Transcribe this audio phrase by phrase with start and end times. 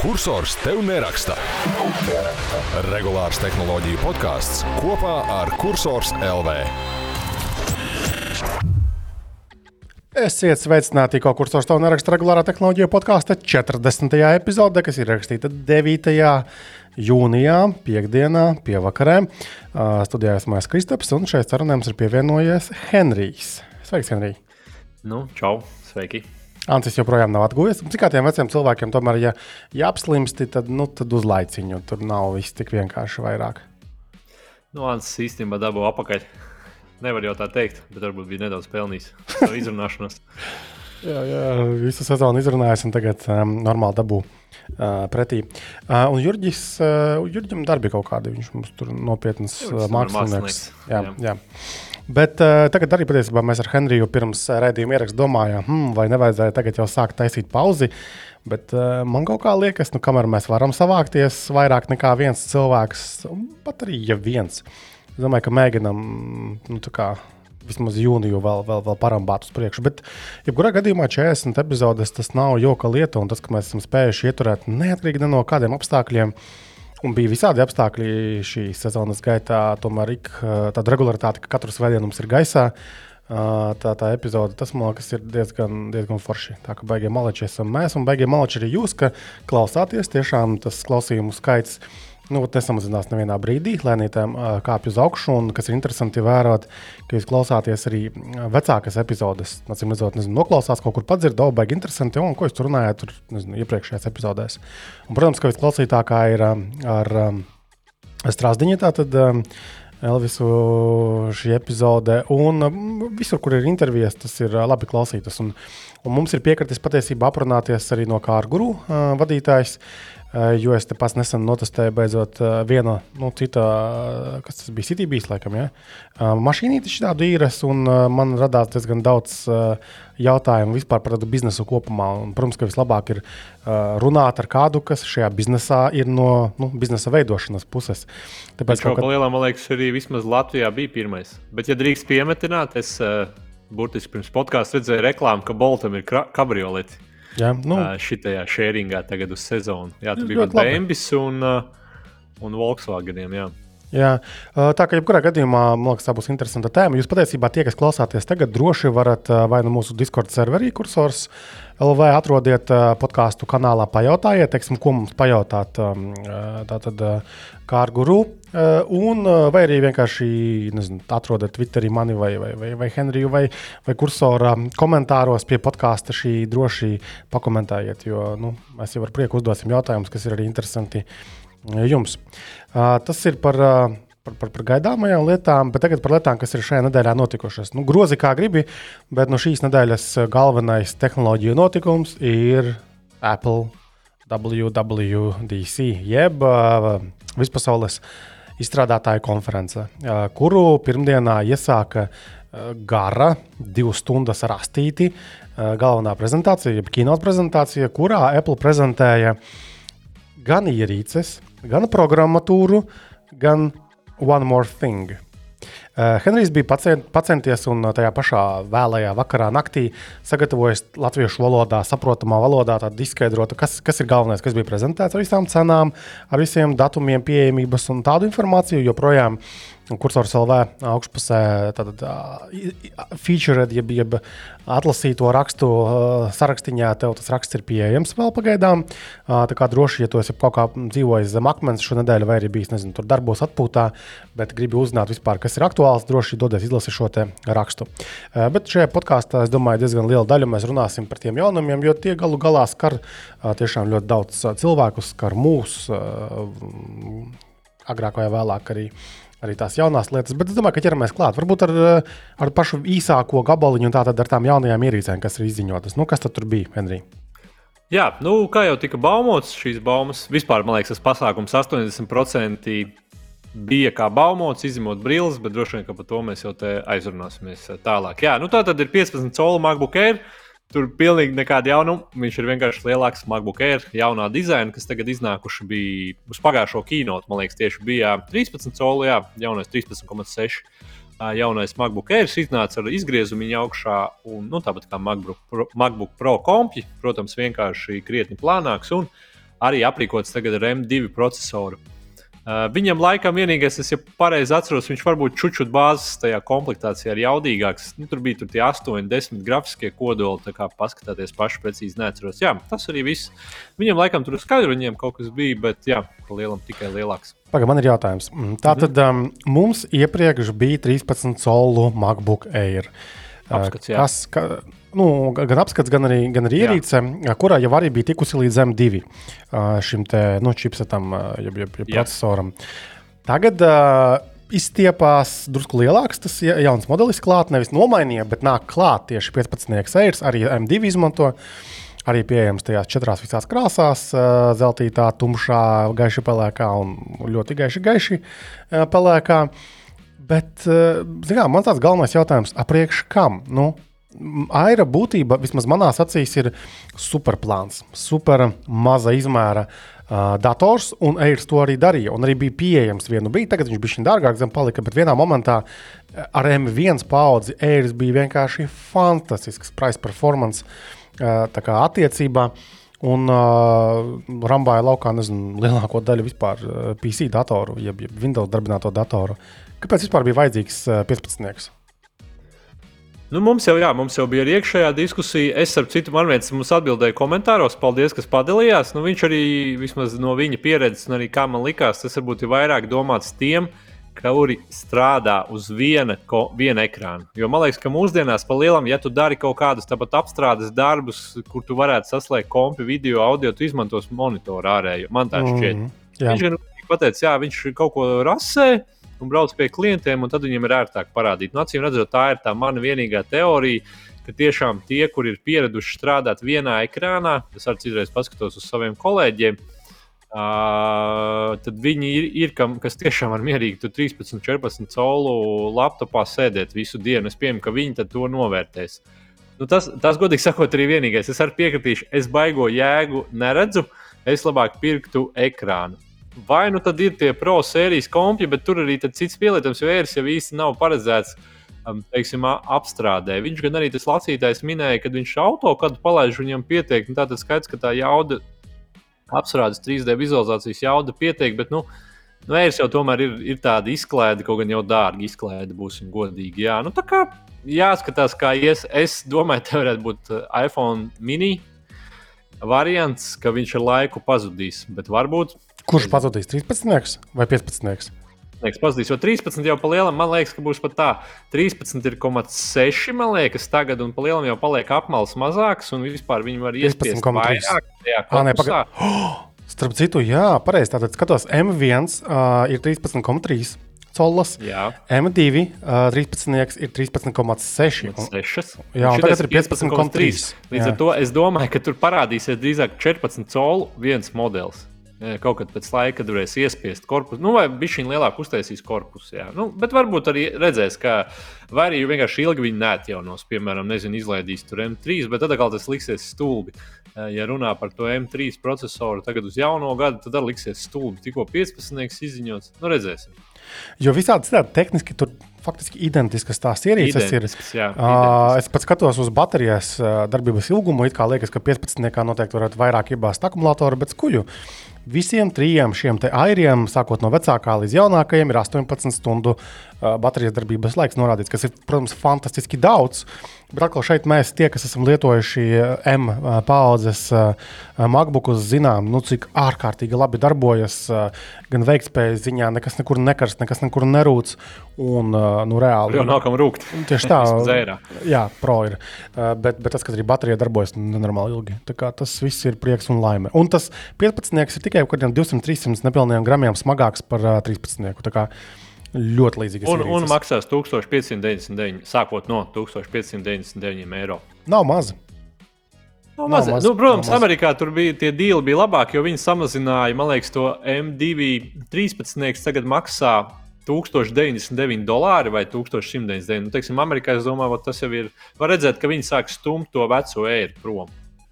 [0.00, 1.34] kursors tev neraksta.
[2.86, 6.54] Regulārs tehnoloģiju podkāsts kopā ar Cursors LV.
[10.24, 14.16] Esiet sveicināti, ko kursors tev neraksta regulārā tehnoloģija podkāsta 40.
[14.40, 16.16] epizodē, kas ir rakstīta 9.
[17.10, 19.20] jūnijā, piekdienā, pievakarē.
[19.20, 23.58] Uh, studijā esmu es Kristaps, un šeit sarunājums ir pievienojies Henrijs.
[23.84, 24.38] Sveiks, Henrij!
[25.04, 25.58] Nu, čau,
[25.92, 26.24] sveiki!
[26.68, 27.80] Ancis joprojām nav atguvies.
[27.80, 29.32] Cik kā tiem veciem cilvēkiem, tomēr, ja,
[29.76, 33.62] ja apslimsti, tad, nu, tad uz laiciņu tur nav viss tik vienkārši vairāk.
[34.76, 36.26] Nu, Ancis īstenībā dabū apakaļ.
[37.04, 40.20] Nevar jau tā teikt, bet varbūt bija nedaudz pelnījis savu izrunāšanos.
[41.06, 41.44] jā, jā,
[41.80, 45.40] visu sezonu izrunājis un tagad um, normāli dabū uh, pretī.
[45.88, 50.66] Uh, un Jurģis, uh, Jurģim darbi kaut kādi, viņš mums tur nopietnas uh, mākslinieks.
[50.92, 51.14] Jā, jā.
[51.30, 51.38] jā.
[52.10, 56.54] Bet uh, tagad arī patiesībā mēs ar Henriju pirms raidījuma ierakstu domājām, hmm, vai nevajadzēja
[56.56, 57.90] tagad jau sākt taisīt pauzi.
[58.50, 63.04] Bet uh, man kaut kā liekas, nu, kamēr mēs varam savākties vairāk nekā viens cilvēks,
[63.66, 64.64] pat arī ja viens,
[65.12, 66.00] es domāju, ka mēģinam
[66.72, 67.12] nu, kā,
[67.68, 69.84] vismaz jūniju vēl, vēl, vēl parambāt uz priekšu.
[69.86, 70.02] Bet,
[70.48, 74.66] jebkurā gadījumā 40 epizodes tas nav joka lieta, un tas, ka mēs esam spējuši ieturēt
[74.72, 76.34] neatkarīgi no kādiem apstākļiem.
[76.34, 76.69] Uh,
[77.06, 79.60] Un bija visādi apstākļi šīs sezonas gaitā.
[79.80, 80.28] Tomēr ik,
[80.76, 82.66] tāda regularitāte, ka katru svētdienu mums ir gaisā,
[83.30, 86.58] tā, tā epizode, tas man liekas, ir diezgan, diezgan forši.
[86.66, 89.14] Tā kā beigie maleči esam mēs, un beigie maleči arī jūs, ka
[89.48, 90.12] klausāties.
[90.12, 91.78] Tiešām tas klausījumu skaits
[92.32, 94.36] nu, nesamazinās nevienā brīdī, lēnītēm
[94.66, 95.34] kāpj uz augšu.
[95.36, 96.66] Un, kas ir interesanti vērot,
[97.10, 98.02] ka jūs klausāties arī
[98.54, 99.58] vecākas epizodes.
[99.70, 103.02] Acīm redzot, nezinu, noklausās kaut kur padzird, oh, baigi interesanti, un ko jūs tur runājat
[103.02, 104.60] tur, nezinu, iepriekšējās epizodēs.
[105.08, 107.44] Un, protams, ka visklausītākā ir ar um,
[108.26, 108.80] strāzdiņu.
[108.80, 109.20] Tātad,
[110.00, 110.46] Elvisu
[111.36, 112.64] šī epizode, un
[113.18, 115.36] visur, kur ir intervijas, tas ir labi klausītas.
[115.44, 115.50] Un,
[116.06, 119.76] un mums ir piekritis patiesībā aprunāties arī no Kārguru uh, vadītājs.
[120.30, 124.68] Eh, jo es te pats nesen notestēju beidzot eh, vienu nu, citu, eh, kas tas
[124.74, 125.64] bija Citybīs, laikam, ja?
[126.20, 129.32] mašīnīti šādu īres, un man radās diezgan daudz
[130.20, 132.10] jautājumu vispār par biznesu kopumā.
[132.20, 133.22] Un, protams, ka vislabāk ir
[134.04, 138.04] runāt ar kādu, kas šajā biznesā ir no nu, biznesa veidošanas puses.
[138.60, 141.32] Tāpēc, ka lielā, man liekas, arī vismaz Latvijā bija pirmais.
[141.56, 142.98] Bet, ja drīkst piemetināt, es
[143.72, 146.04] burtiski pirms podkāstu redzēju reklāmu, ka Boltam ir
[146.36, 147.00] kabrioleti.
[147.40, 147.78] Jā, nu.
[148.00, 149.94] Šitajā šēringā tagad uz sezonu.
[150.04, 151.40] Jā, tur bija Bēnbis un,
[152.44, 153.36] un Volkswageniem.
[153.38, 153.48] Jā.
[153.90, 154.10] Jā,
[154.54, 156.98] tā kā jebkurā gadījumā, man liekas, tā būs interesanta tēma.
[157.00, 161.24] Jūs patiesībā tie, kas klausāties tagad, droši varat vai nu mūsu Discord serverī, kursors
[161.80, 162.70] LV, atrodiet
[163.00, 165.80] podkāstu kanālā, pajautājiet, teiksim, ko mums pajautāt.
[166.70, 167.02] Tātad
[167.70, 168.18] Kārguru,
[168.94, 170.30] un vai arī vienkārši
[170.76, 173.44] nezinu, atrodat Twitterī mani vai, vai, vai, vai Henriju vai,
[173.86, 176.92] vai kursora komentāros pie podkāsta šī droši
[177.30, 181.04] pakomentējiet, jo nu, mēs jau ar prieku uzdosim jautājumus, kas ir arī interesanti
[181.64, 182.16] jums.
[182.72, 183.58] Tas ir par,
[184.24, 187.74] par, par, par gaidāmajām lietām, bet tagad par lietām, kas ir šajā nedēļā notikušas.
[187.76, 188.64] Nu, grozi kā gribi,
[189.12, 192.74] bet no šīs nedēļas galvenais tehnoloģiju notikums ir
[193.20, 193.68] Apple
[194.30, 196.44] WWDC, jeb
[197.40, 198.00] vispasaules
[198.60, 199.86] izstrādātāju konference,
[200.36, 202.06] kuru pirmdienā iesāka
[202.86, 205.10] gara, divu stundu rastīti
[205.56, 209.34] galvenā prezentācija, jeb kinots prezentācija, kurā Apple prezentēja
[210.44, 212.84] gan ierīces, gan programmatūru,
[213.40, 213.70] gan
[214.20, 215.16] One More Thing.
[216.00, 219.88] Uh, Henrijs bija pacient, pacenties un tajā pašā vēlajā vakarā, naktī
[220.24, 225.20] sagatavojis latviešu valodā, saprotamā valodā, tādu izskaidrotu, kas, kas ir galvenais, kas bija prezentēts ar
[225.20, 225.92] visām cenām,
[226.30, 228.84] ar visiem datumiem, pieejamības un tādu informāciju.
[228.86, 229.36] Joprojām
[229.98, 231.40] Kursors LV augšpusē
[231.74, 234.16] tātad, uh, featured, jeb, jeb
[234.70, 238.84] atlasīto rakstu uh, sarakstiņā, tev tas raksts ir pieejams vēl pagaidām.
[238.84, 242.38] Uh, tā kā droši, ja tu esi kaut kā dzīvojis zem akmens šo nedēļu, vai
[242.38, 243.88] arī bijis, nezinu, tur darbos atpūtā,
[244.38, 247.10] bet gribi uzzināt vispār, kas ir aktuāls, droši dodies izlasīt šo
[247.50, 247.88] rakstu.
[247.88, 251.96] Uh, bet šajā podkāstā, es domāju, diezgan liela daļa mēs runāsim par tiem jaunumiem, jo
[251.98, 256.46] tie galu galā skar uh, tiešām ļoti daudz cilvēkus, skar mūs uh,
[257.90, 258.86] agrāk vai vēlāk arī
[259.44, 260.36] arī tās jaunās lietas.
[260.36, 261.38] Bet es domāju, ka ķeramies klāt.
[261.40, 261.74] Varbūt ar,
[262.40, 265.96] ar pašu īsāko gabaliņu un tātad ar tām jaunajām ierīcēm, kas ir izziņotas.
[266.00, 267.04] Nu, kas tur bija, Henrij?
[267.90, 272.70] Jā, nu, kā jau tika baumots, šīs baumas vispār, man liekas, tas pasākums 80%
[273.54, 278.22] bija kā baumots, izņemot brilles, bet droši vien par to mēs jau aizrunāsimies tālāk.
[278.22, 280.20] Jā, nu tā tad ir 15 colu MacBook Air.
[280.70, 282.06] Tur pilnīgi nekāda jaunuma.
[282.14, 287.26] Viņš ir vienkārši lielāks MacBook Air, jaunā dizaina, kas tagad iznākuši bija uz pagājušo kinotu.
[287.30, 290.60] Man liekas, tieši bija 13 colu, jā, jaunais 13,6.
[291.36, 293.96] Jaunais MacBook Air iznāca ar izgriezumu augšā,
[294.30, 299.10] un nu, tāpat kā MacBook Pro, MacBook Pro kompji, protams, vienkārši krietni plānāks un
[299.60, 301.82] arī aprīkots tagad ar M2 procesoru.
[302.50, 307.20] Uh, viņam laikam vienīgais, es, ja pareizi atceros, viņš varbūt čučut bāzes tajā komplektācijā ir
[307.22, 307.92] jaudīgāks.
[308.00, 312.40] Nu, tur bija tur tie 8, 10 grafiskie kodoli, tā kā paskatāties paši precīzi neatceros.
[312.42, 313.30] Jā, tas arī viss.
[313.78, 317.36] Viņam laikam tur skaidri viņiem kaut kas bija, bet jā, pa lielam tikai lielāks.
[317.52, 318.32] Pagaidām, man ir jautājums.
[318.64, 322.90] Tātad um, mums iepriekš bija 13 solu MacBook Air.
[323.46, 324.00] Apskats, jā.
[324.00, 324.62] kas, ka,
[324.98, 325.06] nu,
[325.36, 327.02] gan apskats, gan arī, gan arī ierīce,
[327.40, 329.02] kurā jau arī bija tikusi līdz M2
[329.86, 332.54] šim te, nu, chipsetam, jeb, jeb, jeb procesoram.
[333.28, 334.18] Tagad uh,
[334.54, 339.92] izstiepās drusku lielāks tas jauns modelis klāt, nevis nomainīja, bet nāk klāt tieši 15.
[339.92, 341.34] sērs, arī M2 izmanto.
[342.08, 344.06] Arī pieejams tajās četrās visās krāsās,
[344.56, 345.60] zeltītā, tumšā,
[345.98, 346.94] gaiši pelēkā un
[347.28, 348.18] ļoti gaiši, gaiši
[348.90, 349.40] pelēkā.
[350.30, 353.42] Bet, zinām, man tāds galvenais jautājums, apriekš kam?
[353.52, 353.74] Nu,
[354.10, 356.48] Aira būtība, vismaz manā acīs, ir
[356.98, 362.10] superplāns, super maza izmēra uh, dators, un Airs to arī darīja.
[362.16, 365.14] Un arī bija pieejams vienu brīdi, tagad viņš bija šī dārgāk, zem palika, bet vienā
[365.14, 365.60] momentā
[366.10, 370.66] ar M1 paudzi Airs bija vienkārši fantastisks price performance
[371.22, 372.50] uh, attiecībā.
[373.00, 374.10] Un uh,
[374.50, 376.66] rambāja laukā nezinu, lielāko daļu vispār
[377.00, 379.38] PC datoru, jeb, jeb Windows darbināto datoru.
[379.80, 381.70] Kāpēc vispār bija vajadzīgs uh, 15?
[383.30, 385.52] Nu, mums, jau, jā, mums jau bija arī iekšējā diskusija.
[385.62, 387.76] Es ar citu man viens mums atbildēju komentāros.
[387.78, 388.90] Paldies, kas padalījās.
[388.96, 389.44] Nu, viņš arī
[389.78, 393.70] vismaz no viņa pieredzes, un arī kā man likās, tas varbūt ir vairāk domāts tiem,
[394.18, 397.28] kuri strādā uz viena, ko, viena ekrāna.
[397.38, 401.22] Jo man liekas, ka mūsdienās pa lielam, ja tu dari kaut kādus tāpat apstrādes darbus,
[401.54, 405.14] kur tu varētu saslēgt kompi, video, audio, tu izmantos monitoru ārēju.
[405.14, 405.78] Man tā šķiet.
[405.78, 406.34] Mm, jā.
[406.34, 406.58] viņš gan
[406.90, 408.72] pateica, jā, viņš kaut ko rasē
[409.20, 411.54] un brauc pie klientiem, un tad viņiem ir ērtāk parādīt.
[411.54, 413.84] Nu, acīm redzot, tā ir tā mana vienīgā teorija.
[414.30, 419.56] Tiešām tie, kur ir pieraduši strādāt vienā ekrānā, es arī citreiz paskatos uz saviem kolēģiem,
[419.58, 426.76] uh, tad viņi ir, ir kam, kas tiešām var mierīgi 13, 14 colu laptopā sēdēt
[426.78, 427.26] visu dienu.
[427.26, 429.00] Es pieņemu, ka viņi to novērtēs.
[429.60, 431.28] Nu, tas, tas, godīgi sakot, arī vienīgais.
[431.28, 433.84] Es arī piekritīšu, es baigo jēgu neredzu.
[434.28, 435.98] Es labāk pirktu ekrānu.
[436.46, 440.26] Vai nu tad ir tie pro sērijas kompi, bet tur arī cits pielietojums vērts jau
[440.30, 441.34] īsti nav paredzēts.
[441.88, 443.38] Um, teiksim, apstrādē.
[443.40, 447.08] Viņš gan arī tas lasītājs minēja, ka viņš auto kādu palaiž, viņam pietiek.
[447.08, 448.36] Nu, Tātad skaidrs, ka tā jauda,
[449.32, 451.80] apstrādes 3D vizualizācijas jauda pietiek, bet nu,
[452.44, 456.66] nu vērts jau tomēr ir, ir tāda izklaide, kaut gan jau dārga izklaide, būsim godīgi.
[456.66, 457.24] Jā, nu, tā kā
[457.64, 458.84] jāskatās, kā ies.
[458.92, 461.54] Es domāju, te varētu būt uh, iPhone mini
[462.60, 465.56] variants, ka viņš ar laiku pazudīs, bet varbūt
[465.88, 468.10] Kurš pazudīs 13 vai 15?
[468.60, 471.10] Liekas, pazudīs, jo 13 jau pa lielam, man liekas, ka būs pat tā.
[471.54, 476.76] 13,6 man liekas, tagad, un pa lielam jau paliek apmals mazāks, un vispār viņi var
[476.76, 477.86] iespiest vairāk.
[478.28, 478.82] Ah, nē, paga...
[479.00, 479.38] oh,
[479.72, 480.92] starp citu, jā, pareizi.
[480.92, 483.78] Tātad skatos, M1 uh, ir 13,3.
[484.10, 484.56] Colas.
[484.60, 484.90] Jā.
[485.06, 488.10] M2 uh, 13 ir 13,6.
[488.92, 490.42] Jā, un tagad ir 15,3.
[490.74, 490.90] Līdz jā.
[490.90, 494.89] ar to es domāju, ka tur parādīsies drīzāk 14 colu viens modelis
[495.42, 499.34] kaut kad pēc laika varēs iespiest korpusu, nu, vai bija šī lielāka uztaisīs korpusu.
[499.36, 499.50] Jā.
[499.56, 501.26] Nu, bet varbūt arī redzēs, ka
[501.68, 505.90] vai arī vienkārši ilgi viņi neatjaunos, piemēram, nezinu, izlaidīs tur M3, bet tad atkal tas
[505.92, 506.72] liksies stulbi.
[507.34, 511.20] Ja runā par to M3 procesoru tagad uz jauno gadu, tad arī liksies stulbi.
[511.26, 512.20] Tikko 15.
[512.30, 513.36] izziņots, nu redzēsim.
[514.02, 515.30] Jo visādi citādi tehniski tur
[515.60, 517.46] faktiski identiskas tās ierīces ir.
[517.76, 519.92] Jā, uh, es pats skatos uz baterijas
[520.32, 521.04] darbības ilgumu.
[521.06, 522.08] It kā liekas, ka 15.
[522.26, 524.46] noteikti varētu vairāk iebāzt akumulātoru, bet skuļu.
[525.08, 530.98] Visiem trijiem šiem airiem, sākot no vecākā līdz jaunākajam, ir 18 stundu uh, baterijas darbības
[531.00, 533.24] laiks norādīts, kas ir, protams, fantastiski daudz.
[533.70, 535.64] Bet atkal šeit mēs, tie, kas esam lietojuši
[536.10, 536.26] M
[536.66, 537.28] paudzes
[538.00, 541.04] MacBookus, zinām, nu, cik ārkārtīgi labi darbojas
[541.70, 544.56] gan veiktspējas ziņā, nekas nekur nekarst, nekas nekur nerūc.
[545.00, 546.82] Un, nu, reāli jau nākam rūkt.
[547.08, 547.38] Tieši tā,
[548.34, 548.98] jā, pro ir.
[549.32, 551.78] Bet, bet tas, ka arī baterija darbojas nenormāli ilgi.
[551.94, 553.54] Tas viss ir prieks un laime.
[553.56, 553.88] Un tas
[554.20, 558.10] 15 ir tikai kaut kādiem 200-300 nepilniem gramiem smagāks par 13.
[559.14, 559.88] Ļoti līdzīgas.
[559.90, 560.14] Un, ierīces.
[560.16, 564.38] un maksās 1599, sākot no 1599 eiro.
[564.70, 565.10] Nav maz.
[566.38, 566.68] Nav maz.
[566.68, 566.86] Nav maz.
[566.86, 567.42] Nu, protams, Nav maz.
[567.42, 571.50] Amerikā tur bija tie dīli bija labāki, jo viņi samazināja, man liekas, to M2
[571.90, 572.62] 13.
[572.62, 573.34] tagad maksā
[573.90, 576.68] 1099 dolāri vai 1199.
[576.68, 578.30] Nu, teiksim, Amerikā es domāju, tas jau ir.
[578.60, 581.10] Var redzēt, ka viņi sāk stumt to veco eiru prom.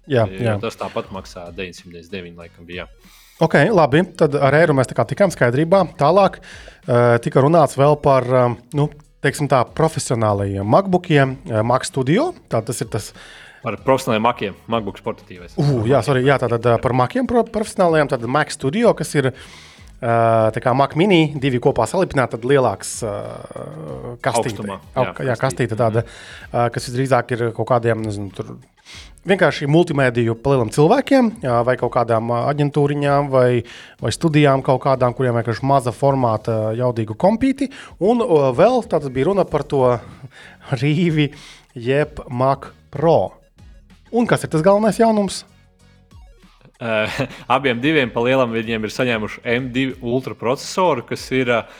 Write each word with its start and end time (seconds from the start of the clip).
Jā, 0.09 0.23
jā. 0.31 0.55
Tas 0.63 0.79
tāpat 0.79 1.11
maksā 1.13 1.49
999, 1.53 2.39
laikam, 2.39 2.65
bija. 2.65 2.87
Jā. 2.87 3.17
Ok, 3.39 3.55
labi. 3.71 4.01
Tad 4.19 4.33
ar 4.35 4.55
eiro 4.57 4.73
mēs 4.75 4.89
tikām 4.91 5.31
skaidrībā. 5.31 5.85
Tālāk 5.99 6.41
uh, 6.41 7.15
tika 7.23 7.39
runāts 7.39 7.77
vēl 7.79 7.95
par 8.03 8.25
uh, 8.27 8.55
nu, 8.75 8.89
tā, 9.23 9.61
profesionālajiem 9.77 10.67
MacBookiem, 10.67 11.37
Mac 11.63 11.87
Studio. 11.87 12.33
Tā, 12.51 12.59
tas 12.67 12.83
ir 12.83 12.89
tas. 12.91 13.13
Par 13.63 13.77
profesionāliem 13.85 14.25
makiem, 14.27 14.57
MacBook 14.71 14.99
portatīvais. 15.05 15.55
Uh, 15.55 15.87
jā, 15.87 16.01
sorry, 16.03 16.25
jā, 16.27 16.35
tātad 16.41 16.67
par 16.83 16.95
makiem 16.95 17.27
profesionālajiem, 17.31 18.11
tad 18.11 18.27
Mac 18.27 18.51
Studio, 18.51 18.91
kas 18.95 19.15
ir 19.15 19.31
tā 19.99 20.61
kā 20.63 20.71
Mac 20.79 20.93
mini, 20.99 21.33
divi 21.43 21.59
kopā 21.59 21.83
salipināti, 21.91 22.37
tad 22.37 22.45
lielāks 22.47 22.91
kastīte. 24.23 24.53
Augstumā, 24.55 24.77
jā, 24.95 25.11
jā, 25.27 25.35
kastīte 25.39 25.79
tāda, 25.79 26.05
uh, 26.07 26.67
kas 26.71 26.87
visdrīzāk 26.87 27.35
ir 27.35 27.43
kaut 27.55 27.67
kādiem, 27.71 28.03
nezinu, 28.07 28.31
tur 28.35 28.53
vienkārši 29.27 29.67
multimediju 29.69 30.35
palielam 30.39 30.71
cilvēkiem, 30.73 31.31
vai 31.65 31.75
kaut 31.79 31.91
kādām 31.95 32.31
aģentūriņām, 32.37 33.29
vai, 33.33 33.63
vai 33.99 34.13
studijām, 34.15 34.63
kaut 34.65 34.81
kādām, 34.85 35.15
kuriem 35.17 35.37
vienkārši 35.39 35.67
maza 35.67 35.93
formāta, 35.95 36.71
jaudīgu 36.77 37.17
kompīti. 37.19 37.69
Un 37.99 38.23
vēl 38.55 38.83
tāds 38.89 39.11
bija 39.13 39.29
runa 39.31 39.45
par 39.49 39.65
to 39.67 39.83
rīvi, 40.81 41.31
jeb 41.75 42.23
Mac 42.29 42.71
Pro. 42.93 43.35
Un 44.09 44.25
kas 44.29 44.43
ir 44.43 44.53
tas 44.53 44.65
galvenais 44.65 44.97
jaunums? 44.99 45.43
Uh, 46.79 47.11
abiem 47.55 47.81
diviem 47.83 48.11
palielam 48.13 48.53
viņiem 48.55 48.87
ir 48.87 48.95
saņēmuši 48.95 49.41
M2 49.43 49.87
ultra 49.99 50.35
procesoru, 50.39 51.03
kas 51.09 51.25
ir 51.35 51.51
uh, 51.51 51.79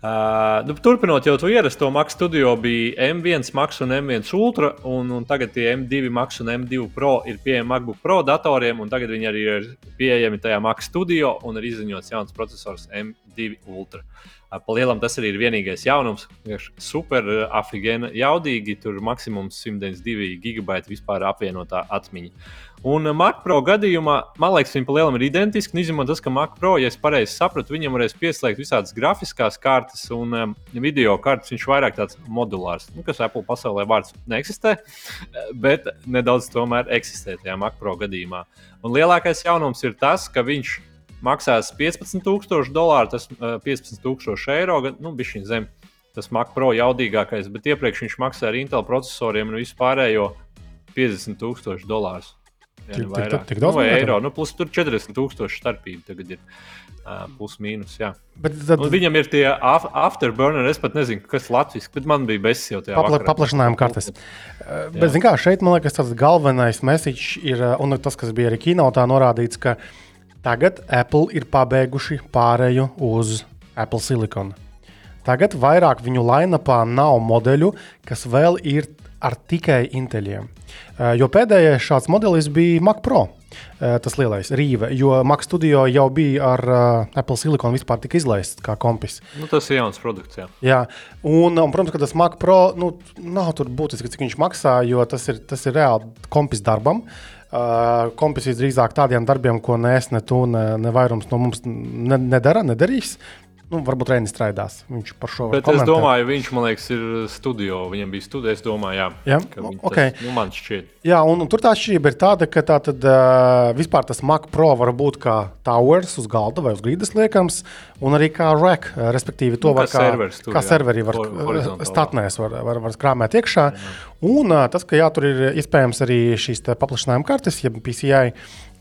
Uh, 0.00 0.62
nu, 0.64 0.72
turpinot 0.80 1.26
jau 1.28 1.34
to 1.36 1.48
ierasto 1.52 1.90
Max 1.92 2.14
Studio, 2.16 2.54
bija 2.56 3.10
M1 3.12 3.50
Max 3.52 3.82
un 3.84 3.92
M1 3.92 4.30
Ultra, 4.32 4.70
un, 4.88 5.10
un 5.12 5.26
tagad 5.28 5.52
tie 5.52 5.74
M2 5.74 6.08
Max 6.08 6.40
un 6.40 6.48
M2 6.48 6.86
Pro 6.94 7.18
ir 7.28 7.36
pieejami 7.44 7.68
MacBook 7.68 8.00
Pro 8.00 8.22
datoriem, 8.24 8.80
un 8.80 8.88
tagad 8.88 9.12
viņi 9.12 9.28
arī 9.28 9.44
ir 9.44 9.68
pieejami 10.00 10.40
tajā 10.40 10.56
Max 10.64 10.88
Studio 10.88 11.34
un 11.44 11.60
ir 11.60 11.68
izziņots 11.74 12.14
jauns 12.14 12.32
processors 12.32 12.88
M2 12.88 13.58
Ultra. 13.68 14.00
Uh, 14.00 14.39
Palielam 14.50 14.98
tas 14.98 15.14
arī 15.20 15.30
ir 15.30 15.38
vienīgais 15.38 15.84
jaunums. 15.86 16.24
Super, 16.82 17.26
afigēna, 17.54 18.10
jaudīgi. 18.18 18.74
Tur 18.82 18.98
maksimums 19.04 19.60
192 19.62 20.40
gigabaiti 20.42 20.90
vispār 20.90 21.22
apvienotā 21.28 21.84
atmiņa. 21.86 22.32
Un 22.90 23.04
Mac 23.12 23.42
Pro 23.44 23.58
gadījumā, 23.60 24.14
man 24.40 24.54
liekas, 24.54 24.72
viņi 24.72 24.86
palielam 24.88 25.18
ir 25.18 25.26
identiski. 25.26 25.76
Izņemot 25.82 26.08
tas, 26.08 26.22
ka 26.24 26.32
Mac 26.32 26.54
Pro, 26.56 26.78
ja 26.80 26.88
es 26.88 26.96
pareizi 26.98 27.34
sapratu, 27.34 27.76
viņam 27.76 27.92
varēs 27.94 28.16
pieslēgt 28.16 28.58
visādas 28.58 28.94
grafiskās 28.96 29.60
kartes 29.60 30.06
un 30.16 30.32
um, 30.34 30.54
video 30.72 31.18
kartes. 31.20 31.52
Viņš 31.52 31.68
vairāk 31.70 31.98
tāds 32.00 32.16
modulārs, 32.24 32.88
nu, 32.96 33.04
kas 33.06 33.20
Apple 33.22 33.44
pasaulē 33.46 33.84
vārds 33.86 34.16
neeksistē, 34.32 34.78
bet 35.66 35.92
nedaudz 36.08 36.48
tomēr 36.50 36.88
eksistē 36.96 37.36
tajā 37.42 37.58
Mac 37.60 37.76
Pro 37.78 37.94
gadījumā. 38.00 38.46
Un 38.80 38.96
lielākais 38.96 39.44
jaunums 39.44 39.84
ir 39.84 39.94
tas, 40.00 40.24
ka 40.32 40.42
viņš 40.42 40.78
maksās 41.26 41.72
15,000 41.78 42.72
dolāru, 42.74 43.12
tas 43.14 43.28
uh, 43.36 43.56
15,000 43.64 44.56
eiro, 44.56 44.80
nu, 44.98 45.14
bija 45.16 45.34
šī 45.34 45.44
zem. 45.48 45.70
Tas 46.16 46.32
Mac 46.34 46.50
Pro 46.56 46.72
jaudīgākais, 46.74 47.46
bet 47.54 47.68
iepriekš 47.70 48.02
viņš 48.06 48.18
maksāja 48.18 48.50
ar 48.50 48.58
Intel 48.58 48.82
procesoriem 48.86 49.52
un 49.52 49.60
vispārējo 49.60 50.32
50,000 50.96 51.86
dolārus. 51.86 52.34
Ja, 52.88 52.96
tik, 52.96 53.06
tik, 53.06 53.28
tik, 53.30 53.44
tik 53.52 53.60
daudz 53.62 53.78
nu, 53.78 53.84
eiro. 53.86 54.18
Nu, 54.24 54.32
plus 54.34 54.50
tur 54.58 54.66
40,000 54.72 55.46
starpība 55.54 56.10
tagad 56.10 56.34
ir. 56.34 56.40
Uh, 57.00 57.24
plus 57.38 57.54
mīnus. 57.62 57.94
Bet 58.36 58.56
tad... 58.58 58.82
Un 58.82 58.90
viņam 58.92 59.14
ir 59.16 59.28
tie 59.32 59.44
afterburner, 59.48 60.66
es 60.68 60.78
pat 60.78 60.92
nezinu, 60.94 61.22
kas 61.30 61.48
ir 61.48 61.54
latviešu, 61.56 61.88
bet 61.94 62.08
man 62.08 62.26
bija 62.28 62.42
besis 62.44 62.74
jau 62.74 62.82
tajā. 62.84 62.98
Papla, 62.98 63.22
paplašinājuma 63.24 63.78
kartes. 63.80 64.10
Uh, 64.12 64.90
bet, 64.92 65.08
zināmā 65.14 65.32
mērā, 65.32 65.40
šeit 65.40 65.64
man 65.64 65.78
liekas, 65.78 65.96
tas 65.96 66.12
galvenais 66.18 66.82
message 66.86 67.40
ir, 67.40 67.64
un 67.80 67.96
tas, 68.04 68.18
kas 68.20 68.34
bija 68.36 68.52
arī 68.52 68.60
kino, 68.68 68.84
tā 68.94 69.06
norādīts, 69.08 69.58
ka 69.62 69.78
tagad 70.44 70.80
Apple 70.88 71.28
ir 71.36 71.46
pabeiguši 71.50 72.20
pārēju 72.32 72.90
uz 73.10 73.42
Apple 73.78 74.02
Silicon. 74.02 74.54
Tagad 75.26 75.54
vairāk 75.60 76.00
viņu 76.04 76.24
lainapā 76.24 76.80
nav 76.88 77.20
modeļu, 77.22 77.74
kas 78.08 78.24
vēl 78.26 78.56
ir 78.64 78.88
ar 79.20 79.36
tikai 79.36 79.84
inteļiem. 79.92 80.48
Jo 81.20 81.28
pēdējais 81.32 81.84
šāds 81.84 82.08
modelis 82.12 82.48
bija 82.52 82.80
Mac 82.84 83.02
Pro. 83.04 83.26
Tas 83.80 84.14
lielais 84.16 84.52
rīve, 84.54 84.92
jo 84.94 85.10
Mac 85.26 85.42
Studio 85.44 85.82
jau 85.90 86.06
bija 86.14 86.52
ar 86.54 86.62
Apple 87.18 87.36
Silicon 87.40 87.74
vispār 87.74 87.98
tika 88.00 88.16
izlaists 88.20 88.62
kā 88.64 88.76
kompis. 88.80 89.18
Nu, 89.40 89.48
tas 89.50 89.66
ir 89.72 89.80
jauns 89.80 89.98
produkts. 90.00 90.38
Jā, 90.38 90.46
jā. 90.64 90.78
Un, 91.26 91.58
un, 91.58 91.72
protams, 91.72 91.90
ka 91.92 92.00
tas 92.00 92.14
Mac 92.16 92.38
Pro 92.40 92.60
nu, 92.78 92.92
nav 93.20 93.50
tur 93.58 93.68
būtiski, 93.68 94.12
cik 94.12 94.22
viņš 94.24 94.38
maksā, 94.40 94.78
jo 94.88 95.04
tas 95.10 95.26
ir, 95.32 95.42
tas 95.50 95.66
ir 95.66 95.76
reāli 95.76 96.08
kompis 96.32 96.62
darbam. 96.64 97.02
Uh, 97.02 97.39
kompis 97.50 98.46
visdrīzāk 98.46 98.94
tādiem 98.94 99.24
darbiem, 99.26 99.58
ko 99.60 99.76
ne 99.80 99.96
es, 99.98 100.10
ne 100.14 100.20
tu, 100.22 100.44
ne, 100.46 100.64
ne 100.78 100.92
vairums 100.94 101.26
no 101.32 101.38
mums 101.42 101.64
ne, 101.66 102.18
nedara, 102.18 102.62
nedarīs. 102.66 103.16
Nu, 103.70 103.78
varbūt 103.86 104.10
Reinis 104.10 104.32
strādās. 104.34 104.80
Viņš 104.90 105.12
par 105.22 105.30
šo 105.30 105.46
Bet 105.52 105.62
komentē. 105.62 105.84
es 105.84 105.86
domāju, 105.86 106.24
viņš 106.26 106.48
man 106.56 106.64
liekas, 106.66 106.86
ir 106.90 107.02
studio. 107.30 107.84
Viņam 107.92 108.10
bija 108.10 108.24
studija. 108.24 108.54
Es 108.56 108.64
domāju, 108.64 108.98
jā, 108.98 109.04
jā? 109.30 109.36
Okay. 109.78 110.10
Tas, 110.10 110.24
nu, 110.26 110.32
man 110.34 110.50
šķiet. 110.54 110.88
Jā, 111.06 111.20
un, 111.22 111.44
un 111.44 111.50
tur 111.50 111.62
tā 111.62 111.70
atšķirība 111.76 112.10
ir 112.10 112.16
tāda, 112.18 112.48
ka 112.50 112.64
tā 112.66 112.80
tad, 112.88 113.06
uh, 113.06 113.70
vispār 113.78 114.08
tas 114.08 114.24
Mac 114.26 114.48
Pro 114.50 114.72
var 114.80 114.90
būt 114.98 115.20
kā 115.22 115.36
towers 115.66 116.16
uz 116.18 116.26
galda 116.30 116.64
vai 116.64 116.72
uz 116.74 116.82
grīdas 116.82 117.14
liekams, 117.14 117.60
un 118.02 118.18
arī 118.18 118.32
kā 118.34 118.48
rack. 118.58 118.90
Respektīvi, 119.14 119.60
to 119.62 119.70
nu, 119.70 119.78
var 119.78 119.90
kā, 119.92 120.02
servers, 120.02 120.40
tur, 120.42 120.56
kā 120.56 120.64
serveri 120.66 121.06
var 121.06 121.20
statnēs 121.86 122.40
var, 122.42 122.58
var, 122.66 122.82
var 122.88 122.98
krāmēt 122.98 123.38
iekšā. 123.38 123.68
Jā. 123.70 123.94
Un 124.26 124.50
uh, 124.50 124.64
tas, 124.72 124.82
ka 124.82 124.98
jā, 124.98 125.06
tur 125.14 125.28
ir 125.30 125.60
iespējams 125.62 126.02
arī 126.08 126.18
šīs 126.42 126.66
paplašinājuma 126.74 127.28
kartes, 127.30 127.62
ja 127.62 127.70
PCI 127.70 128.34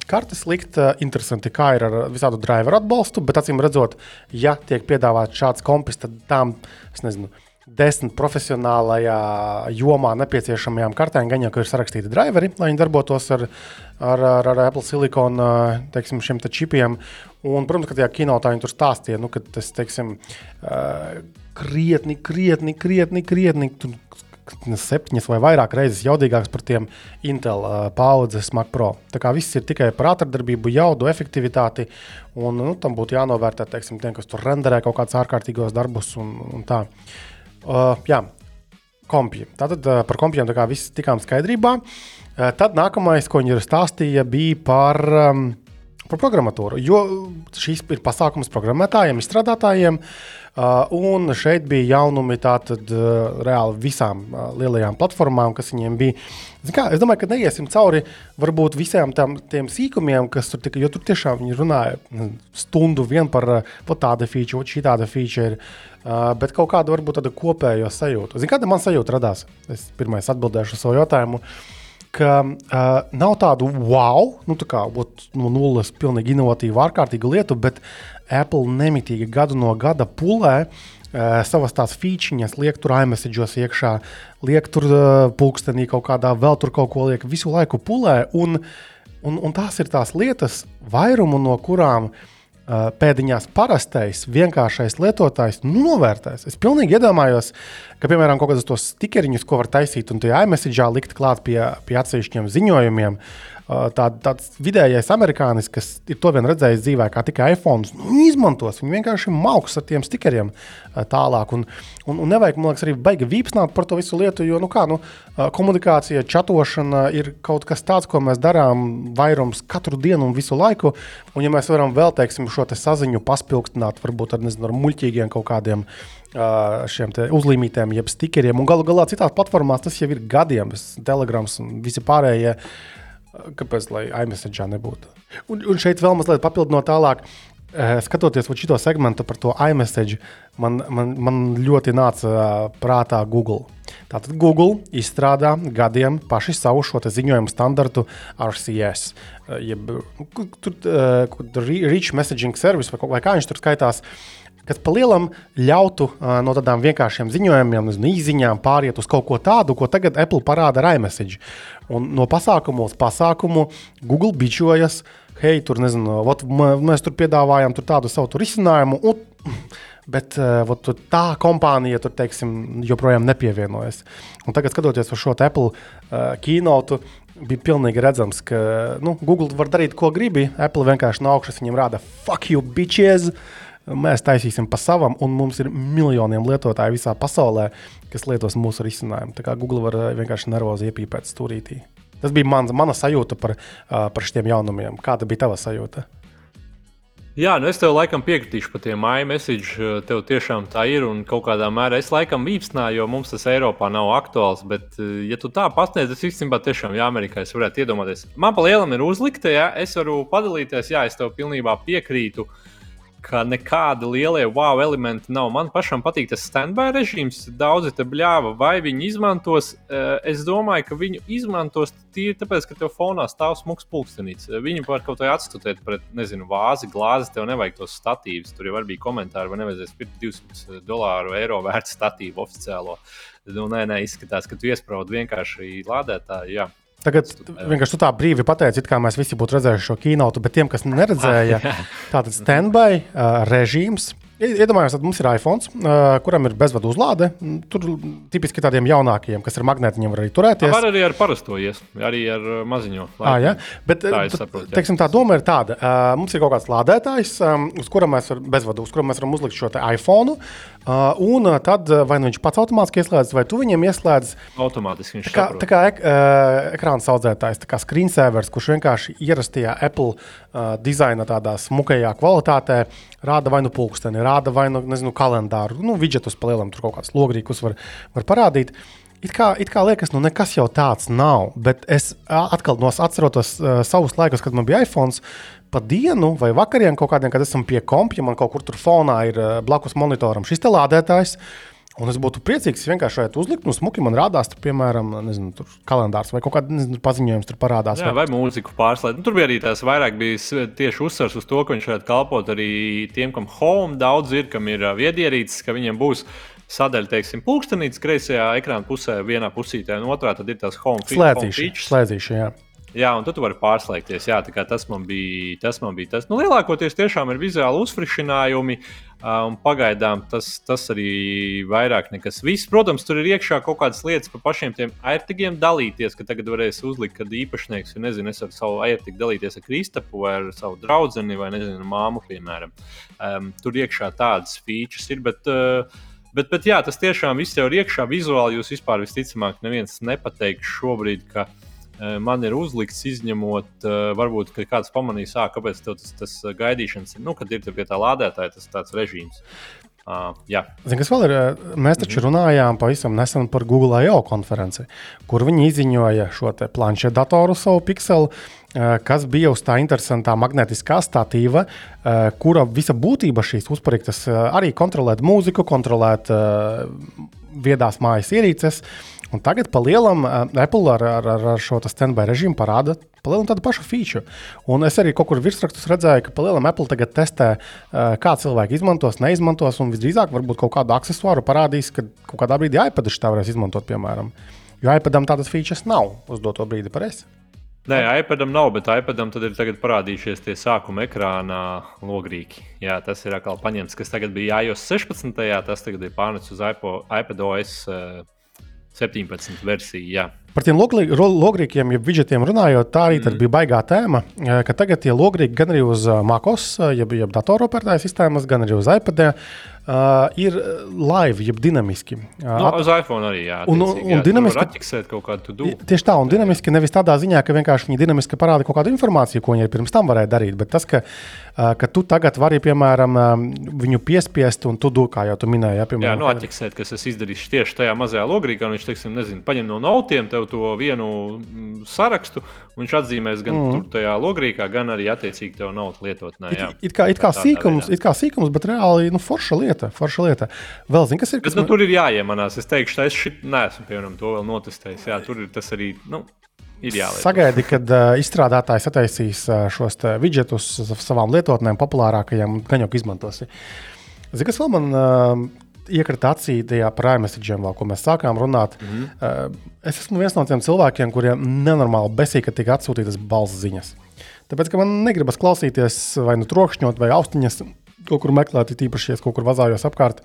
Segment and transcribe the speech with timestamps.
[0.10, 0.80] kartes likt.
[0.80, 3.98] Uh, interesanti, kā ir ar visādu driveru atbalstu, bet acīm redzot,
[4.34, 6.56] ja tiek piedāvāts šāds kompis, tad tām,
[6.94, 7.30] es nezinu,
[7.78, 9.18] desmit profesionālajā
[9.78, 13.46] jomā nepieciešamajām kartēm, gan jau ir sarakstīti driveri, lai viņi darbotos ar,
[14.00, 15.42] ar, ar, ar Apple Silicon
[15.94, 16.98] teiksim, šiem te čipiem.
[17.46, 20.16] Un, protams, ka tajā kinotā viņi tur stāstīja, nu, ka tas teiksim,
[21.60, 23.72] krietni, krietni, krietni, krietni
[24.80, 26.88] septiņas vai vairāk reizes jaudīgāks par tiem
[27.28, 28.92] Intel uh, paudzes Mac Pro.
[29.14, 31.88] Tā kā viss ir tikai par ātrdarbību, jaudu, efektivitāti.
[32.40, 36.36] Un, nu, tam būtu jānovērtē teiksim, tiem, kas tur renderē kaut kādus ārkārtīgos darbus un,
[36.54, 36.84] un tā.
[37.66, 38.24] Uh, jā,
[39.10, 39.48] kompji.
[39.60, 41.78] Tātad uh, par kompjiem tā kā viss tikām skaidrībā.
[41.80, 45.04] Uh, tad nākamais, ko viņi ir stāstīja, bija par.
[45.30, 45.50] Um,
[46.10, 46.80] par programmatūru.
[46.82, 47.04] Jo
[47.54, 50.00] šis ir pasākums programmētājiem, izstrādātājiem.
[50.00, 56.16] Uh, un šeit bija jaunumi tātad uh, reāli visām uh, lielajām platformām, kas viņiem bija.
[56.76, 58.02] Kā, es domāju, ka neiesim cauri
[58.42, 63.06] varbūt visiem tam, tiem sīkumiem, kas tur tika, jo tur tiešām viņi runāja nu, stundu
[63.08, 65.60] vien par tādu feature, šī tāda feature.
[66.00, 68.40] Uh, bet kaut kāda varbūt tāda kopējo sajūta.
[68.40, 69.44] Zini, kāda man sajūta radās?
[69.72, 71.42] Es pirmais atbildēšu savu jautājumu.
[72.16, 77.60] Ka uh, nav tādu wow, nu, tā kā ot, no nulles pilnīgi inovatīvu, ārkārtīgu lietu,
[77.60, 77.84] bet
[78.30, 80.70] Apple nemitīgi gadu no gada pulē.
[81.10, 83.96] Uh, savas tās features, liek tur iMessage'os iekšā,
[84.46, 85.00] liek tur uh,
[85.34, 88.28] pulkstenī kaut kādā, vēl tur kaut ko liek, visu laiku pulē.
[88.38, 88.60] Un,
[89.26, 96.46] un, un tās ir tās lietas, vairumu no kurām uh, pēdiņās parastais, vienkāršais lietotājs novērtēs.
[96.46, 97.56] Es pilnīgi iedomājos,
[97.98, 101.58] ka, piemēram, kaut kādus tos stikeriņus, ko var taisīt un tajā iMessage'ā likt klāt pie,
[101.90, 103.18] pie atsevišķiem ziņojumiem.
[103.18, 108.18] Uh, tā, tāds vidējais amerikānis, kas ir to vien redzējis dzīvē, kā tikai iPhone, nu,
[108.26, 108.82] izmantos.
[108.82, 110.50] Viņi vienkārši mauks ar tiem stikeriem
[111.12, 111.54] tālāk.
[111.54, 111.66] Un,
[112.10, 114.88] un, un nevajag, man liekas, arī baigi vīpsnāt par to visu lietu, jo nu kā,
[114.90, 115.00] nu,
[115.38, 120.96] komunikācija, čatošana ir kaut kas tāds, ko mēs darām vairums katru dienu un visu laiku.
[121.36, 125.30] Un, ja mēs varam vēl, teiksim, šo te saziņu paspilgtināt, varbūt ar, nezinu, ar muļķīgiem
[125.34, 125.86] kaut kādiem
[126.30, 132.04] šiem uzlīmītiem, jeb stikeriem, galu galā citās platformās tas jau ir gadiem, Telegrams un visi
[132.06, 132.54] pārējie.
[133.30, 135.12] Kāpēc lai iMessage nebūtu?
[135.54, 137.26] Un, un šeit vēl mazliet papildinot tālāk.
[138.02, 140.18] Skatoties uz šo segmentu par to iMessage,
[140.58, 142.32] man, man, man ļoti nāca
[142.82, 143.68] prātā Google.
[144.10, 148.08] Tātad Google izstrādā gadiem paši savu šo ziņojumu standartu
[148.42, 149.14] RCS,
[149.62, 149.94] jeb
[150.66, 150.74] tur,
[151.70, 154.02] Rich Messaging Service, vai, kā viņš tur skaitās.
[154.70, 159.40] Kas pa lielam ļautu uh, no tādām vienkāršiem ziņojumiem, nezinu, īsiņām pāriet uz kaut ko
[159.42, 161.40] tādu, ko tagad Apple parāda ar iMessage.
[161.90, 163.66] Un no pasākumu uz pasākumu
[164.06, 165.02] Google bičojas,
[165.42, 169.00] hei, tur nezinu, ot, mēs tur piedāvājam tur tādu savu risinājumu.
[169.10, 169.56] Un,
[170.14, 174.04] bet uh, ot, tā kompānija tur teiksim, joprojām nepievienojas.
[174.46, 177.00] Un tagad, skatoties uz šo Apple uh, keynote,
[177.40, 178.60] bija pilnīgi redzams, ka
[179.02, 180.46] nu, Google var darīt, ko gribi.
[180.62, 183.32] Apple vienkārši no augšas viņam rāda fuck you, bitches!
[183.90, 187.70] Mēs taisīsim pa savam, un mums ir miljoniem lietotāju visā pasaulē,
[188.14, 189.34] kas lietos mūsu risinājumu.
[189.38, 191.80] Tā kā Google var vienkārši nervozi iepīpēt stūrītī.
[192.22, 193.56] Tas bija mans, mana sajūta par,
[193.90, 195.00] par šiem jaunumiem.
[195.02, 196.06] Kāda bija tava sajūta?
[197.40, 200.02] Jā, nu es tev laikam piekritīšu par tiem iMessage.
[200.06, 203.88] Tev tiešām tā ir un kaut kādā mērā es laikam vīpsnāju, jo mums tas Eiropā
[203.94, 204.66] nav aktuāls.
[204.68, 208.26] Bet, ja tu tā pasniedz, tas īstenībā tiešām jā, Amerikā es varētu iedomāties.
[208.36, 212.44] Man pa lielam ir uzlikta, ja es varu padalīties, jā, es tev pilnībā piekrītu.
[212.44, 212.76] Uh,
[213.22, 215.50] ka nekādi lielie wow elementi nav.
[215.54, 217.42] Man pašam patīk tas standby režīms.
[217.60, 219.74] Daudzi te bļāva, vai viņi izmantos.
[219.90, 224.50] Eh, es domāju, ka viņu izmantos tīri tāpēc, ka tev fonā stāv smūgs pulkstenis.
[224.50, 227.34] Viņu var kaut kā atstutēt pret, nezinu, vāzi, glāzi.
[227.36, 228.56] Tev nevajag tos statīvus.
[228.56, 232.98] Tur jau bija komentāri, vai nevajadzēs pirkt 200 dolāru eiro vērtu statīvu oficiālo.
[233.50, 236.54] Nu, nē, nē, izskatās, ka tu iesprādi vienkārši lādētāju.
[236.56, 236.70] Jā.
[237.00, 240.84] Tagad vienkārši tā brīvi pateici, kā mēs visi būtu redzējuši šo kinotu, bet tiem, kas
[240.88, 241.62] neredzēja,
[242.14, 245.90] tātad standby uh, režīms Iedomājieties, ka mums ir iPhone,
[246.24, 247.28] kuram ir bezvadu uzlāde.
[247.72, 247.88] Tur
[248.32, 250.72] tipiski tādiem jaunākajiem, kas ir magnētiņiem, var arī turēties.
[250.72, 253.10] Var arī ar parasto ies, arī ar maziņo.
[253.20, 253.54] À, ja?
[253.90, 255.76] Bet, tā, saprotu, teiksim, tā doma ir tāda,
[256.16, 257.36] mums ir kaut kāds lādētājs,
[257.84, 260.40] uz kura mēs varam bezvadu, uz kura mēs varam uzlikt šo iPhone.
[261.20, 264.32] Un tad vai nu viņš pats automātiski ieslēdz, vai tu viņam ieslēdz.
[264.64, 266.00] Automātiski viņš tā kā, tā kā ek,
[266.80, 270.16] ekrāna audzētājs, tā kā screensavers, kurš vienkārši ierastajā Apple
[270.82, 272.80] dizaina tādā smukajā kvalitātē
[273.26, 277.14] rāda vai nu pulksteni, rāda vai nu nezinu, kalendāru, nu, vidžetus palielam, tur kaut kāds
[277.16, 277.78] logrīkus var,
[278.18, 278.74] var parādīt.
[279.20, 283.82] It kā, it kā liekas, nu nekas jau tāds nav, bet es atkal atceros uh,
[283.84, 285.12] savus laikus, kad man bija iPhone.
[285.70, 289.20] Pa dienu vai vakariem kaut kādiem, kad esmu pie kompja, man kaut kur tur fonā
[289.30, 291.36] ir uh, blakus monitoram šis te lādētājs.
[291.36, 295.18] Uh, Un es būtu priecīgs, ja vienkārši šeit uzlikt, nu, smuki man rādās, tur, piemēram,
[295.26, 298.00] nezinu, tur kalendārs vai kaut kāda paziņojums tur parādās.
[298.00, 299.20] Jā, vai, vai mūziku pārslēgt.
[299.20, 302.54] Nu, tur bija arī tās vairāk bija tieši uzsvers uz to, ka viņš varētu kalpot
[302.56, 302.70] arī
[303.16, 306.24] tiem, kam home daudz ir, kam ir viedierīces, ka viņiem būs
[306.72, 311.84] sadaļa, teiksim, pulkstenītes kreisajā ekrāna pusē, vienā pusītē, un otrā tad ir tās home features.
[311.90, 312.50] Slēdzīši, jā.
[312.98, 314.24] Jā, un tu vari pārslēgties.
[314.32, 315.78] Jā, tas man bija tas.
[315.84, 316.26] Man bija tas.
[316.26, 318.80] Nu, lielākoties tiešām ir vizuāli uzfrišinājumi.
[318.80, 322.42] Uh, pagaidām tas, tas arī vairāk nekas.
[322.44, 326.48] Viss, protams, tur ir iekšā kaut kādas lietas par pašiem tiem airtigiem dalīties, ka tagad
[326.48, 330.52] varēs uzlikt, kad īpašnieks, jo nezinu, es ar savu airtigu dalīties ar Kristapu vai ar
[330.56, 332.72] savu draugu vai, nezinu, māmu, piemēram.
[333.20, 335.20] Um, tur iekšā tādas features ir.
[335.26, 335.84] Bet, uh,
[336.30, 338.60] Bet, bet jā, tas tiešām viss jau ir iekšā vizuāli.
[338.60, 341.48] Jūs vispār visticamāk, neviens nepateiks šobrīd, ka
[342.00, 343.88] man ir uzlikts, izņemot,
[344.20, 348.56] varbūt kāds pamanīs, ah, kāpēc tas, tas gaidīšanas ir, nu, kad ir pie tā lādētāja
[348.56, 349.42] tas tāds režīms.
[349.42, 351.34] Uh, Zini, kas vēl ir?
[351.78, 352.26] Mēs taču mm -hmm.
[352.26, 354.22] runājām pavisam nesen par Google I.O.
[354.22, 354.86] konferenci,
[355.28, 358.28] kur viņi izziņoja šo planšetdatoru savu pikseli,
[359.04, 361.66] kas bija uz tā interesantā magnetiskā statīva,
[362.40, 366.30] kura visa būtība šīs uzparīgtas arī kontrolēt mūziku, kontrolēt
[367.54, 368.82] viedās mājas ierīces.
[369.30, 373.84] Un tagad pa lielam Apple ar, ar, ar šo standby režīmu parāda palielam tādu pašu
[373.86, 374.24] feature.
[374.66, 377.50] Un es arī kaut kur virsrakstus redzēju, ka palielam Apple tagad testē,
[377.92, 382.82] kā cilvēki izmantos, neizmantos, un visdrīzāk varbūt kaut kādu accessoru parādīs, ka kaut kādā brīdī
[382.82, 384.32] iPad tā varēs izmantot, piemēram.
[384.82, 387.28] Jo iPadam tādas features nav uz doto brīdi pareizi.
[387.90, 391.60] Nē, iPadam nav, bet iPadam tad ir parādījušies tie sākuma ekrāna
[392.06, 392.62] logrīki.
[392.84, 395.34] Jā, tas ir atkal paņemts, kas tagad bija iOS 16.
[395.66, 397.74] Tas tagad ir pārnesis uz iPad OS
[399.00, 400.06] 17 versiju.
[400.12, 400.30] Jā.
[400.60, 403.38] Par tiem logrīkiem, jeb widgetiem runājot, tā arī mm.
[403.40, 407.16] bija baigā tēma, eh, ka tagad tie logrīgi gan arī uz eh, MacOS, eh, jeb,
[407.16, 409.30] jeb datoropērtāju sistēmas, gan arī uz iPad
[409.90, 410.56] uh, ir
[410.92, 412.18] live, jeb dinamiski.
[412.44, 413.60] Uh, nu, uz iPhone arī jā.
[413.72, 415.78] Un, un, un dinamiski atķiksēt kaut kādu dūmu.
[415.90, 419.44] Tieši tā, un dinamiski nevis tādā ziņā, ka vienkārši viņi dinamiski parāda kaut kādu informāciju,
[419.46, 423.20] ko viņi pirms tam varēja darīt, bet tas, ka, uh, ka tu tagad vari, piemēram,
[423.82, 427.08] viņu piespiest, un tu, kā jau tu minēji, ja, piemēram, jā, nu, atķiksēt, kas es
[427.14, 431.08] izdarīšu tieši tajā mazajā logrīkā, un viņš, teiksim, nezinu, paņem no nautiem tev to vienu
[431.38, 432.44] mm, sarakstu,
[432.76, 433.76] un viņš atzīmēs gan mm.
[433.76, 436.52] tur tajā logrīkā, gan arī attiecīgi tev naudu lietotnē.
[436.56, 436.72] Jā.
[436.78, 439.92] It, it kā, it kā, sīkums, it kā sīkums, bet reāli nu, forša lieta.
[439.96, 440.50] Forša lieta.
[440.92, 441.44] Vēl zini, kas ir.
[441.46, 441.72] Kas bet, nu, man...
[441.72, 442.60] Tur ir jāiemanās.
[442.62, 445.08] Es teikšu, ka es šit, neesmu piemēram, to vēl notestējis.
[445.12, 445.94] Jā, tur ir tas arī.
[446.10, 446.26] Nu,
[447.20, 453.50] Sagaidi, kad uh, izstrādātājs ataisīs uh, šos widgetus savām lietotnēm, populārākajām, gan jau izmantosi.
[454.30, 455.44] Zini, kas vēl man uh,
[455.90, 458.78] iekrita acī tajā prāmesģiem, ko mēs sākām runāt.
[458.82, 459.50] Mm -hmm.
[459.50, 463.96] uh, es esmu viens no tiem cilvēkiem, kuriem nenormāli besīk, ka tika atsūtītas balss ziņas.
[464.50, 467.62] Tāpēc, ka man negribas klausīties vai nu trokšņot, vai austiņas
[468.10, 470.24] kaut kur meklēt, tīpaši, ja es kaut kur vazājos apkārt.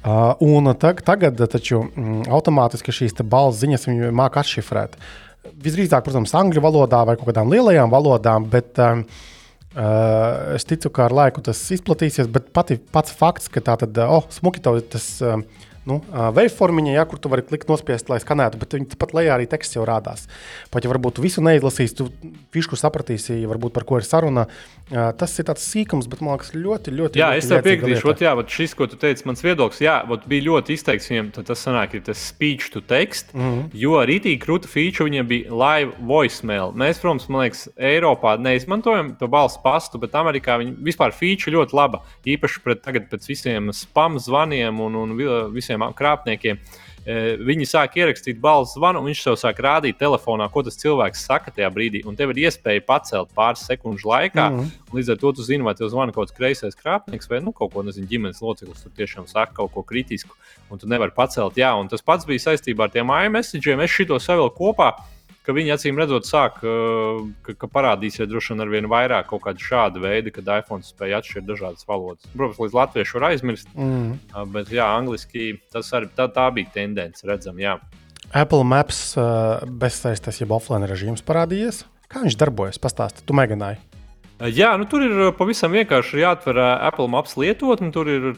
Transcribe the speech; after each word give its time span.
Uh, 0.00 0.32
un 0.40 0.72
tag, 0.80 1.02
tagad 1.04 1.36
taču 1.52 1.82
mm, 1.84 2.22
automātiski 2.32 2.94
šīs 2.94 3.18
balss 3.22 3.60
ziņas 3.60 3.86
māca 4.16 4.40
atšifrēt. 4.40 4.96
Visdrīzāk, 5.60 6.04
protams, 6.04 6.32
angļu 6.34 6.62
valodā 6.64 7.02
vai 7.04 7.16
kaut 7.16 7.28
kādām 7.28 7.52
lielajām 7.52 7.92
valodām, 7.92 8.46
bet 8.48 8.80
um, 8.80 9.04
uh, 9.76 10.54
es 10.56 10.66
ticu, 10.68 10.90
ka 10.94 11.08
ar 11.08 11.14
laiku 11.16 11.42
tas 11.46 11.60
izplatīsies. 11.76 12.30
Bet 12.32 12.50
pati, 12.56 12.78
pats 12.92 13.14
fakts, 13.16 13.50
ka 13.52 13.62
tā 13.64 13.76
tad, 13.84 14.00
oh, 14.06 14.26
smuki 14.34 14.62
tev 14.64 14.80
tas. 14.92 15.12
Uh, 15.24 15.66
nu, 15.88 16.00
waveformiņa, 16.12 16.92
ja, 16.94 17.04
kur 17.08 17.20
tu 17.22 17.30
vari 17.32 17.44
klikt 17.46 17.70
nospiest, 17.70 18.10
lai 18.12 18.20
skanētu, 18.20 18.60
bet 18.60 18.76
viņi 18.76 18.98
pat 19.00 19.14
lejā 19.16 19.36
arī 19.36 19.46
teksts 19.50 19.78
jau 19.78 19.86
rādās. 19.88 20.26
Pat 20.72 20.84
ja 20.84 20.90
varbūt 20.92 21.16
tu 21.16 21.24
visu 21.24 21.44
neizlasīsi, 21.44 21.96
tu 21.96 22.08
fišku 22.54 22.76
sapratīsi, 22.76 23.40
varbūt 23.48 23.72
par 23.76 23.86
ko 23.88 24.00
ir 24.00 24.06
saruna. 24.06 24.46
Tas 24.90 25.36
ir 25.38 25.46
tāds 25.46 25.62
sīkums, 25.70 26.08
bet 26.10 26.22
man 26.24 26.34
liekas, 26.34 26.50
ļoti, 26.56 26.92
ļoti. 26.98 27.20
Jā, 27.20 27.30
ļoti 27.30 27.42
es 27.44 27.50
tev 27.50 27.62
piekritīšu, 27.62 28.08
ot, 28.10 28.24
jā, 28.24 28.32
šis, 28.50 28.74
ko 28.74 28.88
tu 28.90 28.98
teici, 29.00 29.22
mans 29.28 29.44
viedoklis, 29.44 29.82
jā, 29.84 30.00
bija 30.26 30.46
ļoti 30.48 30.74
izteikts 30.74 31.06
viņiem, 31.12 31.28
tas 31.38 31.62
sanāk, 31.62 31.94
ir 31.94 32.02
tas 32.08 32.24
speech 32.32 32.72
to 32.74 32.82
text, 32.82 33.30
mm 33.34 33.40
-hmm. 33.40 33.68
jo 33.84 34.00
rītī 34.10 34.34
krūta 34.42 34.66
feature 34.66 35.06
viņiem 35.06 35.28
bija 35.30 35.60
live 35.62 35.92
voicemail. 36.00 36.74
Mēs, 36.74 36.98
protams, 36.98 37.28
man 37.28 37.46
liekas, 37.46 37.68
Eiropā 37.78 38.34
neizmantojam 38.38 39.14
to 39.18 39.28
balss 39.28 39.58
pastu, 39.62 39.98
bet 39.98 40.14
Amerikā 40.18 40.58
viņi 40.58 40.74
vispār 40.82 41.14
feature 41.14 41.54
ļoti 41.56 41.72
laba. 41.72 42.02
Īpaši 42.26 42.62
pret, 42.64 42.82
tagad 42.82 43.06
pēc 43.10 43.28
visiem 43.28 43.70
spam 43.72 44.18
zvaniem 44.18 44.80
un, 44.80 44.94
un 44.94 45.16
visiem 45.54 45.69
visiem 45.70 45.92
krāpniekiem. 45.94 46.58
E, 47.00 47.36
viņi 47.40 47.64
sāk 47.64 47.94
ierakstīt 47.96 48.40
balss 48.40 48.74
zvanu, 48.76 49.00
un 49.00 49.08
viņš 49.08 49.22
jau 49.24 49.36
sāk 49.40 49.60
rādīt 49.64 49.96
telefonā, 49.98 50.50
ko 50.52 50.62
tas 50.62 50.76
cilvēks 50.76 51.24
saka 51.24 51.50
tajā 51.50 51.70
brīdī. 51.72 52.02
Un 52.04 52.16
tev 52.16 52.34
ir 52.34 52.42
iespēja 52.44 52.84
pacelt 52.84 53.30
pāris 53.36 53.64
sekundžu 53.64 54.10
laikā. 54.10 54.50
Mm. 54.52 54.68
Līdz 54.92 55.14
ar 55.14 55.20
to 55.22 55.32
tu 55.32 55.46
zini, 55.46 55.64
vai 55.64 55.74
tev 55.78 55.88
zvana 55.88 56.12
kaut 56.12 56.28
kāds 56.28 56.36
kreisais 56.36 56.76
krāpnieks 56.76 57.30
vai 57.30 57.40
nu, 57.40 57.54
kaut 57.56 57.72
ko 57.72 57.84
nezinu, 57.86 58.08
ģimenes 58.10 58.42
loceklis. 58.44 58.84
Tur 58.84 58.92
tiešām 58.98 59.30
saka 59.30 59.56
kaut 59.62 59.72
ko 59.72 59.84
kritisku, 59.86 60.36
un 60.68 60.82
tu 60.82 60.90
nevari 60.90 61.14
pacelt. 61.16 61.56
Jā, 61.60 61.72
un 61.80 61.88
tas 61.88 62.04
pats 62.04 62.28
bija 62.28 62.50
saistībā 62.50 62.88
ar 62.88 62.92
tiem 62.92 63.08
iMessage'iem. 63.16 63.80
Es 63.86 63.96
šito 63.96 64.20
savilku 64.20 64.60
kopā 64.60 64.92
ka 65.46 65.54
viņi 65.56 65.74
acīm 65.74 65.98
redzot, 66.00 66.28
sāk, 66.28 66.60
ka, 66.62 67.54
ka 67.58 67.70
parādīsies 67.70 68.28
droši 68.30 68.54
vien 68.54 68.64
ar 68.64 68.72
vien 68.72 68.88
vairāk 68.90 69.30
kaut 69.30 69.44
kāda 69.46 69.64
šāda 69.64 70.02
veida, 70.02 70.32
kad 70.34 70.50
iPhone 70.60 70.86
spēj 70.86 71.16
atšķirt 71.20 71.48
dažādas 71.48 71.88
valodas. 71.88 72.28
Protams, 72.34 72.60
līdz 72.64 72.78
latviešu 72.80 73.18
var 73.18 73.28
aizmirst, 73.30 73.72
mm. 73.74 74.44
bet 74.54 74.72
jā, 74.74 74.86
angliski 75.00 75.52
tas 75.72 75.90
arī 75.96 76.10
tā, 76.16 76.28
tā 76.32 76.48
bija 76.54 76.72
tendence, 76.76 77.26
redzam. 77.28 77.58
Jā. 77.60 77.78
Apple 78.30 78.62
Maps 78.62 79.02
uh, 79.18 79.62
bezsaistes, 79.66 80.38
jeb 80.42 80.52
offline 80.54 80.86
režīms 80.86 81.24
parādījies. 81.26 81.82
Kā 82.10 82.22
viņš 82.24 82.38
darbojas? 82.38 82.78
Pastāsti, 82.82 83.24
tu 83.26 83.34
mēģināji. 83.38 83.89
Jā, 84.40 84.70
nu, 84.80 84.86
tur 84.88 85.02
ir 85.04 85.18
pavisam 85.36 85.74
vienkārši 85.76 86.22
jāatver 86.22 86.56
Apple 86.62 87.10
Maps 87.12 87.34
lietotne. 87.36 87.90
Tur 87.92 88.08
ir 88.08 88.30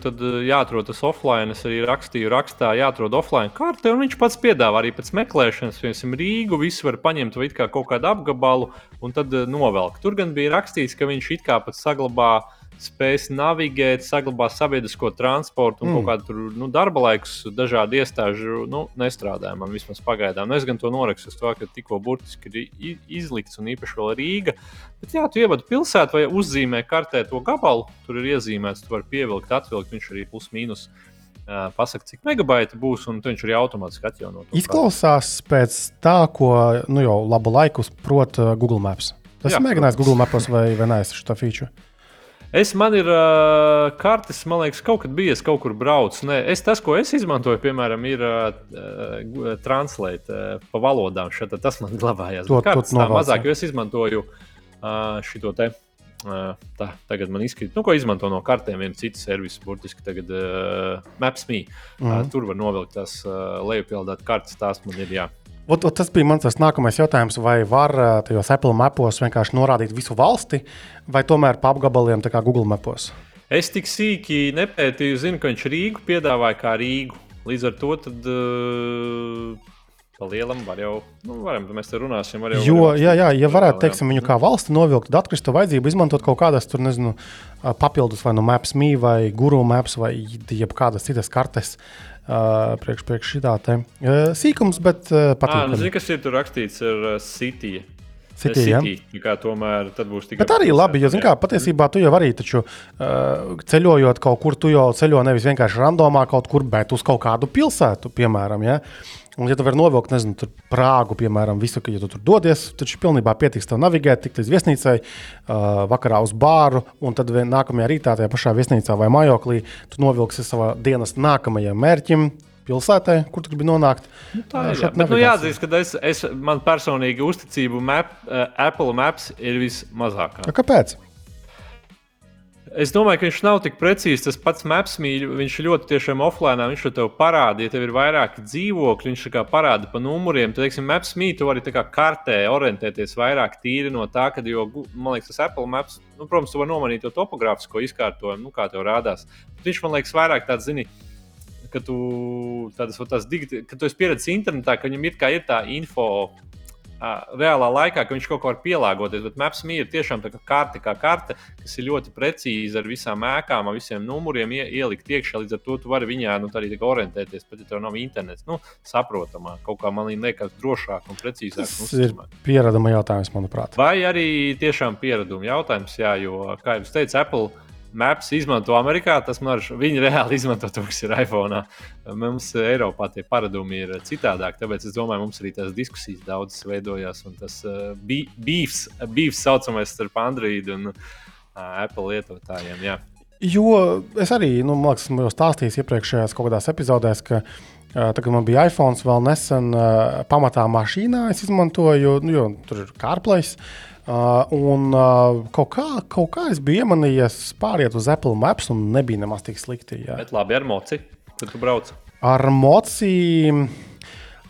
jāatrod 0.49 0.89
tas 0.89 1.03
offline. 1.07 1.55
Es 1.55 1.63
arī 1.69 1.79
rakstīju, 1.87 2.31
rakstā, 2.33 2.73
jāatrod 2.75 3.15
offline 3.15 3.53
karte. 3.55 3.93
Viņš 4.01 4.17
pats 4.19 4.39
piedāvā 4.43 4.81
arī 4.83 4.91
pēc 4.97 5.13
meklēšanas, 5.15 5.79
piemēram, 5.79 6.17
Rīgu. 6.19 6.59
Visi 6.59 6.89
var 6.89 6.99
paņemt 7.05 7.39
vai 7.39 7.53
kā 7.55 7.69
kaut 7.71 7.87
kādu 7.93 8.11
apgabalu 8.11 8.73
un 8.99 9.15
tad 9.15 9.31
novelkt. 9.31 10.03
Tur 10.03 10.19
gan 10.19 10.35
bija 10.35 10.57
rakstīts, 10.57 10.99
ka 10.99 11.07
viņš 11.07 11.31
it 11.37 11.47
kā 11.47 11.61
pat 11.63 11.79
saglabā 11.79 12.33
uh, 12.41 12.62
spēs 12.81 13.29
navigēt, 13.33 14.05
saglabāt 14.07 14.55
sabiedrisko 14.55 15.13
transportu 15.17 15.85
un 15.85 15.91
mm. 15.91 15.99
kaut 15.99 16.09
kādu 16.09 16.27
tur, 16.29 16.41
nu, 16.59 16.69
darba 16.73 17.05
laikus 17.07 17.35
dažādu 17.55 18.01
iestāžu 18.01 18.65
nu, 18.71 18.85
nestrādāja. 18.99 19.55
Man 19.59 19.73
vismaz 19.75 20.03
pagaidām. 20.05 20.49
Nu, 20.51 20.57
es 20.59 20.67
gan 20.69 20.81
to 20.81 20.91
norakstu 20.95 21.31
uz 21.33 21.39
to, 21.39 21.53
ka 21.59 21.69
tikko 21.71 22.01
burtiski 22.03 22.67
ir 22.79 22.99
izlikts 23.07 23.61
un 23.63 23.71
īpaši 23.75 23.99
vēl 24.01 24.13
Rīga. 24.19 24.57
Bet, 25.03 25.15
jā, 25.15 25.25
tu 25.31 25.43
ievadi 25.43 25.67
pilsētu 25.69 26.19
vai 26.19 26.27
uzzīmē 26.27 26.83
kartē 26.89 27.25
to 27.29 27.43
gabalu, 27.45 27.89
tur 28.07 28.21
ir 28.23 28.35
iezīmēts, 28.37 28.85
tu 28.85 28.95
vari 28.95 29.09
pievilkt, 29.15 29.55
atvilkt, 29.55 29.93
viņš 29.95 30.13
arī 30.15 30.27
plus 30.31 30.51
mīnus. 30.55 30.89
Pasaka, 31.77 32.07
cik 32.07 32.21
megabaiti 32.25 32.79
būs, 32.79 33.09
un 33.11 33.19
viņš 33.23 33.41
arī 33.45 33.57
automātiski 33.59 34.07
atjauno. 34.07 34.45
Izklausās 34.55 35.41
pēc 35.51 35.79
tā, 36.03 36.21
ko 36.31 36.53
nu, 36.87 37.03
jau 37.03 37.17
labu 37.27 37.51
laiku 37.51 37.83
prot 38.07 38.39
Google 38.55 38.79
Maps. 38.83 39.11
Tas 39.43 39.57
ir 39.59 39.65
mēģinājis 39.65 39.99
Google 39.99 40.15
Maps 40.21 40.47
vai, 40.47 40.69
vai 40.79 40.87
nē, 40.87 41.01
es 41.03 41.11
šo 41.19 41.35
feature. 41.35 41.73
Es 42.53 42.75
man 42.77 42.93
ir 42.93 43.07
uh, 43.09 43.89
kartes, 43.97 44.43
man 44.45 44.61
liekas, 44.61 44.83
kaut 44.85 45.07
kad 45.07 45.13
bijis, 45.17 45.41
kaut 45.45 45.63
kur 45.63 45.73
braucis. 45.73 46.27
Es 46.53 46.61
tas, 46.61 46.83
ko 46.85 46.99
es 47.01 47.15
izmantoju, 47.17 47.57
piemēram, 47.63 48.05
ir 48.11 48.25
uh, 48.29 49.55
translēt 49.65 50.29
uh, 50.29 50.59
pa 50.69 50.83
valodām. 50.85 51.33
Šeit, 51.33 51.55
tas 51.65 51.81
man 51.81 51.97
glabājās. 51.97 52.51
To, 52.51 52.61
kartes, 52.65 52.93
tā 52.93 53.09
mazāk, 53.09 53.49
jo 53.49 53.57
es 53.57 53.65
izmantoju 53.71 54.27
uh, 54.27 55.25
šo 55.25 55.55
te. 55.57 55.73
Uh, 56.23 56.53
tā, 56.79 56.93
tagad 57.11 57.33
man 57.35 57.43
izkrīt, 57.43 57.73
nu, 57.75 57.83
ko 57.83 57.97
izmanto 57.97 58.29
no 58.31 58.43
kartēm. 58.47 58.85
Viens 58.85 59.01
cits 59.01 59.25
servis, 59.27 59.57
burtiski 59.65 60.05
tagad 60.07 60.29
uh, 60.31 61.01
Maps.me. 61.25 61.65
Mm 61.65 62.05
-hmm. 62.05 62.21
uh, 62.21 62.31
tur 62.31 62.45
var 62.47 62.61
novilkt 62.61 62.95
tās 63.01 63.23
uh, 63.25 63.65
lejupildīt 63.65 64.23
kartes. 64.29 64.61
Tās 64.61 64.85
man 64.85 65.01
ir 65.01 65.09
jā. 65.09 65.31
Ot, 65.71 65.85
ot, 65.87 65.95
tas 65.95 66.09
bija 66.11 66.27
mans 66.27 66.59
nākamais 66.59 66.99
jautājums. 66.99 67.39
Vai 67.43 67.61
var 67.69 67.95
tajos 68.27 68.51
Apple 68.51 68.75
mapos 68.75 69.21
vienkārši 69.23 69.55
norādīt 69.55 69.93
visu 69.95 70.17
valsti, 70.19 70.65
vai 71.07 71.23
tomēr 71.23 71.61
pa 71.63 71.71
apgabaliem, 71.71 72.25
kā 72.27 72.43
Google 72.43 72.67
mapos? 72.67 73.13
Es 73.53 73.69
tik 73.71 73.87
sīki 73.87 74.49
nepētīju, 74.57 75.21
zinu, 75.23 75.39
ka 75.39 75.53
viņš 75.53 75.69
Rīgu 75.69 76.03
piedāvāja 76.09 76.59
kā 76.59 76.75
Rīgu. 76.81 77.21
Līdz 77.47 77.69
ar 77.69 77.79
to 77.79 77.95
tad, 78.01 78.27
uh, 78.31 80.27
lielam 80.31 80.61
var 80.67 80.79
jau, 80.79 80.93
nu, 81.27 81.41
varam, 81.47 81.67
mēs 81.75 81.91
te 81.91 81.99
runāsim. 81.99 82.43
Jau, 82.55 82.63
jo, 82.67 82.85
jā, 82.99 83.15
jā, 83.19 83.33
ja 83.35 83.51
varētu, 83.51 83.83
teiksim, 83.83 84.11
viņu 84.15 84.23
kā 84.27 84.39
valsti 84.43 84.75
novilkt, 84.75 85.11
atkristu 85.19 85.55
vajadzību 85.55 85.91
izmantot 85.91 86.23
kaut 86.23 86.39
kādas 86.43 86.71
tur, 86.71 86.83
nezinu, 86.83 87.17
papildus 87.83 88.23
vai 88.23 88.35
no 88.35 88.41
nu 88.41 88.49
Maps.me 88.51 88.95
vai 89.03 89.19
Guru 89.35 89.63
Maps 89.67 89.99
vai 89.99 90.15
jebkādas 90.51 91.11
citas 91.11 91.31
kartes. 91.31 91.75
Uh, 91.77 92.12
Uh, 92.23 92.77
priekš, 92.79 93.03
priekš 93.03 93.31
šitā 93.35 93.57
te 93.59 93.75
uh, 93.81 94.31
sīkums, 94.39 94.79
bet 94.83 95.09
uh, 95.11 95.33
patīkami. 95.35 95.81
Zini, 95.81 95.91
kas 95.91 96.05
ir 96.15 96.21
tur 96.23 96.37
rakstīts 96.39 96.79
ar 96.87 97.09
uh, 97.09 97.17
City? 97.19 97.81
City, 98.39 98.63
City, 98.63 98.95
ja? 99.11 99.23
kā 99.23 99.35
tomēr 99.43 99.91
būs 99.91 100.31
tikai. 100.31 100.41
Bet 100.45 100.53
arī 100.55 100.71
labi, 100.71 101.03
jo, 101.03 101.11
zināmā 101.13 101.33
mērā, 101.33 101.41
patiesībā 101.43 101.89
tu 101.93 102.01
jau 102.03 102.13
arī 102.17 102.31
taču, 102.39 102.63
uh, 102.63 103.59
ceļojot 103.69 104.23
kaut 104.23 104.41
kur, 104.43 104.57
tu 104.59 104.71
jau 104.73 104.87
ceļo 104.97 105.23
nevis 105.27 105.47
vienkārši 105.51 105.83
randomā 105.83 106.25
kaut 106.31 106.47
kur, 106.51 106.63
bet 106.63 106.95
uz 106.95 107.03
kaut 107.07 107.21
kādu 107.27 107.51
pilsētu, 107.51 108.11
piemēram. 108.15 108.65
Ja? 108.67 108.79
Un, 109.41 109.49
ja 109.49 109.57
tu 109.57 109.65
vari 109.65 109.79
novilkt, 109.81 110.13
nezinu, 110.13 110.35
tur 110.37 110.51
Prāgu, 110.73 111.17
piemēram, 111.17 111.61
visu, 111.61 111.81
ka, 111.81 111.93
ja 111.95 112.03
tu 112.03 112.11
tur 112.13 112.21
dodies, 112.21 112.67
tad 112.77 112.91
pilnībā 113.01 113.33
pietiks 113.41 113.69
tev 113.69 113.79
navigēt, 113.81 114.27
tikt 114.27 114.43
līdz 114.43 114.51
viesnīcai, 114.53 114.93
uh, 115.01 115.63
vakarā 115.89 116.19
uz 116.21 116.35
bāru, 116.37 116.83
un 117.01 117.17
tad 117.17 117.33
nākamajā 117.33 117.87
rītā 117.95 118.17
tajā 118.19 118.29
pašā 118.33 118.53
viesnīcā 118.59 118.97
vai 119.01 119.09
mājoklī 119.13 119.63
tu 119.93 120.03
novilksi 120.05 120.45
savā 120.45 120.75
dienas 120.77 121.17
nākamajam 121.17 121.81
mērķim. 121.81 122.33
Pilsētā, 122.63 123.17
kur 123.35 123.43
tu 123.43 123.51
gribi 123.51 123.67
nonākt. 123.67 124.05
Nu, 124.37 124.45
tā 124.47 124.69
ir. 124.71 124.85
Bet, 124.95 125.09
nu, 125.11 125.17
jāatzīst, 125.19 125.59
ka 125.59 125.81
es, 125.81 125.97
es, 125.99 126.21
man 126.31 126.61
personīgi 126.63 127.25
uzticību 127.27 127.81
map, 127.83 128.13
uh, 128.29 128.45
Apple 128.69 128.95
Maps 128.95 129.33
ir 129.41 129.59
vismazākā. 129.65 130.45
A, 130.47 130.55
kāpēc? 130.55 130.95
Es 132.73 132.89
domāju, 132.89 133.19
ka 133.21 133.27
viņš 133.27 133.39
nav 133.45 133.59
tik 133.61 133.75
precīzs. 133.77 134.23
Tas 134.25 134.39
pats 134.41 134.65
maps 134.69 134.95
mīļš, 135.03 135.27
viņš 135.37 135.57
ļoti 135.67 135.89
tiešām 135.91 136.23
offline. 136.25 136.69
Viņš 136.71 136.87
to 136.97 137.05
parāda, 137.19 137.61
ja 137.61 137.73
tev 137.73 137.85
ir 137.85 137.93
vairāki 137.93 138.45
dzīvokļi, 138.47 139.13
viņš 139.13 139.25
parāda 139.51 139.91
pa 139.93 140.01
numuriem. 140.01 140.55
Tad, 140.55 140.65
teiksim, 140.65 140.87
maps 140.89 141.13
mīļš, 141.21 141.37
tu 141.41 141.49
vari 141.51 141.65
kartē 141.69 142.39
orientēties 142.49 143.13
vairāk 143.19 143.59
tīri 143.61 143.93
no 143.93 144.07
tā, 144.09 144.31
ka, 144.33 144.45
jo, 144.49 144.65
man 144.95 145.19
liekas, 145.19 145.35
tas 145.35 145.51
Apple 145.51 145.69
maps, 145.69 146.01
nu, 146.17 146.25
protams, 146.25 146.55
tu 146.55 146.63
vari 146.63 146.73
nomainīt 146.73 147.05
to 147.05 147.13
topogrāfisko 147.13 147.83
izkārtojumu, 147.85 148.47
nu, 148.47 148.55
kā 148.55 148.71
tev 148.73 148.87
rādās. 148.89 149.27
Bet 149.59 149.69
viņš 149.69 149.83
man 149.85 149.99
liekas 149.99 150.17
vairāk 150.17 150.49
tāds, 150.49 150.71
zini, 150.71 150.87
ka 151.73 151.83
tu, 151.85 151.99
tādas, 152.79 152.97
tādas 152.97 153.29
digit, 153.29 153.67
ka 153.69 153.77
tu 153.77 153.89
esi 153.89 154.01
pieredzējis 154.01 154.33
internetā, 154.39 154.79
ka 154.79 154.89
viņam 154.89 155.11
ir, 155.11 155.21
ir 155.37 155.45
tā 155.49 155.61
info 155.77 156.09
reālā 157.39 157.69
laikā, 157.73 158.05
ka 158.07 158.15
viņš 158.15 158.29
kaut 158.31 158.43
ko 158.43 158.51
var 158.51 158.61
pielāgoties. 158.65 159.25
Bet 159.27 159.39
Maps.me 159.41 159.79
ir 159.81 159.89
tiešām 159.91 160.23
tā 160.25 160.31
kā 160.33 160.41
karte, 160.49 160.83
kā 160.83 160.95
karte, 160.99 161.37
kas 161.61 161.75
ir 161.79 161.89
ļoti 161.89 162.13
precīzi 162.15 162.79
ar 162.79 162.89
visām 162.89 163.25
ēkām, 163.27 163.71
ar 163.71 163.77
visiem 163.77 164.05
numuriem 164.07 164.55
ie, 164.59 164.63
ielikt 164.81 165.11
iekšā. 165.11 165.43
Līdz 165.43 165.57
ar 165.59 165.63
to 165.67 165.79
tu 165.83 165.93
vari 165.93 166.09
viņā 166.11 166.39
nu, 166.43 166.51
arī 166.59 166.71
orientēties, 166.77 167.47
pat 167.49 167.63
ja 167.63 167.69
tev 167.73 167.83
nav 167.83 167.99
internets. 167.99 168.47
Nu, 168.49 168.61
saprotamā, 168.87 169.59
kaut 169.67 169.81
kā 169.83 169.93
man 169.95 170.11
liekas, 170.13 170.55
drošāk 170.63 171.11
un 171.11 171.19
precīzāk. 171.19 171.67
Tas 171.67 171.97
ir 171.97 172.15
piereduma 172.47 172.95
jautājums, 172.95 173.33
manuprāt. 173.35 173.79
Vai 173.81 174.05
arī 174.07 174.27
tiešām 174.61 174.99
piereduma 175.03 175.49
jautājums, 175.49 175.99
jā, 175.99 176.15
jo, 176.23 176.45
kā 176.63 176.79
jau 176.79 176.89
teicu, 176.99 177.19
Apple 177.19 177.62
Maps 177.93 178.31
izmanto 178.33 178.75
Amerikā, 178.79 179.19
tas 179.25 179.41
ir. 179.43 179.67
Viņi 179.79 180.01
reāli 180.03 180.39
izmanto 180.39 180.69
to, 180.73 180.85
kas 180.89 181.03
ir 181.05 181.13
iPhone. 181.17 181.63
Mums 182.19 182.49
Eiropā 182.57 183.11
tie 183.13 183.25
paradumi 183.25 183.83
ir 183.85 183.93
citādāk. 184.07 184.57
Tāpēc 184.61 184.87
es 184.89 184.97
domāju, 184.97 185.27
mums 185.27 185.43
arī 185.43 185.53
tās 185.57 185.75
diskusijas 185.77 186.25
daudzas 186.27 186.65
veidojās. 186.69 187.25
Un 187.29 187.37
tas 187.41 187.61
uh, 187.69 187.93
beefs, 187.99 188.87
beefs 189.13 189.45
saucamais 189.45 189.93
starp 189.93 190.17
Android 190.25 190.73
un 190.73 190.91
uh, 190.93 191.13
Apple 191.55 192.09
lietotājiem. 192.15 192.81
Jā. 192.89 192.99
Jo 193.43 193.69
es 194.23 194.31
arī, 194.33 194.61
nu, 194.63 194.77
man 194.79 194.95
liekas, 194.95 195.09
esmu 195.09 195.25
jau 195.25 195.31
stāstījis 195.35 195.81
iepriekšējās 195.83 196.37
kaut 196.39 196.49
kādās 196.49 196.71
epizodēs, 196.73 197.25
ka 197.27 197.43
uh, 197.43 197.63
Tagad 197.93 198.33
man 198.33 198.49
bija 198.49 198.65
iPhone 198.71 198.97
vēl 199.05 199.25
nesen, 199.27 199.73
uh, 199.77 200.23
pamatā 200.33 200.65
mašīnā. 200.65 201.27
Es 201.35 201.45
izmantoju, 201.45 202.23
nu, 202.25 202.37
jo 202.39 202.51
tur 202.65 202.87
ir 202.87 202.95
CarPlay. 202.97 203.45
Uh, 203.45 203.92
Uh, 204.03 204.51
un 204.51 204.89
uh, 204.91 205.45
kaut, 205.55 205.69
kā, 205.77 205.85
kaut 206.11 206.33
kā 206.35 206.49
es 206.51 206.59
biju 206.59 206.83
iemanījies 206.83 207.37
pāriet 207.63 207.95
uz 207.95 208.09
Apple 208.11 208.35
Maps, 208.35 208.67
un 208.75 208.89
nebija 208.95 209.21
nemaz 209.23 209.45
tik 209.47 209.61
slikti. 209.63 210.01
Jā. 210.09 210.17
Bet 210.19 210.33
labi 210.35 210.57
ar 210.59 210.67
moci, 210.67 210.99
kad 211.37 211.47
tu 211.53 211.61
brauc. 211.63 211.93
Ar 212.19 212.43
moci. 212.51 213.13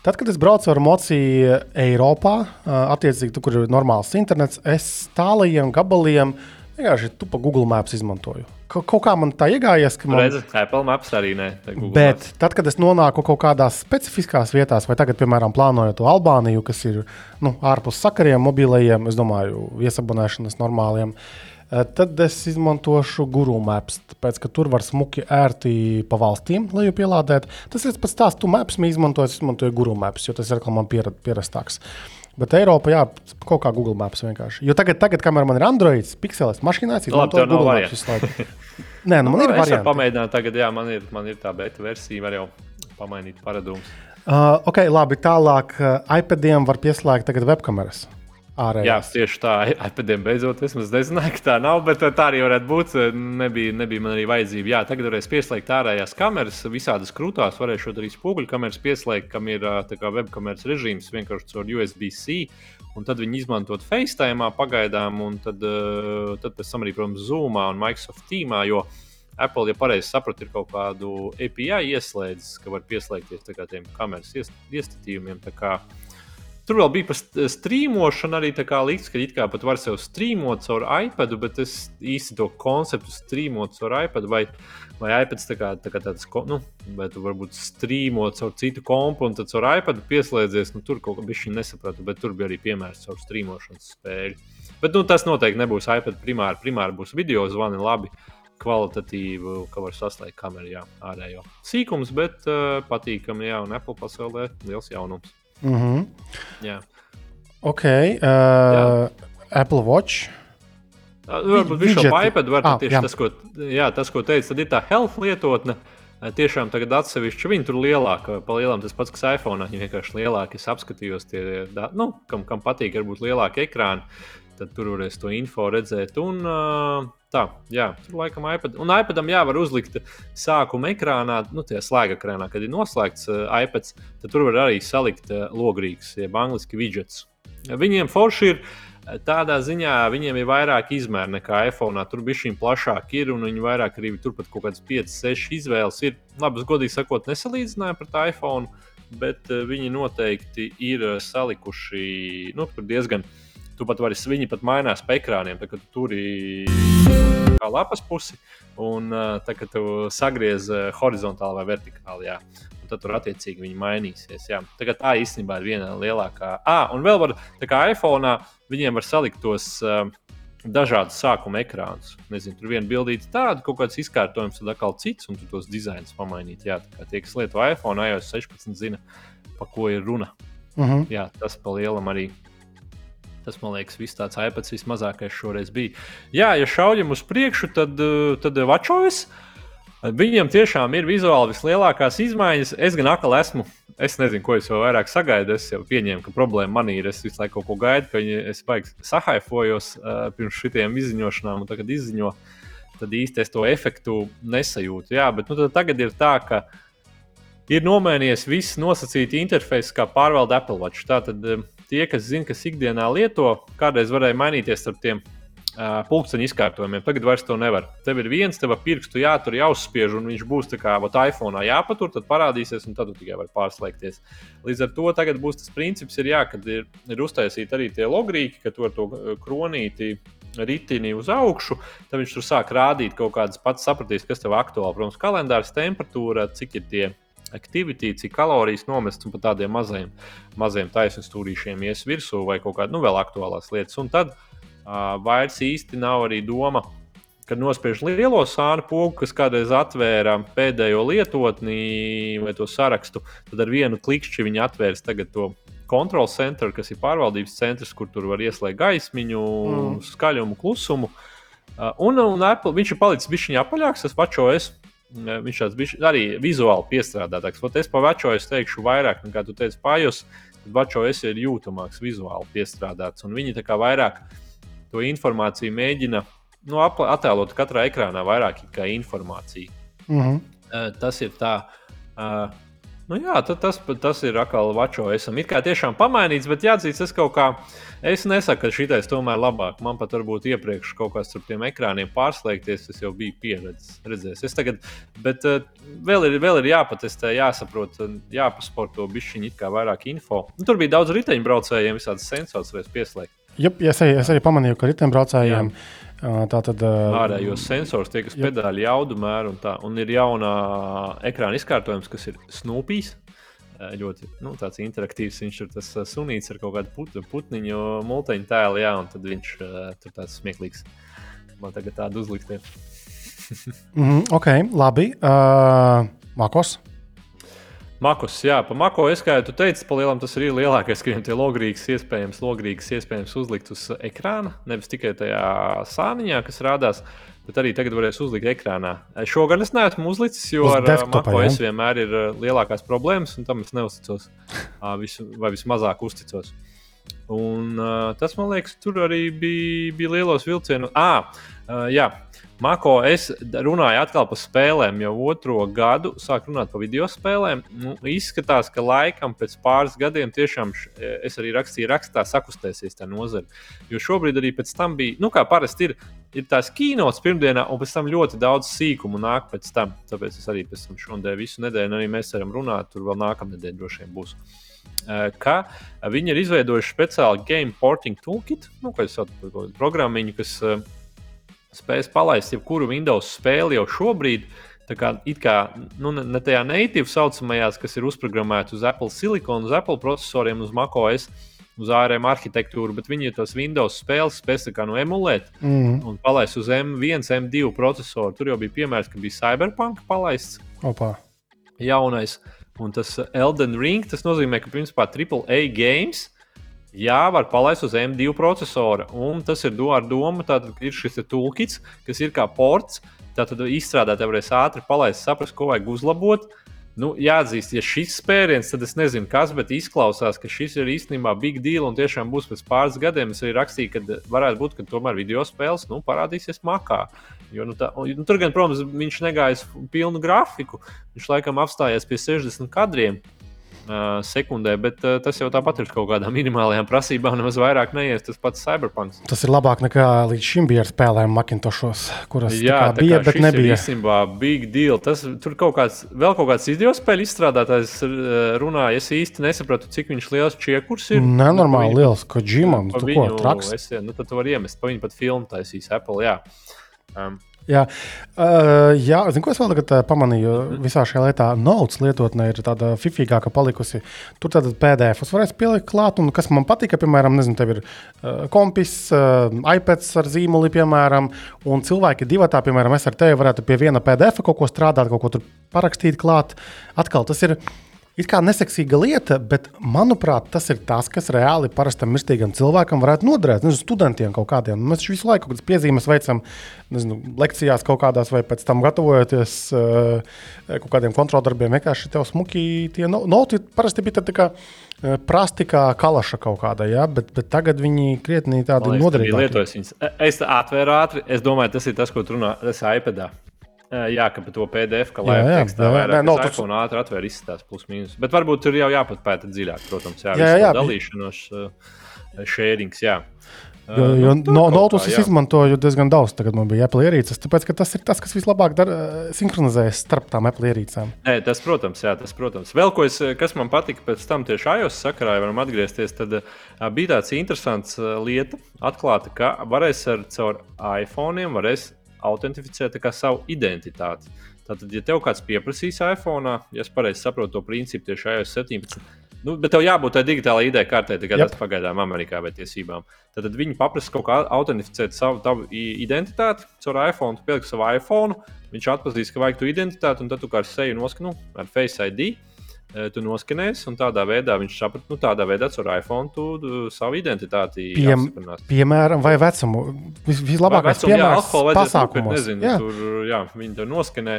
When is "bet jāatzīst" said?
286.47-287.01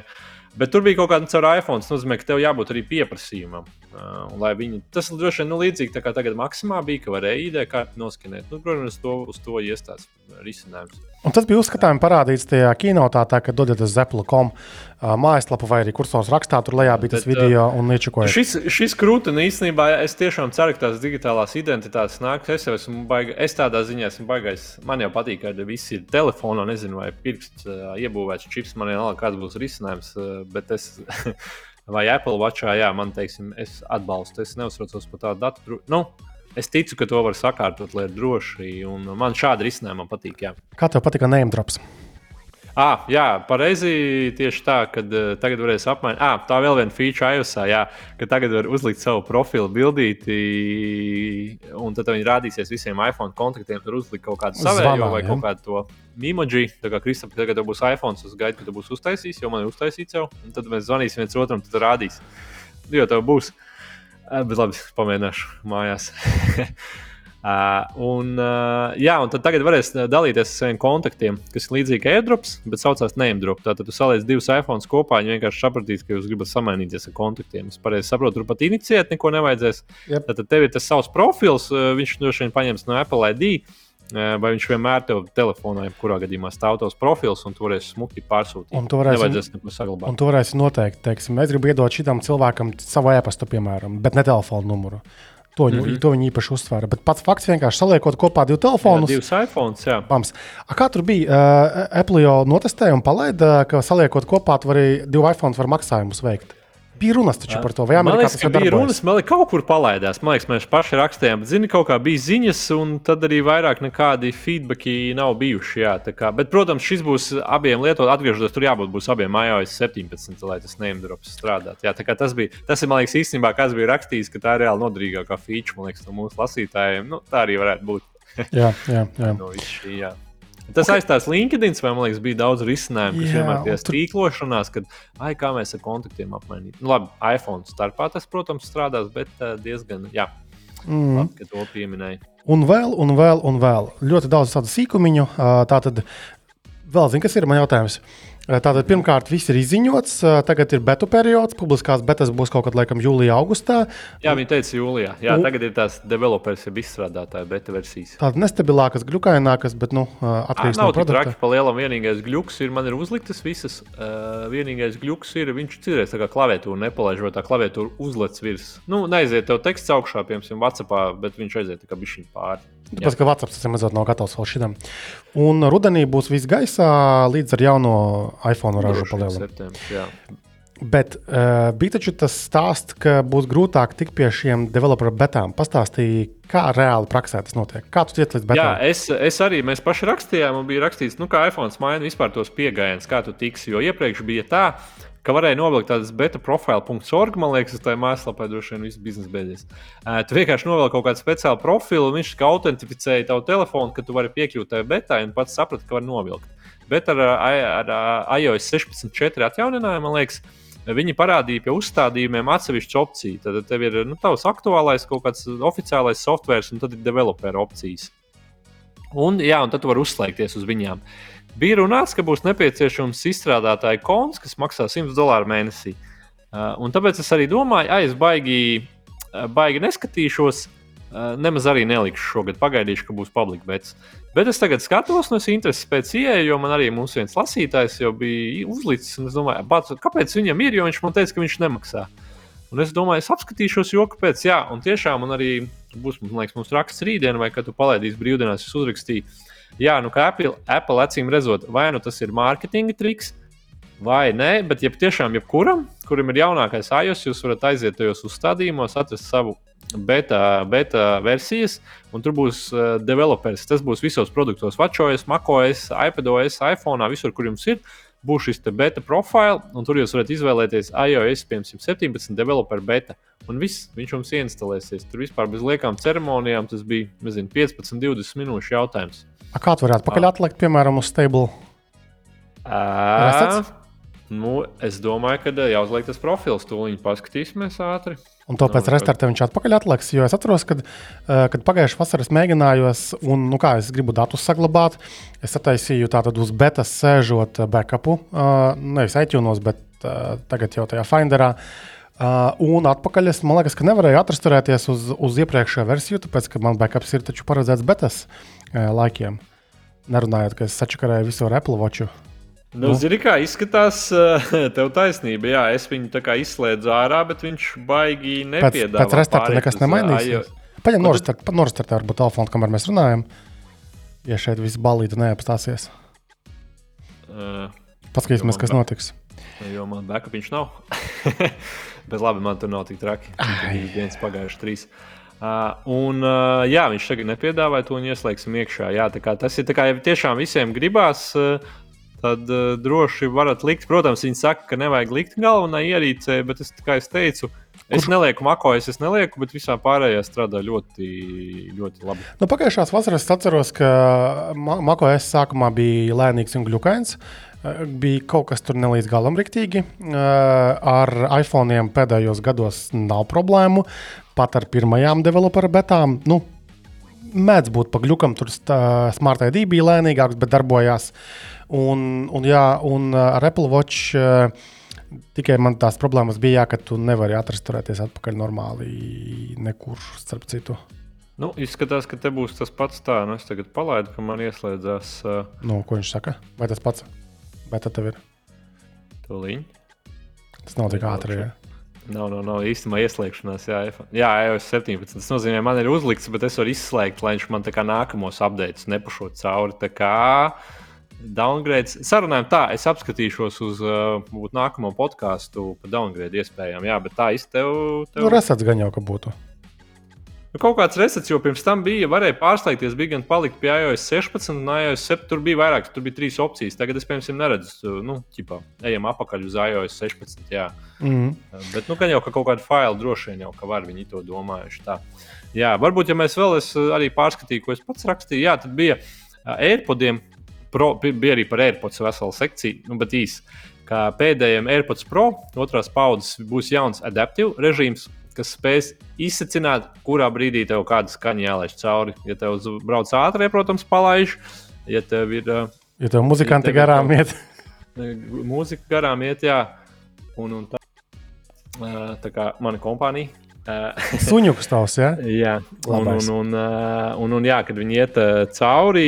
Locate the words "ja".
254.84-254.90, 324.26-324.40, 339.90-339.96, 391.40-391.50, 426.14-426.18, 442.24-442.38, 444.90-445.04, 446.00-446.10, 446.72-446.72, 455.00-455.10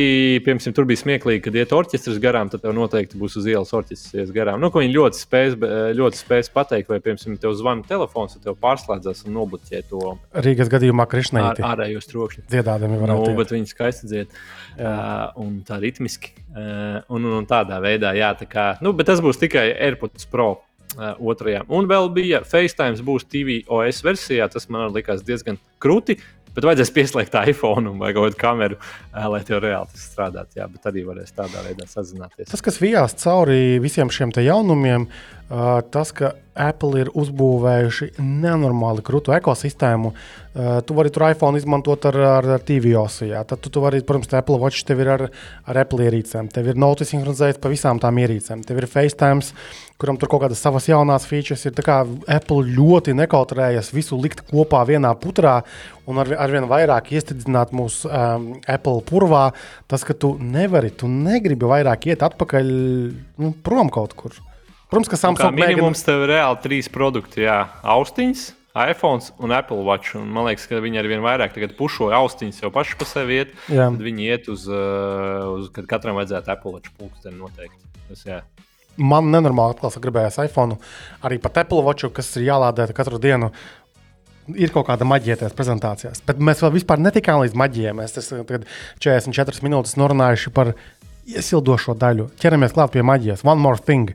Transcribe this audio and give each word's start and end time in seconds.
piemēram, 0.46 0.74
tur 0.76 0.86
bija 0.88 1.02
smieklīgi, 1.02 1.42
kad 1.44 1.58
iet 1.58 1.74
orķestris 1.76 2.20
garām, 2.22 2.48
tad 2.52 2.64
tev 2.64 2.72
noteikti 2.76 3.20
būs 3.20 3.36
uz 3.40 3.48
ielas 3.52 3.74
orķestris 3.76 4.32
garām. 4.34 4.62
Nu, 4.62 4.70
viņi 4.72 4.94
ļoti 4.94 5.20
spēs, 5.20 5.58
ļoti 5.98 6.20
spēs 6.22 6.48
pateikt, 6.54 6.88
vai, 6.92 7.02
piemēram, 7.04 7.36
tev 7.42 7.56
zvana 7.58 7.84
telefons, 7.88 8.38
tad 8.38 8.48
tev 8.48 8.56
pārslēdzas 8.62 9.26
un 9.26 9.36
nobloķē 9.36 9.82
to. 9.90 10.16
Rīgas 10.46 10.72
gadījumā 10.72 11.04
Krišnaiti. 11.10 11.60
Ār, 11.60 11.76
ārējos 11.76 12.08
trokšņus. 12.12 12.48
Dziedādami 12.52 13.00
varētu. 13.02 13.28
Nu, 13.28 13.40
bet 13.40 13.52
viņi 13.52 13.72
skaisti 13.72 14.08
dzied. 14.08 14.38
Uh, 14.76 15.36
un 15.40 15.60
tā 15.68 15.80
ritmiski. 15.80 16.32
Uh, 16.56 17.02
un, 17.12 17.24
un, 17.24 17.42
un 17.42 17.48
tādā 17.48 17.76
veidā, 17.84 18.14
jā, 18.16 18.32
tā 18.36 18.48
kā, 18.48 18.70
nu, 18.84 18.92
bet 18.96 19.08
tas 19.10 19.20
būs 19.24 19.40
tikai 19.40 19.68
AirPods 19.72 20.28
Pro 20.32 20.50
uh, 20.54 20.65
otrajā. 20.96 21.64
Un 21.68 21.88
vēl 21.90 22.10
bija 22.14 22.42
FaceTime, 22.46 22.98
būs 23.06 23.28
TV 23.30 23.60
OS 23.72 24.02
versijā. 24.06 24.48
Tas 24.52 24.68
man 24.72 24.94
likās 24.94 25.24
diezgan 25.26 25.60
krūti. 25.82 26.18
Bet 26.56 26.64
vajadzēs 26.64 26.92
pieslēgt 26.96 27.34
iPhone 27.52 27.90
vai 28.00 28.14
kaut 28.16 28.30
kādu 28.30 28.38
kameru, 28.40 28.76
uh, 28.80 29.26
lai 29.28 29.42
tev 29.44 29.60
reāli 29.60 29.90
tas 29.92 30.06
strādātu. 30.08 30.56
Jā, 30.56 30.64
bet 30.72 30.88
arī 30.88 31.02
varēs 31.04 31.34
tādā 31.36 31.60
veidā 31.66 31.84
sazināties. 31.90 32.48
Tas, 32.48 32.64
kas 32.64 32.80
vijās 32.80 33.12
cauri 33.20 33.76
visiem 33.84 34.08
šiem 34.08 34.32
jaunumiem, 34.40 35.04
uh, 35.50 35.80
tas, 35.90 36.12
ka 36.16 36.34
Apple 36.56 37.02
ir 37.02 37.10
uzbūvējuši 37.12 38.14
nenormāli 38.16 39.04
krūtu 39.04 39.34
ekosistēmu. 39.36 40.12
Uh, 40.56 40.78
tu 40.88 40.96
vari 40.96 41.12
tur 41.12 41.26
iPhone 41.28 41.60
izmantot 41.60 42.06
ar, 42.08 42.16
ar, 42.38 42.48
ar 42.56 42.62
TVOS. 42.64 43.18
Jā. 43.28 43.42
Tad 43.48 43.60
tu, 43.60 43.72
tu 43.72 43.82
vari, 43.84 44.00
protams, 44.06 44.32
Apple 44.38 44.56
Watch 44.62 44.86
tev 44.88 45.02
ir 45.04 45.10
ar, 45.12 45.26
ar 45.68 45.80
Apple 45.82 46.06
ierīcēm. 46.06 46.48
Tev 46.54 46.70
ir 46.72 46.80
notis 46.80 47.12
sinhronizēts 47.12 47.60
pa 47.60 47.72
visām 47.72 48.00
tām 48.00 48.22
ierīcēm. 48.22 48.64
Tev 48.64 48.80
ir 48.80 48.88
FaceTime, 48.88 49.44
kuram 50.00 50.16
tur 50.20 50.32
kaut 50.32 50.46
kādas 50.46 50.64
savas 50.64 50.88
jaunās 50.88 51.28
features 51.28 51.68
ir. 51.68 51.76
Apple 51.76 52.64
ļoti 52.72 53.12
nekautrējas 53.20 53.92
visu 53.92 54.16
likt 54.20 54.46
kopā 54.48 54.80
vienā 54.88 55.12
putrā 55.20 55.58
un 56.08 56.24
ar, 56.24 56.32
arvien 56.40 56.68
vairāk 56.70 57.12
iestidzināt 57.12 57.76
mūsu 57.76 58.08
um, 58.08 58.50
Apple 58.64 59.04
purvā. 59.04 59.50
Tas, 59.92 60.08
ka 60.08 60.16
tu 60.16 60.38
nevari, 60.40 60.88
tu 60.88 61.10
negribi 61.12 61.68
vairāk 61.68 62.08
iet 62.14 62.24
atpakaļ 62.24 62.76
nu, 63.44 63.52
prom 63.60 63.92
kaut 63.92 64.16
kur. 64.16 64.45
Protams, 64.90 65.10
ka 65.10 65.18
Samsung 65.18 65.56
ir. 65.56 65.58
Minimums 65.58 65.98
mēģina... 65.98 66.06
tev 66.06 66.24
ir 66.24 66.32
reāli 66.34 66.62
trīs 66.62 66.88
produkti. 66.92 67.42
Jā, 67.42 67.58
austiņas, 67.96 68.44
iPhone 68.86 69.24
un 69.42 69.54
Apple 69.56 69.82
Watch. 69.86 70.14
Un 70.18 70.28
man 70.34 70.46
liekas, 70.46 70.68
ka 70.70 70.82
viņi 70.82 71.00
ar 71.00 71.08
vien 71.10 71.24
vairāk 71.24 71.56
pušo 71.78 72.12
austiņas 72.14 72.62
jau 72.62 72.70
paši 72.74 72.98
pa 73.00 73.08
sevi 73.08 73.40
iet. 73.40 73.56
Jā. 73.66 73.88
Tad 73.90 74.04
viņi 74.04 74.28
iet 74.30 74.50
uz, 74.52 74.68
uh, 74.70 75.48
uz 75.56 75.72
kad 75.74 75.88
katram 75.90 76.18
vajadzētu 76.20 76.54
Apple 76.54 76.76
Watch 76.76 76.94
pulksteni 76.98 77.40
noteikti. 77.40 77.82
Tas, 78.10 78.22
jā. 78.28 78.42
Man 78.96 79.28
nenormāli 79.32 79.74
atklāts, 79.74 79.98
gribējās 80.00 80.38
iPhone 80.46 80.78
arī 81.26 81.40
pat 81.42 81.64
Apple 81.64 81.82
Watch, 81.84 82.06
kas 82.16 82.30
ir 82.38 82.46
jālādē 82.46 82.88
katru 82.96 83.20
dienu. 83.20 83.50
ir 84.54 84.70
kaut 84.70 84.86
kāda 84.86 85.06
maģija 85.08 85.40
tajās 85.40 85.56
prezentācijās. 85.58 86.22
Bet 86.26 86.38
mēs 86.38 86.62
vēl 86.62 86.76
vispār 86.76 87.00
netikām 87.02 87.40
līdz 87.42 87.56
maģijai. 87.58 87.94
Mēs 87.98 88.14
esam 88.20 88.44
44 88.46 89.64
minūtes 89.66 89.96
norunājuši 89.98 90.52
par 90.54 90.76
iesildošo 91.26 91.96
daļu. 91.98 92.28
Ķeramies 92.38 92.76
klāt 92.76 92.94
pie 92.94 93.02
maģijas. 93.06 93.42
One 93.46 93.60
more 93.60 93.82
thing. 93.82 94.14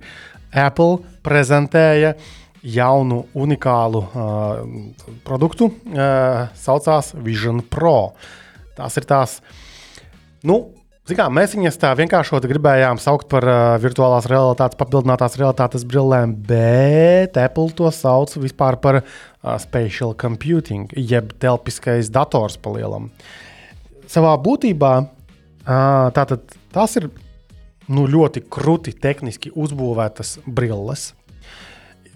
Apple 0.51 0.99
prezentēja 1.25 2.15
jaunu, 2.61 3.23
unikālu 3.33 4.03
uh, 4.03 4.59
produktu. 5.25 5.71
Uh, 5.89 6.51
saucās 6.57 7.15
Vision 7.25 7.63
Pro. 7.65 8.13
Tās 8.77 8.99
ir 9.01 9.09
tās. 9.09 9.39
Nu, 10.45 10.61
Kā, 11.11 11.25
mēs 11.33 11.55
viņus 11.57 11.79
tā 11.81 11.89
vienkāršot 11.97 12.45
gribējām 12.47 12.99
saukt 13.01 13.25
par 13.31 13.43
uh, 13.43 13.55
virtuālās 13.81 14.27
realitātes, 14.31 14.77
papildinātās 14.79 15.33
realitātes 15.39 15.83
brillēm, 15.89 16.35
bet 16.47 17.35
Apple 17.41 17.73
to 17.75 17.89
sauc 17.91 18.31
vispār 18.39 18.77
par 18.79 18.99
uh, 19.01 19.07
spatial 19.59 20.13
computing, 20.15 20.85
jeb 20.95 21.33
telpiskais 21.41 22.11
dators 22.13 22.55
palielam. 22.61 23.09
Savā 24.07 24.37
būtībā 24.45 24.93
uh, 25.01 26.13
tātad, 26.15 26.45
tās 26.71 26.95
ir 27.01 27.09
nu, 27.89 28.05
ļoti 28.09 28.43
krūti 28.51 28.93
tehniski 28.93 29.53
uzbūvētas 29.57 30.39
brilles. 30.45 31.11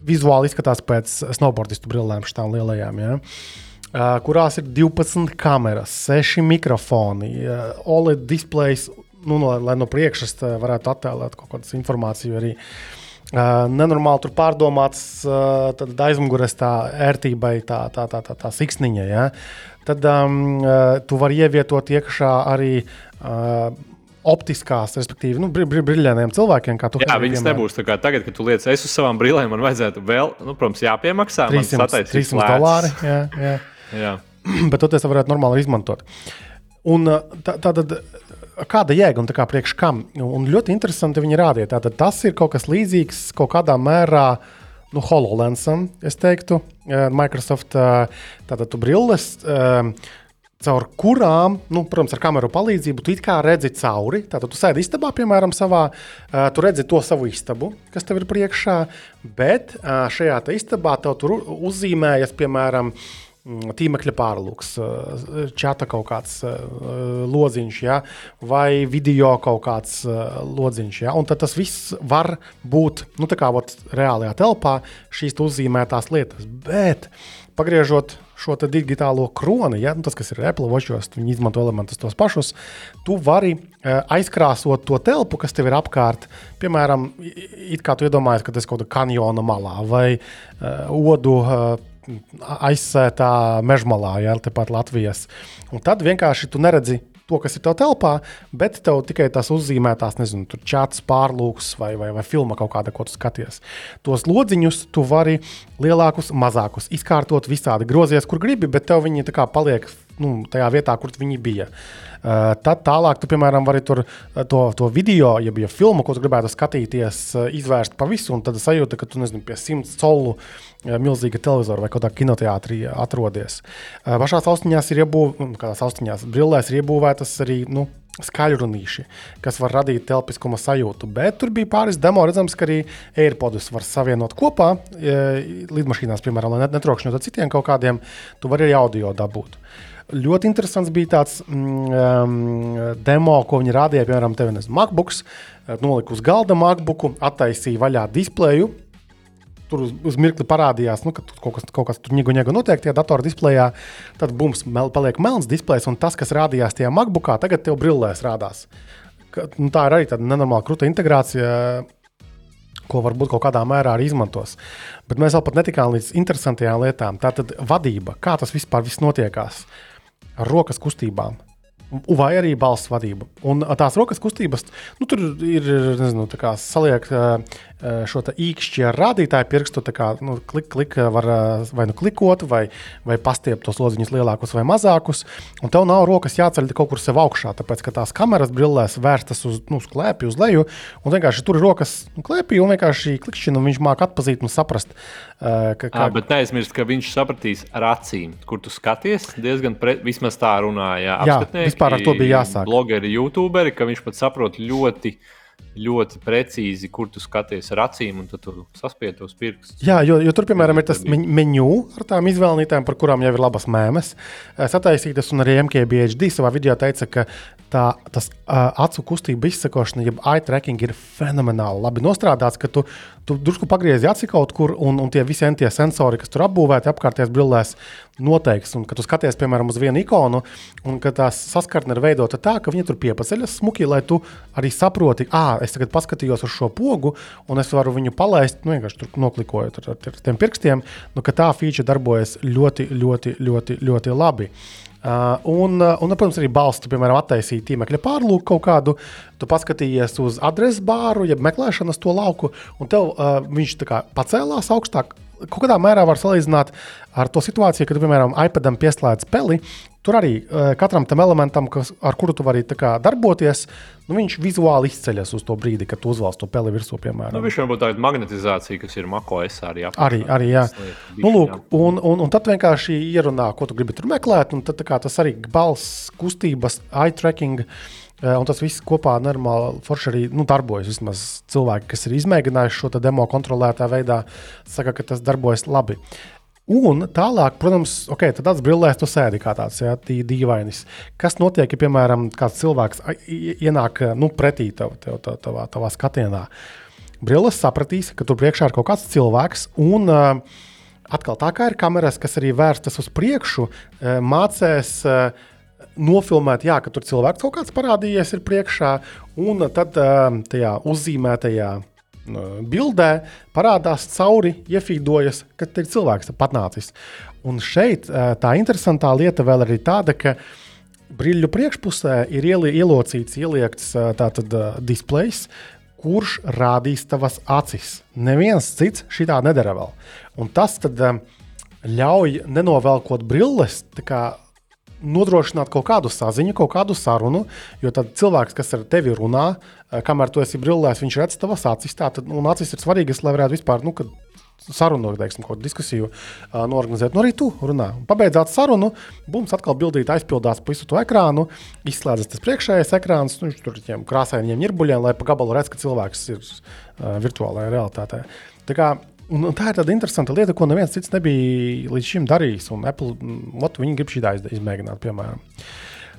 Vizuāli 0.05 0.51
izskatās 0.51 0.83
pēc 0.85 1.11
snowboardistu 1.33 1.89
brillēm, 1.89 2.25
šīm 2.27 2.53
lielajām. 2.53 2.99
Ja? 3.01 3.15
Kurās 4.25 4.59
ir 4.59 4.67
12 4.75 5.33
kameras, 5.39 5.93
6 6.09 6.43
mikrofoni, 6.45 7.31
OLED 7.89 8.27
displejs, 8.29 8.89
nu, 9.25 9.39
no, 9.41 9.55
lai 9.63 9.77
no 9.79 9.87
priekšas 9.89 10.37
varētu 10.61 10.91
attēlot 10.91 11.39
kaut 11.39 11.55
kādu 11.55 11.77
informāciju. 11.79 12.37
Arī. 12.41 12.53
Uh, 13.33 13.65
nenormāli 13.73 14.21
tur 14.21 14.31
pārdomāts, 14.37 14.99
uh, 15.25 15.71
aizmugurēs 16.05 16.53
tā 16.59 16.69
ērtībai, 17.07 17.55
tā, 17.65 17.79
tā, 17.89 18.05
tā, 18.11 18.19
tā, 18.21 18.35
tā 18.37 18.51
siksniņa. 18.53 19.05
Ja? 19.09 19.23
Tad 19.87 20.05
um, 20.05 20.35
uh, 20.61 20.99
tu 21.09 21.17
vari 21.17 21.39
ievietot 21.41 21.89
iekšā 21.89 22.29
arī 22.53 22.83
uh, 22.83 23.73
optiskās, 24.25 24.95
respektīvi, 24.97 25.39
nu, 25.41 25.49
bri, 25.53 25.67
bri, 25.69 25.83
brīļainiem 25.85 26.33
cilvēkiem. 26.35 26.79
Jā, 26.81 27.17
viņas 27.21 27.41
vienmēr. 27.41 27.51
nebūs 27.51 27.77
tā 27.77 27.85
kā 27.85 27.97
tagad, 28.01 28.25
kad 28.25 28.35
tu 28.37 28.45
lietas, 28.47 28.67
es 28.73 28.85
uz 28.87 28.93
savām 28.93 29.19
brīlēm, 29.21 29.51
man 29.53 29.63
vajadzētu 29.65 30.01
vēl, 30.05 30.33
nu, 30.47 30.55
protams, 30.57 30.81
jāpiemaksā. 30.85 31.49
300, 31.53 32.05
300 32.09 32.49
dolāri. 32.55 32.91
Jā, 33.05 33.19
jā. 33.37 33.53
jā. 34.05 34.15
Bet 34.71 34.81
to 34.81 34.89
es 34.97 35.05
varētu 35.05 35.33
normāli 35.33 35.61
izmantot. 35.61 36.01
Un 36.85 37.09
tā, 37.45 37.55
tā 37.61 37.71
tad, 37.73 37.95
kāda 38.69 38.95
jēga 38.95 39.21
un 39.21 39.29
kā 39.29 39.45
priekš 39.49 39.73
kam? 39.79 40.03
Un 40.21 40.45
ļoti 40.51 40.73
interesanti 40.75 41.23
viņi 41.23 41.39
rādīja. 41.41 41.71
Tātad 41.75 41.97
tas 41.99 42.21
ir 42.27 42.35
kaut 42.37 42.53
kas 42.55 42.69
līdzīgs 42.71 43.27
kaut 43.37 43.53
kādā 43.55 43.77
mērā. 43.81 44.27
Nu, 44.93 45.01
HoloLensam, 45.03 45.89
es 46.05 46.15
teiktu, 46.15 46.61
Microsoft 46.87 47.73
tātad 47.75 48.75
brilles, 48.79 49.25
caur 50.65 50.87
kurām, 50.99 51.59
nu, 51.73 51.85
protams, 51.89 52.15
ar 52.15 52.23
kameru 52.23 52.49
palīdzību, 52.53 53.05
tu 53.05 53.15
kā 53.25 53.39
redzi 53.45 53.71
cauri. 53.77 54.23
Tātad 54.31 54.51
tu 54.51 54.59
sēdi 54.59 54.83
istabā, 54.83 55.11
piemēram, 55.15 55.53
savā, 55.55 55.83
uh, 55.91 56.47
tu 56.55 56.65
redzi 56.65 56.87
to 56.89 57.01
savu 57.05 57.29
istabu, 57.29 57.73
kas 57.93 58.07
tev 58.07 58.21
ir 58.21 58.29
priekšā, 58.29 58.79
bet 59.37 59.77
uh, 59.79 60.07
šajā 60.11 60.41
istabā 60.55 60.97
tev 61.03 61.15
tur 61.21 61.37
uzzīmējas, 61.45 62.35
piemēram, 62.37 62.91
tīmekļa 63.45 64.13
pārlūks, 64.17 64.71
čata 65.57 65.85
kaut 65.89 66.07
kāds 66.09 66.39
lodziņš, 67.29 67.81
ja, 67.85 67.99
vai 68.41 68.85
video 68.89 69.35
kaut 69.43 69.61
kāds 69.67 69.99
lodziņš. 70.05 71.01
Ja, 71.05 71.13
un 71.13 71.29
tas 71.29 71.53
viss 71.57 71.93
var 72.01 72.39
būt 72.65 73.05
nu, 73.21 73.29
ot, 73.29 73.75
reālajā 73.93 74.33
telpā, 74.41 74.79
šīs 75.13 75.37
uzzīmētās 75.45 76.09
lietas. 76.09 76.49
Bet 76.65 77.09
pagriežot 77.55 78.17
šo 78.39 78.57
digitālo 78.67 79.27
kroni, 79.35 79.79
ja, 79.83 79.95
nu, 79.95 80.03
tas, 80.05 80.17
kas 80.17 80.33
ir 80.33 80.43
Apple 80.49 80.67
Watchos, 80.71 81.09
viņi 81.15 81.35
izmanto 81.37 81.63
elementus 81.63 81.99
tos 82.01 82.17
pašus, 82.17 82.53
tu 83.07 83.17
vari 83.21 83.55
uh, 83.55 84.03
aizkrāsot 84.11 84.85
to 84.87 84.99
telpu, 84.99 85.39
kas 85.41 85.55
tev 85.55 85.69
ir 85.69 85.77
apkārt. 85.77 86.29
Piemēram, 86.61 87.09
it 87.71 87.83
kā 87.85 87.97
tu 87.97 88.07
iedomājies, 88.07 88.45
ka 88.45 88.55
tas 88.55 88.67
ir 88.67 88.71
kaut 88.71 88.83
kāda 88.83 88.93
kanjona 88.99 89.45
malā 89.45 89.81
vai 89.89 90.07
uh, 90.15 90.87
odu. 90.91 91.41
Uh, 91.41 91.91
Aizsētā 92.05 93.63
mežmalā, 93.65 94.11
ja 94.21 94.35
tepat 94.37 94.69
Latvijas. 94.69 95.23
Un 95.73 95.81
tad 95.81 96.03
vienkārši 96.05 96.51
tu 96.53 96.59
neredzi 96.61 96.99
to, 97.29 97.39
kas 97.41 97.57
ir 97.57 97.63
tev 97.65 97.73
telpā, 97.79 98.13
bet 98.53 98.77
tev 98.85 99.01
tikai 99.09 99.27
tās 99.33 99.49
uzzīmētās, 99.53 100.19
nezinu, 100.19 100.45
tur 100.49 100.61
čats, 100.67 101.01
pārlūks 101.09 101.73
vai, 101.81 101.95
vai, 101.99 102.11
vai 102.15 102.25
filma 102.25 102.57
kaut 102.59 102.73
kāda, 102.75 102.93
ko 102.93 103.07
tu 103.07 103.15
skaties. 103.15 103.61
Tos 104.05 104.27
lodziņus 104.29 104.85
tu 104.93 105.05
vari 105.09 105.39
lielākus, 105.81 106.29
mazākus 106.35 106.91
izkārtot 106.93 107.49
visādi 107.49 107.87
grozies, 107.89 108.27
kur 108.29 108.41
gribi, 108.43 108.69
bet 108.71 108.85
tev 108.91 109.05
viņi 109.07 109.25
paliek 109.53 109.89
nu, 110.21 110.43
tajā 110.51 110.67
vietā, 110.73 110.95
kur 110.99 111.13
viņi 111.17 111.39
bija. 111.41 111.69
Uh, 112.25 112.55
tad 112.65 112.81
tālāk, 112.87 113.19
tu, 113.21 113.27
piemēram, 113.29 113.65
vari 113.67 113.83
tur 113.85 114.01
uh, 114.01 114.39
to, 114.49 114.61
to 114.77 114.87
video, 114.89 115.35
ja 115.43 115.51
bija 115.53 115.69
filma, 115.69 116.01
ko 116.05 116.15
tu 116.15 116.23
gribētu 116.23 116.49
skatīties, 116.49 117.19
uh, 117.37 117.49
izvērst 117.53 117.93
pa 117.99 118.07
visu, 118.09 118.31
un 118.33 118.41
tad 118.45 118.57
sajūta, 118.61 118.97
ka 118.97 119.05
tu 119.09 119.21
nezini, 119.21 119.43
pie 119.45 119.57
simts 119.59 119.93
colu 120.01 120.33
milzīga 120.85 121.41
televizora 121.41 121.85
vai 121.85 121.91
kādā 121.93 122.11
kinoteātrī 122.13 122.83
atrodies. 122.93 123.61
Pašās 124.05 124.47
austiņās 124.51 124.91
ir 124.93 125.03
iebūvētas, 125.05 125.83
austiņās, 125.85 126.25
brillēs 126.31 126.71
ir 126.71 126.81
iebūvētas 126.81 127.37
arī 127.45 127.63
nu, 127.69 127.87
skaļrunīši, 128.23 129.03
kas 129.43 129.57
var 129.59 129.73
radīt 129.81 130.05
telpiskuma 130.07 130.59
sajūtu. 130.59 131.09
Bet 131.11 131.41
tur 131.41 131.51
bija 131.55 131.67
pāris 131.71 131.99
demo, 131.99 132.23
redzams, 132.27 132.55
ka 132.55 132.67
arī 132.67 132.77
AirPodus 133.19 133.67
var 133.75 133.83
savienot 133.83 134.35
kopā. 134.39 134.75
Lidmašīnās, 134.95 136.23
piemēram, 136.23 136.55
lai 136.55 136.69
netrokšņot 136.71 137.17
ar 137.17 137.25
citiem 137.25 137.51
kaut 137.51 137.67
kādiem, 137.67 137.99
tu 138.39 138.51
vari 138.51 138.69
arī 138.69 138.77
audio 138.79 139.11
dabūt. 139.17 139.59
Ļoti 140.13 140.45
interesants 140.45 140.91
bija 140.93 141.15
tāds 141.15 141.39
um, 141.49 142.75
demo, 143.01 143.39
ko 143.49 143.57
viņi 143.63 143.73
rādīja. 143.73 144.05
Piemēram, 144.05 144.35
tev 144.37 144.51
ir 144.51 144.67
MacBooks, 144.69 145.23
nolika 145.81 146.13
uz 146.13 146.21
galda 146.23 146.53
MacBooku, 146.55 147.15
attaisīja 147.25 147.81
vaļā 147.81 148.05
displeju. 148.13 148.69
Tur 149.69 149.81
uz, 149.87 149.93
uz 150.05 150.17
mirkli 150.21 150.45
parādījās, 150.45 151.01
nu, 151.07 151.13
ka 151.15 151.23
kaut 151.41 151.55
kas, 151.57 151.65
kaut 151.73 151.87
kas 151.89 151.97
tur 151.97 152.13
niegu 152.13 152.33
notiek 152.53 152.83
tajā 152.83 152.93
datorā 152.93 153.25
displejā. 153.25 153.71
Tad 154.21 154.35
bums, 154.37 154.61
mel, 154.69 154.91
paliek 154.93 155.17
melns 155.17 155.49
displejs, 155.49 155.87
un 155.89 155.97
tas, 155.97 156.17
kas 156.19 156.33
rādījās 156.35 156.77
tajā 156.77 156.91
MacBookā, 156.93 157.39
tagad 157.41 157.65
tev 157.65 157.79
brillēs 157.81 158.21
rādās. 158.25 158.67
Ka, 159.33 159.49
nu, 159.57 159.71
tā 159.73 159.87
ir 159.87 159.97
arī 159.97 160.09
tāda 160.11 160.23
nenormāla 160.23 160.65
krūta 160.67 160.85
integrācija 160.85 161.49
ko 162.91 163.01
varbūt 163.05 163.33
kaut 163.33 163.45
kādā 163.47 163.63
mērā 163.67 163.95
arī 163.95 164.09
izmantos. 164.09 164.55
Bet 165.09 165.21
mēs 165.21 165.35
vēl 165.35 165.43
pat 165.47 165.59
netikām 165.59 165.95
līdz 165.95 166.11
interesantajām 166.21 166.85
lietām. 166.85 167.19
Tā 167.21 167.33
tad 167.35 167.55
vadība, 167.71 168.17
kā 168.21 168.37
tas 168.41 168.53
vispār 168.55 168.85
viss 168.85 169.01
notiekās 169.03 169.63
ar 170.35 170.51
rokas 170.51 170.81
kustībām. 170.81 171.39
Vai 172.17 172.31
arī 172.39 172.55
balss 172.59 172.89
vadība. 172.89 173.27
Un 173.45 173.61
tās 173.77 173.95
rokas 173.95 174.19
kustības, 174.19 174.65
nu, 174.99 175.05
tur 175.07 175.21
ir 175.45 175.67
nezinu, 175.99 176.25
saliek 176.59 177.05
šo 177.81 178.21
īkšķi 178.31 178.85
ar 178.87 178.97
rādītāju 178.97 179.47
pirkstu. 179.51 179.83
Kā, 179.95 180.13
nu, 180.23 180.37
klik, 180.47 180.69
klik, 180.71 180.95
var 181.11 181.27
vai 181.75 181.85
nu 181.89 181.95
klikot, 181.97 182.45
vai, 182.47 182.63
vai 183.07 183.17
pastiept 183.21 183.65
tos 183.67 183.81
lodziņus 183.81 184.13
lielākus 184.15 184.55
vai 184.55 184.63
mazākus. 184.67 185.25
Un 185.63 185.73
tev 185.73 185.87
nav 185.89 186.05
rokas 186.09 186.39
jāceļ 186.39 186.71
kaut 186.75 186.93
kur 186.93 187.01
sev 187.01 187.19
augšā, 187.21 187.53
tāpēc 187.59 187.83
ka 187.85 187.93
tās 187.99 188.15
kameras 188.15 188.53
brillēs 188.55 188.97
vērstas 189.01 189.43
uz, 189.49 189.59
nu, 189.69 189.81
uz 189.83 189.89
klēpju, 189.91 190.31
uz 190.31 190.39
leju. 190.39 190.65
Un 191.03 191.15
vienkārši 191.15 191.45
tur 191.45 191.59
ir 191.59 191.65
rokas 191.67 191.95
nu, 192.15 192.23
klēpī, 192.25 192.61
un 192.63 192.73
vienkārši 192.75 193.17
klikšķina, 193.25 193.59
un 193.59 193.69
viņš 193.69 193.81
māca 193.83 194.07
atpazīt 194.07 194.43
un 194.45 194.51
saprast, 194.51 194.95
ka, 195.39 195.75
ka... 195.85 195.93
À, 195.93 196.09
bet 196.15 196.31
neaizmirst, 196.31 196.73
ka 196.75 196.87
viņš 196.87 197.11
sapratīs 197.11 197.65
ar 197.75 197.89
acīm, 197.91 198.35
kur 198.47 198.63
tu 198.63 198.73
skaties. 198.73 199.33
Diezgan 199.41 199.77
pre... 199.79 199.97
vismaz 200.05 200.39
tā 200.39 200.55
runāja. 200.65 201.19
Jā, 201.27 201.41
vispār 201.59 201.99
ar 201.99 202.05
to 202.05 202.15
bija 202.17 202.39
jāsāk. 202.39 202.69
Blogeri, 202.69 203.11
youtuberi, 203.15 203.75
ka 203.75 203.87
viņš 203.89 204.05
pat 204.07 204.23
saprot 204.23 204.61
ļoti 204.61 205.17
ļoti 205.75 206.21
precīzi, 206.23 206.89
kur 206.93 207.09
tu 207.11 207.21
skaties 207.23 207.71
ar 207.75 207.85
acīm, 207.87 208.21
un 208.23 208.29
tad 208.31 208.43
tu 208.45 208.65
saspied 208.77 209.17
tos 209.19 209.35
pirkstus. 209.37 209.81
Jā, 209.85 209.99
jo, 210.07 210.17
jo 210.23 210.33
tur, 210.35 210.47
piemēram, 210.49 210.79
ir 210.79 210.87
tas 210.87 211.03
menu 211.05 211.67
ar 211.97 212.07
tām 212.09 212.29
izvēlītēm, 212.31 212.87
par 212.87 212.97
kurām 213.01 213.25
jau 213.25 213.33
ir 213.33 213.41
labas 213.41 213.67
mēmas. 213.71 214.13
Sataisītas, 214.55 215.33
un 215.35 215.43
arī 215.45 215.57
MKBHD 215.65 216.31
savā 216.33 216.53
video 216.55 216.77
teica, 216.79 217.09
ka 217.11 217.27
tā, 217.73 217.85
tas 218.13 218.29
uh, 218.31 218.71
acu 218.85 219.03
kustību 219.11 219.49
izsakošana, 219.49 220.05
jeb 220.07 220.21
eye 220.23 220.43
tracking, 220.45 220.81
ir 220.85 220.95
fenomenāli 220.95 221.83
labi 221.83 222.03
nostrādāts, 222.05 222.59
ka 222.61 222.69
tu, 222.71 222.85
tu 223.27 223.37
drusku 223.41 223.67
pagriezi 223.69 224.07
aci 224.09 224.29
kaut 224.31 224.53
kur, 224.55 224.75
un, 224.79 224.99
un 225.01 225.11
tie 225.11 225.25
visi 225.27 225.47
tie 225.59 225.69
sensori, 225.73 226.19
kas 226.21 226.31
tur 226.31 226.45
apbūvēti 226.47 226.89
apkārtējās 226.91 227.33
brillēs, 227.33 227.75
noteikts. 228.19 228.75
Un, 228.79 228.85
kad 228.87 228.99
tu 228.99 229.05
skaties, 229.05 229.37
piemēram, 229.39 229.69
uz 229.71 229.79
vienu 229.81 229.99
ikonu, 230.01 230.41
un 230.87 230.99
tā 231.03 231.27
saskarne 231.33 231.95
ir 231.95 232.01
veidota 232.03 232.39
tā, 232.41 232.57
ka 232.63 232.73
viņa 232.73 232.87
tur 232.87 232.99
piepaceļas 233.01 233.59
smuki, 233.59 233.87
lai 233.89 234.01
tu 234.07 234.21
arī 234.55 234.71
saproti, 234.73 235.27
ah, 235.35 235.57
es 235.65 235.75
tagad 235.75 235.91
paskatījos 235.93 236.45
uz 236.47 236.53
šo 236.55 236.69
pogu, 236.73 237.15
un 237.51 237.61
es 237.61 237.73
varu 237.75 237.93
viņu 237.95 238.15
palaist, 238.15 238.63
nu, 238.63 238.75
vienkārši 238.75 239.01
tur 239.03 239.21
noklikojot 239.25 239.81
ar, 239.81 239.91
ar, 239.95 240.01
ar 240.13 240.23
tiem 240.25 240.39
pirkstiem, 240.41 240.83
nu, 241.15 241.25
ka 241.25 241.35
tā 241.35 241.51
feature 241.57 241.87
darbojas 241.87 242.37
ļoti, 242.45 242.89
ļoti, 242.93 243.37
ļoti, 243.43 243.79
ļoti 243.85 244.15
labi. 244.15 244.51
Uh, 245.05 245.37
un, 245.43 245.77
uh, 245.81 245.99
un, 246.01 246.15
protams, 246.17 246.39
arī 246.41 246.47
balstu, 246.49 246.89
piemēram, 246.89 247.19
attaisīt 247.19 247.67
tīmekļa 247.67 247.99
pārlūku 248.01 248.41
kaut 248.49 248.63
kādu. 248.65 248.95
Tu 249.37 249.45
paskatījies 249.45 250.17
uz 250.23 250.39
adreses 250.41 250.81
bāru, 250.81 251.27
jeb 251.29 251.43
meklēšanas 251.45 252.01
to 252.01 252.15
lauku, 252.15 252.49
un 252.81 252.89
tev 252.89 253.11
uh, 253.11 253.35
viņš 253.45 253.75
kā, 253.85 254.01
pacēlās 254.17 254.71
augstāk, 254.73 255.13
kaut 255.43 255.59
kādā 255.59 255.77
mērā 255.81 256.07
var 256.09 256.17
salīdzināt 256.17 256.73
ar 257.13 257.29
to 257.29 257.43
situāciju, 257.45 257.85
kad, 257.85 258.01
piemēram, 258.01 258.33
iPadam 258.47 258.79
pieslēdz 258.81 259.29
peli. 259.29 259.59
Tur 260.05 260.19
arī 260.19 260.35
uh, 260.43 260.71
katram 260.77 261.07
tam 261.09 261.23
elementam, 261.23 261.67
kas, 261.71 261.89
ar 262.05 262.17
kuru 262.19 262.35
tu 262.37 262.45
vari 262.45 262.61
kā, 262.65 262.95
darboties, 263.01 263.65
nu, 264.05 264.17
viņš 264.19 264.37
vizuāli 264.43 264.91
izceļas 264.91 265.33
uz 265.33 265.45
to 265.47 265.57
brīdi, 265.57 265.87
kad 265.89 266.05
uzvelc 266.05 266.37
to 266.37 266.49
peli 266.51 266.73
virsū. 266.75 266.99
Piemēram. 267.01 267.33
Nu, 267.33 267.41
viņš 267.45 267.59
varbūt 267.63 267.81
tāda 267.81 268.05
magnetizācija, 268.05 268.79
kas 268.85 268.95
ir 268.99 269.09
MacOS 269.09 269.59
arī. 269.65 269.87
Apakšā, 269.89 270.05
arī, 270.07 270.21
arī 270.37 270.51
jā. 270.53 270.67
Nu, 271.17 271.33
lūk, 271.33 271.57
un, 271.73 271.99
un, 271.99 272.23
un 272.25 272.33
tad 272.33 272.47
vienkārši 272.53 272.97
ierunā, 273.15 273.49
ko 273.57 273.67
tu 273.69 273.77
gribi 273.77 273.97
tur 273.97 274.09
meklēt, 274.13 274.53
un 274.53 274.61
tad, 274.65 274.85
kā, 274.85 275.01
tas 275.01 275.21
arī 275.23 275.35
balss, 275.49 276.11
kustības, 276.21 276.83
eye 276.93 277.13
tracking. 277.17 277.65
Uh, 277.65 278.01
Un 278.23 278.45
tas 278.47 278.61
viss 278.63 278.79
kopā 278.79 279.17
normāli 279.19 279.81
forši 279.83 280.07
arī 280.07 280.21
nu, 280.31 280.45
darbojas. 280.47 280.87
Vismaz 280.87 281.23
cilvēki, 281.51 281.89
kas 281.91 282.07
ir 282.07 282.15
izmēģinājuši 282.15 282.77
šo 282.79 283.01
demo 283.03 283.25
kontrolētā 283.27 283.89
veidā, 283.91 284.21
saka, 284.71 284.93
ka 284.95 285.03
tas 285.11 285.23
darbojas 285.25 285.65
labi. 285.67 285.97
Un 286.65 287.03
tālāk, 287.13 287.59
protams, 287.61 287.91
ok, 288.09 288.23
tad 288.33 288.47
tāds 288.47 288.61
brillēs 288.65 288.97
tu 288.97 289.05
sēdi 289.05 289.37
kā 289.41 289.53
tāds 289.53 289.77
jā, 289.83 289.91
dīvainis. 290.01 290.79
Kas 291.21 291.37
notiek, 291.37 291.69
ja, 291.69 291.77
piemēram, 291.77 292.31
kāds 292.33 292.57
cilvēks 292.63 293.03
ienāk 293.61 294.01
nu, 294.17 294.31
pretī 294.33 294.71
tev, 294.73 294.95
tev, 295.03 295.19
tev, 295.21 295.37
tavā, 295.45 295.67
tavā 295.69 295.91
skatienā? 295.93 296.47
Brilles 297.21 297.61
sapratīs, 297.61 298.09
ka 298.17 298.25
tur 298.25 298.39
priekšā 298.41 298.71
ir 298.71 298.75
kaut 298.79 298.89
kāds 298.89 299.05
cilvēks. 299.13 299.67
Un, 299.77 300.09
uh, 300.09 300.41
atkal 301.05 301.37
tā 301.37 301.53
kā 301.53 301.69
ir 301.69 301.77
kameras, 301.77 302.17
kas 302.21 302.39
arī 302.41 302.49
vērstas 302.57 302.97
uz 303.03 303.13
priekšu, 303.13 303.69
uh, 303.69 304.15
mācīs. 304.25 304.97
Uh, 305.05 305.51
nofilmēt, 305.95 306.65
jā, 306.67 306.75
ka 306.83 306.91
tur 306.91 307.05
cilvēks 307.07 307.39
kaut 307.39 307.53
kāds 307.55 307.71
parādījies 307.75 308.33
priekšā, 308.43 308.91
un 309.39 309.63
tad 309.71 309.95
tajā 309.95 310.73
uzzīmētajā 310.91 311.69
bildē 312.25 313.09
parādās 313.55 314.07
cauri, 314.15 314.55
iefīdojas, 314.71 315.43
ka 315.57 315.67
ir 315.69 315.89
cilvēks 315.91 316.33
patnācis. 316.37 316.91
Un 317.45 317.59
šeit 317.61 318.09
tā 318.09 318.55
interesantā 318.57 319.11
lieta 319.17 319.45
vēl 319.45 319.67
ir 319.67 319.77
tāda, 319.85 320.15
ka 320.17 320.35
brīļu 321.15 321.51
priekšpusē 321.53 322.25
ir 322.33 322.47
ielocīts, 322.73 323.37
ieliekts 323.37 323.93
tātad 324.17 324.55
displejs, 324.81 325.45
kurš 326.01 326.39
rādīs 326.57 327.05
tavas 327.09 327.39
acis. 327.45 327.99
Neviens 328.15 328.67
cits 328.77 329.05
šitā 329.09 329.39
nedara 329.45 329.73
vēl. 329.77 329.93
Un 330.41 330.49
tas 330.53 330.77
tad 330.81 330.99
ļauj 331.85 332.41
nenovelkot 332.49 333.23
brilles, 333.29 333.83
nodrošināt 335.03 335.71
kaut 335.73 335.87
kādu 335.89 336.11
saziņu, 336.11 336.55
kaut 336.57 336.73
kādu 336.75 336.95
sarunu. 336.97 337.45
Jo 337.83 337.91
tad 337.95 338.13
cilvēks, 338.19 338.55
kas 338.57 338.73
ar 338.77 338.85
tevi 338.89 339.15
runā, 339.15 339.55
eh, 339.91 340.01
kamēr 340.05 340.31
tu 340.31 340.43
esi 340.43 340.61
brillēs, 340.61 341.03
viņš 341.03 341.19
redz 341.21 341.39
tavas 341.41 341.65
acis. 341.65 341.95
Tātad, 341.95 342.29
un 342.29 342.45
acis 342.51 342.73
ir 342.73 342.79
svarīgas, 342.79 343.23
lai 343.23 343.35
varētu 343.35 343.57
vispār. 343.57 343.83
Nu, 343.83 343.93
sarunu, 344.71 345.13
teiksim, 345.19 345.43
kaut 345.43 345.57
kādu 345.57 345.67
diskusiju 345.67 346.07
uh, 346.09 346.63
norganizēt. 346.69 347.13
Nu, 347.13 347.21
arī 347.21 347.33
tu 347.37 347.51
runā. 347.61 347.91
Pabeidzot 348.07 348.49
sarunu, 348.49 348.93
bums 349.29 349.53
atkal 349.53 349.75
bildīt 349.77 350.09
aizpildās 350.09 350.61
pa 350.63 350.73
visu 350.73 350.87
to 350.89 350.97
ekrānu, 351.01 351.47
izslēdzas 351.85 352.31
tas 352.31 352.43
priekšējais 352.45 352.95
ekrāns, 352.97 353.37
nu, 353.43 353.51
tur 353.65 353.77
viņiem 353.77 354.05
krāsainiem 354.07 354.63
ņirbuļiem, 354.63 355.03
lai 355.05 355.13
pa 355.17 355.27
gabalu 355.33 355.57
redz, 355.57 355.69
ka 355.69 355.81
cilvēks 355.81 356.23
ir 356.33 356.39
uh, 356.39 357.19
virtuālajā 357.23 357.73
realitātē. 357.75 358.23
Tā 358.65 358.77
kā 358.77 358.95
Un, 359.33 359.49
tā 359.57 359.71
ir 359.71 359.79
tāda 359.79 359.93
interesanta 359.93 360.35
lieta, 360.37 360.53
ko 360.53 360.67
neviens 360.69 360.93
cits 360.93 361.09
nebija 361.13 361.89
līdz 361.93 362.11
šim 362.11 362.29
darījis. 362.29 362.69
Un 362.75 362.85
Apple 362.89 363.15
ot, 363.65 363.81
viņi 363.81 363.97
grib 363.97 364.13
šī 364.13 364.21
tādu 364.25 364.53
izmēģināt, 364.53 365.01
piemēram. 365.01 365.41